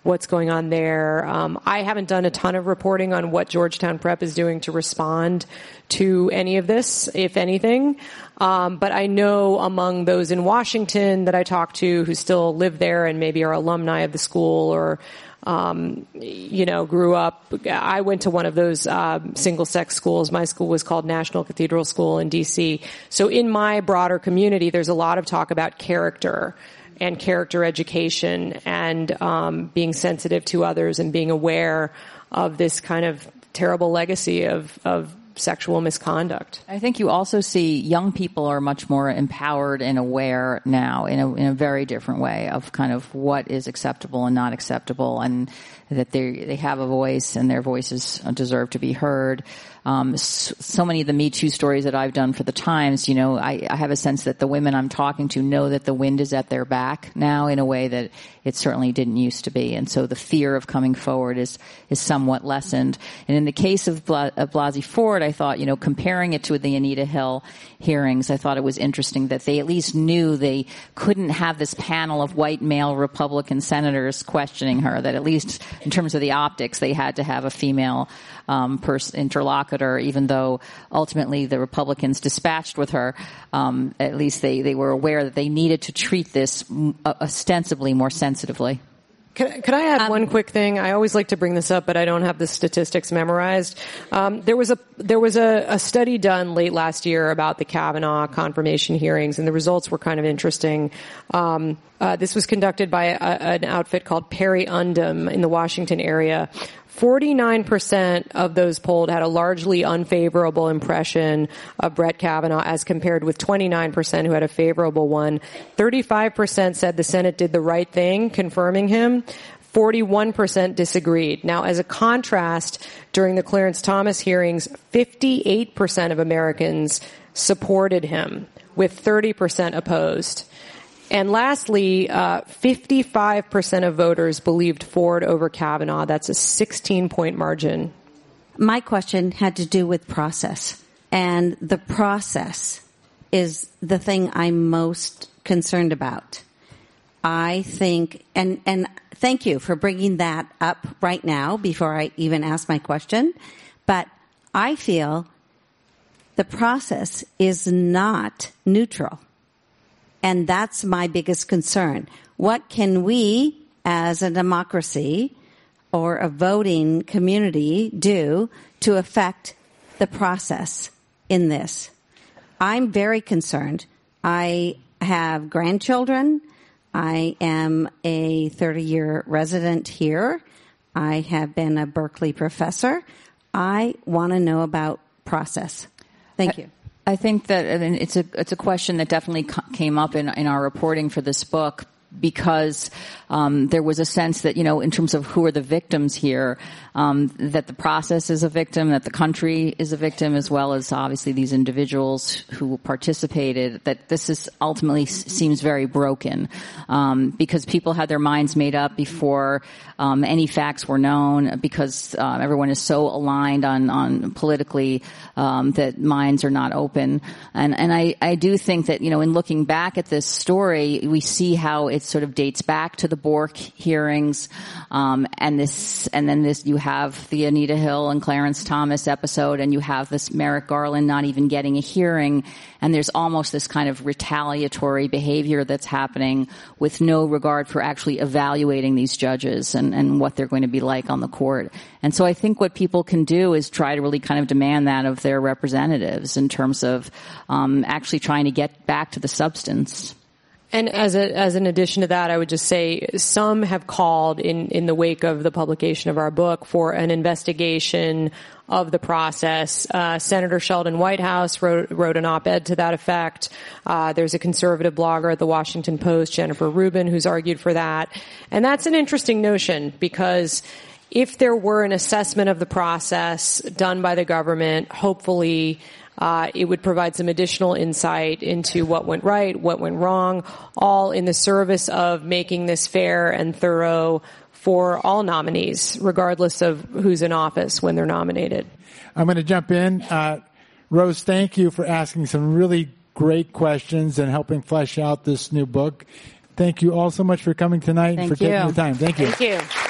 what's 0.04 0.26
going 0.26 0.50
on 0.50 0.70
there. 0.70 1.26
Um, 1.26 1.62
I 1.66 1.84
haven't 1.84 2.08
done 2.08 2.26
a 2.26 2.32
ton 2.32 2.56
of 2.56 2.66
reporting 2.66 3.14
on 3.14 3.32
what 3.32 3.50
Georgetown 3.50 4.00
Prep 4.00 4.24
is 4.24 4.34
doing 4.34 4.60
to 4.62 4.72
respond 4.72 5.46
to 5.90 6.30
any 6.32 6.58
of 6.58 6.66
this, 6.66 7.08
if 7.14 7.38
anything. 7.38 7.98
Um, 8.40 8.78
but 8.78 8.92
I 8.92 9.06
know 9.06 9.60
among 9.60 10.06
those 10.06 10.32
in 10.32 10.44
Washington 10.44 11.26
that 11.26 11.36
I 11.36 11.44
talk 11.44 11.74
to 11.74 12.04
who 12.06 12.16
still 12.16 12.56
live 12.56 12.80
there 12.80 13.06
and 13.06 13.20
maybe 13.20 13.44
are 13.44 13.52
alumni 13.52 14.00
of 14.00 14.12
the 14.12 14.18
school 14.18 14.72
or 14.72 15.00
um, 15.44 16.06
you 16.14 16.66
know, 16.66 16.86
grew 16.86 17.16
up. 17.16 17.54
I 17.68 18.02
went 18.02 18.24
to 18.24 18.30
one 18.30 18.46
of 18.46 18.56
those 18.56 18.86
uh, 18.86 19.20
single 19.34 19.66
sex 19.66 19.96
schools. 19.96 20.32
My 20.32 20.46
school 20.46 20.68
was 20.68 20.84
called 20.84 21.06
National 21.06 21.44
Cathedral 21.44 21.86
School 21.86 22.20
in 22.20 22.30
DC. 22.30 22.82
So 23.10 23.28
in 23.28 23.50
my 23.50 23.82
broader 23.82 24.20
community, 24.20 24.70
there's 24.70 24.90
a 24.90 24.94
lot 24.94 25.18
of 25.18 25.26
talk 25.26 25.52
about 25.52 25.78
character 25.80 26.56
and 27.00 27.18
character 27.18 27.64
education 27.64 28.54
and 28.66 29.20
um, 29.22 29.68
being 29.74 29.94
sensitive 29.94 30.46
to 30.46 30.64
others 30.64 31.00
and 31.00 31.12
being 31.12 31.32
aware 31.32 31.92
of 32.32 32.58
this 32.58 32.80
kind 32.80 33.06
of 33.06 33.28
terrible 33.54 33.92
legacy 33.92 34.46
of, 34.46 34.78
of 34.86 35.14
sexual 35.36 35.82
misconduct. 35.82 36.64
I 36.68 36.80
think 36.80 37.00
you 37.00 37.10
also 37.10 37.42
see 37.42 37.80
young 37.80 38.12
people 38.12 38.46
are 38.46 38.62
much 38.62 38.90
more 38.90 39.10
empowered 39.10 39.82
and 39.82 39.98
aware 39.98 40.62
now 40.66 41.06
in 41.06 41.20
a, 41.20 41.34
in 41.36 41.46
a 41.48 41.54
very 41.54 41.86
different 41.86 42.22
way 42.22 42.50
of 42.50 42.72
kind 42.72 42.92
of 42.92 43.14
what 43.14 43.50
is 43.50 43.68
acceptable 43.68 44.26
and 44.26 44.36
not 44.36 44.54
acceptable 44.54 45.22
and 45.22 45.50
that 45.90 46.12
they 46.12 46.46
they 46.46 46.56
have 46.56 46.80
a 46.80 46.88
voice 46.88 47.36
and 47.36 47.50
their 47.50 47.62
voices 47.62 48.20
deserve 48.34 48.70
to 48.72 48.80
be 48.80 48.94
heard. 48.94 49.44
Um, 49.84 50.16
so, 50.16 50.86
many 50.86 51.02
of 51.02 51.08
the 51.08 51.14
Me 51.14 51.32
Too 51.32 51.50
stories 51.50 51.86
that 51.86 51.96
I've 51.96 52.14
done 52.14 52.34
for 52.34 52.44
the 52.44 52.52
Times, 52.52 53.10
you 53.10 53.16
know, 53.16 53.38
I, 53.38 53.66
I, 53.68 53.76
have 53.76 53.90
a 53.90 53.96
sense 53.96 54.26
that 54.26 54.38
the 54.38 54.46
women 54.46 54.76
I'm 54.76 54.90
talking 54.90 55.28
to 55.30 55.42
know 55.42 55.70
that 55.70 55.86
the 55.86 55.94
wind 55.94 56.22
is 56.22 56.34
at 56.34 56.50
their 56.50 56.66
back 56.66 57.16
now 57.16 57.48
in 57.48 57.58
a 57.58 57.66
way 57.66 57.88
that 57.88 58.12
it 58.44 58.56
certainly 58.56 58.92
didn't 58.92 59.18
used 59.18 59.46
to 59.46 59.52
be, 59.52 59.76
and 59.76 59.90
so 59.90 60.08
the 60.08 60.16
fear 60.16 60.56
of 60.56 60.68
coming 60.68 60.96
forward 60.96 61.38
is 61.38 61.60
is 61.90 62.00
somewhat 62.00 62.46
lessened. 62.46 62.98
And 63.28 63.38
in 63.38 63.46
the 63.46 63.52
case 63.52 63.88
of, 63.88 64.06
Bla, 64.06 64.32
of 64.38 64.52
Blasey 64.52 64.84
Ford, 64.84 65.22
I 65.22 65.32
thought, 65.32 65.60
you 65.60 65.66
know, 65.66 65.76
comparing 65.76 66.34
it 66.34 66.44
to 66.46 66.58
the 66.58 66.76
Anita 66.76 67.06
Hill 67.06 67.44
hearings, 67.80 68.30
I 68.30 68.38
thought 68.38 68.58
it 68.58 68.64
was 68.64 68.78
interesting 68.78 69.28
that 69.28 69.46
they 69.46 69.60
at 69.60 69.66
least 69.66 69.94
knew 69.94 70.38
they 70.38 70.66
couldn't 70.96 71.30
have 71.30 71.58
this 71.58 71.74
panel 71.76 72.22
of 72.22 72.36
white 72.36 72.62
male 72.62 72.96
Republican 72.96 73.62
senators 73.62 74.24
questioning 74.24 74.80
her. 74.80 75.02
That 75.02 75.16
at 75.16 75.24
least 75.24 75.62
in 75.82 75.92
terms 75.92 76.16
of 76.16 76.22
the 76.22 76.32
optics, 76.32 76.80
they 76.80 76.94
had 76.94 77.18
to 77.18 77.24
have 77.24 77.46
a 77.46 77.50
female 77.50 78.10
um, 78.48 78.80
pers- 78.80 79.14
interlocutor, 79.14 79.98
even 80.00 80.28
though 80.28 80.60
ultimately 80.92 81.46
the 81.46 81.60
Republicans 81.60 82.20
dispatched 82.20 82.78
with 82.78 82.92
her. 82.92 83.16
Um, 83.54 83.96
at 84.00 84.16
least 84.16 84.42
they, 84.42 84.62
they 84.62 84.76
were 84.76 84.90
aware 84.90 85.24
that 85.24 85.36
they 85.36 85.50
needed 85.50 85.84
to 85.84 85.92
treat 85.92 86.32
this 86.34 86.64
ostensibly 87.06 87.94
more 87.94 88.10
sensitively. 88.10 88.31
Could, 89.34 89.64
could 89.64 89.74
I 89.74 89.88
add 89.88 90.02
um, 90.02 90.10
one 90.10 90.28
quick 90.28 90.50
thing? 90.50 90.78
I 90.78 90.92
always 90.92 91.16
like 91.16 91.30
to 91.30 91.38
bring 91.38 91.54
this 91.54 91.72
up, 91.72 91.86
but 91.86 91.96
I 91.96 92.04
don't 92.04 92.24
have 92.24 92.38
the 92.38 92.48
statistics 92.48 93.14
memorized. 93.14 93.80
Um, 94.12 94.42
there 94.42 94.58
was 94.58 94.72
a 94.72 94.80
there 94.98 95.22
was 95.22 95.38
a, 95.38 95.66
a, 95.70 95.80
study 95.80 96.18
done 96.18 96.54
late 96.54 96.74
last 96.74 97.06
year 97.06 97.32
about 97.32 97.58
the 97.58 97.64
Kavanaugh 97.64 98.28
confirmation 98.28 98.98
hearings, 98.98 99.40
and 99.40 99.48
the 99.48 99.54
results 99.54 99.90
were 99.90 99.98
kind 99.98 100.20
of 100.20 100.26
interesting. 100.26 100.92
Um, 101.34 101.78
uh, 102.02 102.18
this 102.18 102.36
was 102.36 102.46
conducted 102.46 102.92
by 102.92 103.06
a, 103.06 103.18
an 103.18 103.64
outfit 103.64 104.04
called 104.04 104.30
Perry 104.30 104.66
Undem 104.66 105.32
in 105.32 105.40
the 105.40 105.50
Washington 105.50 106.02
area. 106.02 106.50
49% 106.98 108.32
of 108.32 108.54
those 108.54 108.80
polled 108.80 109.10
had 109.10 109.24
a 109.24 109.28
largely 109.28 109.84
unfavorable 109.84 110.68
impression 110.68 111.48
of 111.80 111.96
Brett 111.96 112.18
Kavanaugh 112.18 112.64
as 112.64 112.84
compared 112.84 113.24
with 113.24 113.38
29% 113.38 114.26
who 114.26 114.34
had 114.34 114.44
a 114.44 114.48
favorable 114.48 115.08
one. 115.08 115.40
35% 115.78 116.76
said 116.76 116.98
the 116.98 117.04
Senate 117.04 117.38
did 117.38 117.54
the 117.54 117.62
right 117.62 117.90
thing, 117.90 118.30
confirming 118.30 118.88
him. 118.88 119.24
41% 119.74 120.76
disagreed. 120.76 121.44
Now, 121.46 121.64
as 121.64 121.80
a 121.80 121.84
contrast, 121.84 122.86
during 123.14 123.36
the 123.36 123.44
Clarence 123.44 123.82
Thomas 123.82 124.20
hearings, 124.20 124.68
58% 124.92 126.12
of 126.12 126.20
Americans 126.20 127.00
supported 127.34 128.04
him, 128.04 128.48
with 128.76 129.02
30% 129.02 129.76
opposed. 129.76 130.46
And 131.12 131.30
lastly, 131.30 132.10
uh, 132.10 132.42
55% 132.44 133.86
of 133.86 133.96
voters 133.96 134.40
believed 134.40 134.82
Ford 134.82 135.26
over 135.26 135.50
Kavanaugh. 135.50 136.06
That's 136.06 136.30
a 136.30 136.34
16 136.34 137.10
point 137.10 137.38
margin. 137.38 137.94
My 138.58 138.80
question 138.80 139.32
had 139.32 139.58
to 139.58 139.66
do 139.66 139.86
with 139.86 140.08
process. 140.08 140.82
And 141.12 141.58
the 141.62 141.78
process 141.78 142.80
is 143.34 143.70
the 143.82 144.00
thing 144.00 144.32
I'm 144.34 144.70
most 144.70 145.30
concerned 145.44 145.92
about. 145.92 146.42
I 147.26 147.64
think, 147.64 148.24
and, 148.34 148.62
and 148.66 148.88
thank 149.16 149.46
you 149.46 149.60
for 149.60 149.76
bringing 149.76 150.18
that 150.18 150.50
up 150.62 150.88
right 151.02 151.24
now 151.24 151.58
before 151.58 152.00
I 152.00 152.12
even 152.16 152.46
ask 152.46 152.70
my 152.70 152.80
question. 152.80 153.34
But 153.86 154.08
I 154.54 154.76
feel 154.76 155.28
the 156.38 156.46
process 156.46 157.26
is 157.38 157.68
not 157.68 158.52
neutral. 158.66 159.20
And 160.24 160.48
that's 160.48 160.84
my 160.84 161.08
biggest 161.08 161.48
concern. 161.48 162.08
What 162.38 162.70
can 162.70 163.04
we 163.04 163.58
as 163.84 164.22
a 164.22 164.30
democracy 164.30 165.36
or 165.92 166.18
a 166.18 166.30
voting 166.30 167.02
community 167.04 167.90
do 167.90 168.50
to 168.82 168.98
affect 168.98 169.56
the 169.98 170.08
process 170.08 170.92
in 171.30 171.50
this? 171.50 171.90
I'm 172.60 172.92
very 172.92 173.22
concerned. 173.22 173.86
I 174.24 174.76
have 175.02 175.50
grandchildren. 175.50 176.42
I 176.94 177.36
am 177.42 177.90
a 178.04 178.50
30 178.50 178.84
year 178.84 179.24
resident 179.26 179.88
here. 179.88 180.44
I 180.96 181.22
have 181.22 181.56
been 181.56 181.78
a 181.78 181.86
Berkeley 181.86 182.34
professor. 182.34 183.04
I 183.54 183.96
want 184.06 184.34
to 184.34 184.40
know 184.40 184.62
about 184.62 185.00
process. 185.26 185.88
Thank 186.38 186.52
uh, 186.52 186.64
you. 186.64 186.72
I 187.06 187.16
think 187.16 187.48
that 187.48 187.66
it's 187.66 188.16
a 188.16 188.26
it's 188.34 188.52
a 188.52 188.56
question 188.56 188.98
that 188.98 189.10
definitely 189.10 189.48
came 189.74 189.98
up 189.98 190.16
in 190.16 190.30
in 190.30 190.48
our 190.48 190.62
reporting 190.62 191.10
for 191.10 191.22
this 191.22 191.44
book 191.44 191.86
because 192.20 192.92
um, 193.30 193.68
there 193.68 193.84
was 193.84 194.00
a 194.00 194.06
sense 194.06 194.42
that 194.42 194.58
you 194.58 194.64
know 194.64 194.82
in 194.82 194.92
terms 194.92 195.14
of 195.14 195.26
who 195.26 195.46
are 195.46 195.52
the 195.52 195.62
victims 195.62 196.14
here 196.14 196.58
um, 196.96 197.28
that 197.40 197.68
the 197.68 197.74
process 197.74 198.30
is 198.30 198.44
a 198.44 198.50
victim 198.50 198.90
that 198.90 199.04
the 199.04 199.12
country 199.12 199.74
is 199.80 199.94
a 199.94 199.98
victim 199.98 200.36
as 200.36 200.52
well 200.52 200.74
as 200.74 200.92
obviously 200.92 201.32
these 201.32 201.54
individuals 201.54 202.44
who 202.52 202.78
participated 202.80 203.82
that 203.86 204.10
this 204.10 204.30
is 204.30 204.50
ultimately 204.60 205.06
seems 205.06 205.62
very 205.62 205.86
broken. 205.86 206.50
Um, 206.90 207.30
because 207.30 207.66
people 207.66 207.94
had 207.94 208.10
their 208.10 208.20
minds 208.20 208.56
made 208.56 208.76
up 208.76 208.98
before 208.98 209.62
um, 209.98 210.24
any 210.24 210.48
facts 210.48 210.88
were 210.88 210.98
known 210.98 211.60
because 211.60 212.16
uh, 212.16 212.40
everyone 212.42 212.70
is 212.70 212.80
so 212.80 213.08
aligned 213.08 213.64
on 213.64 213.90
on 213.90 214.32
politically 214.32 215.04
um, 215.38 215.72
that 215.72 216.00
minds 216.00 216.44
are 216.44 216.50
not 216.50 216.74
open. 216.74 217.22
And 217.54 217.78
and 217.78 217.94
I, 217.94 218.16
I 218.22 218.36
do 218.36 218.58
think 218.58 218.88
that 218.88 219.02
you 219.02 219.10
know 219.10 219.22
in 219.22 219.34
looking 219.34 219.66
back 219.66 219.98
at 219.98 220.06
this 220.06 220.26
story 220.26 221.00
we 221.04 221.22
see 221.22 221.56
how 221.56 221.88
it 222.02 222.08
sort 222.08 222.24
of 222.24 222.34
dates 222.34 222.62
back 222.62 222.96
to 222.98 223.08
the 223.08 223.16
Bork 223.16 223.56
hearings, 223.56 224.50
um, 224.90 225.28
and 225.38 225.60
this, 225.60 226.08
and 226.08 226.28
then 226.28 226.42
this, 226.42 226.66
you 226.66 226.78
have 226.78 227.30
the 227.30 227.46
Anita 227.46 227.76
Hill 227.76 228.10
and 228.10 228.22
Clarence 228.22 228.64
Thomas 228.64 229.08
episode, 229.08 229.60
and 229.60 229.72
you 229.72 229.80
have 229.80 230.10
this 230.10 230.34
Merrick 230.34 230.68
Garland 230.68 231.06
not 231.06 231.26
even 231.26 231.48
getting 231.48 231.78
a 231.78 231.80
hearing, 231.80 232.44
and 232.82 232.94
there's 232.94 233.10
almost 233.10 233.52
this 233.52 233.68
kind 233.68 233.88
of 233.88 234.06
retaliatory 234.06 235.08
behavior 235.08 235.64
that's 235.64 235.86
happening 235.86 236.48
with 236.80 237.02
no 237.02 237.26
regard 237.26 237.68
for 237.68 237.82
actually 237.82 238.20
evaluating 238.20 238.96
these 238.96 239.16
judges 239.16 239.76
and, 239.76 239.94
and 239.94 240.20
what 240.20 240.36
they're 240.36 240.48
going 240.48 240.64
to 240.64 240.68
be 240.68 240.80
like 240.80 241.10
on 241.10 241.20
the 241.20 241.28
court. 241.28 241.72
And 242.02 242.16
so 242.16 242.26
I 242.26 242.34
think 242.34 242.60
what 242.60 242.74
people 242.74 243.04
can 243.04 243.26
do 243.26 243.54
is 243.54 243.70
try 243.70 243.96
to 243.96 244.02
really 244.02 244.20
kind 244.20 244.40
of 244.40 244.48
demand 244.48 244.88
that 244.88 245.06
of 245.06 245.22
their 245.22 245.40
representatives 245.40 246.36
in 246.36 246.50
terms 246.50 246.84
of 246.84 247.12
um, 247.48 247.86
actually 247.86 248.20
trying 248.20 248.46
to 248.46 248.52
get 248.52 248.88
back 248.88 249.12
to 249.12 249.20
the 249.20 249.28
substance. 249.28 250.16
And 250.72 250.88
as 250.90 251.16
a, 251.16 251.36
as 251.36 251.56
an 251.56 251.68
addition 251.68 252.02
to 252.02 252.08
that, 252.08 252.32
I 252.32 252.38
would 252.38 252.50
just 252.50 252.66
say 252.66 253.08
some 253.18 253.64
have 253.64 253.88
called 253.88 254.40
in, 254.40 254.68
in 254.68 254.86
the 254.86 254.96
wake 254.96 255.24
of 255.24 255.44
the 255.44 255.52
publication 255.52 256.10
of 256.10 256.18
our 256.18 256.32
book 256.32 256.66
for 256.66 256.94
an 256.94 257.12
investigation 257.12 258.32
of 258.70 258.90
the 258.90 259.00
process. 259.00 259.86
Uh, 259.92 260.18
Senator 260.18 260.60
Sheldon 260.60 260.98
Whitehouse 260.98 261.62
wrote, 261.62 261.92
wrote 261.92 262.16
an 262.16 262.26
op-ed 262.26 262.68
to 262.68 262.78
that 262.78 262.94
effect. 262.94 263.50
Uh, 263.86 264.14
there's 264.14 264.34
a 264.34 264.40
conservative 264.40 264.96
blogger 264.96 265.32
at 265.32 265.40
the 265.40 265.46
Washington 265.46 265.98
Post, 265.98 266.32
Jennifer 266.32 266.70
Rubin, 266.70 267.08
who's 267.08 267.26
argued 267.26 267.60
for 267.60 267.74
that. 267.74 268.10
And 268.50 268.64
that's 268.64 268.86
an 268.86 268.96
interesting 268.96 269.42
notion 269.42 269.92
because 270.00 270.64
if 271.12 271.38
there 271.38 271.56
were 271.56 271.84
an 271.84 271.92
assessment 271.92 272.50
of 272.50 272.60
the 272.60 272.66
process 272.66 273.60
done 273.60 274.02
by 274.02 274.16
the 274.16 274.24
government, 274.24 274.90
hopefully 274.90 275.82
uh, 276.22 276.52
it 276.54 276.66
would 276.66 276.84
provide 276.84 277.16
some 277.16 277.28
additional 277.28 277.74
insight 277.74 278.44
into 278.44 278.86
what 278.86 279.06
went 279.06 279.24
right, 279.24 279.60
what 279.60 279.80
went 279.80 279.98
wrong, 279.98 280.44
all 280.78 281.12
in 281.12 281.26
the 281.26 281.34
service 281.34 281.90
of 281.90 282.24
making 282.24 282.68
this 282.68 282.86
fair 282.86 283.32
and 283.32 283.56
thorough 283.56 284.22
for 284.52 285.04
all 285.04 285.24
nominees, 285.24 285.98
regardless 286.00 286.62
of 286.62 286.82
who's 286.92 287.24
in 287.24 287.32
office 287.32 287.82
when 287.82 287.96
they're 287.96 288.06
nominated. 288.06 288.68
I'm 289.16 289.26
going 289.26 289.38
to 289.38 289.44
jump 289.44 289.72
in. 289.72 290.04
Uh, 290.04 290.42
Rose, 290.92 291.24
thank 291.24 291.58
you 291.58 291.72
for 291.72 291.88
asking 291.88 292.28
some 292.28 292.54
really 292.54 292.90
great 293.16 293.52
questions 293.52 294.20
and 294.20 294.30
helping 294.30 294.62
flesh 294.62 295.00
out 295.00 295.24
this 295.24 295.52
new 295.52 295.66
book. 295.66 296.06
Thank 296.56 296.84
you 296.84 296.94
all 296.94 297.10
so 297.10 297.24
much 297.24 297.42
for 297.42 297.56
coming 297.56 297.80
tonight 297.80 298.18
thank 298.18 298.30
and 298.30 298.38
for 298.38 298.44
you. 298.44 298.52
taking 298.52 298.68
the 298.68 298.74
time. 298.74 298.94
Thank 298.94 299.18
you. 299.18 299.32
Thank 299.32 299.64
you. 299.64 299.82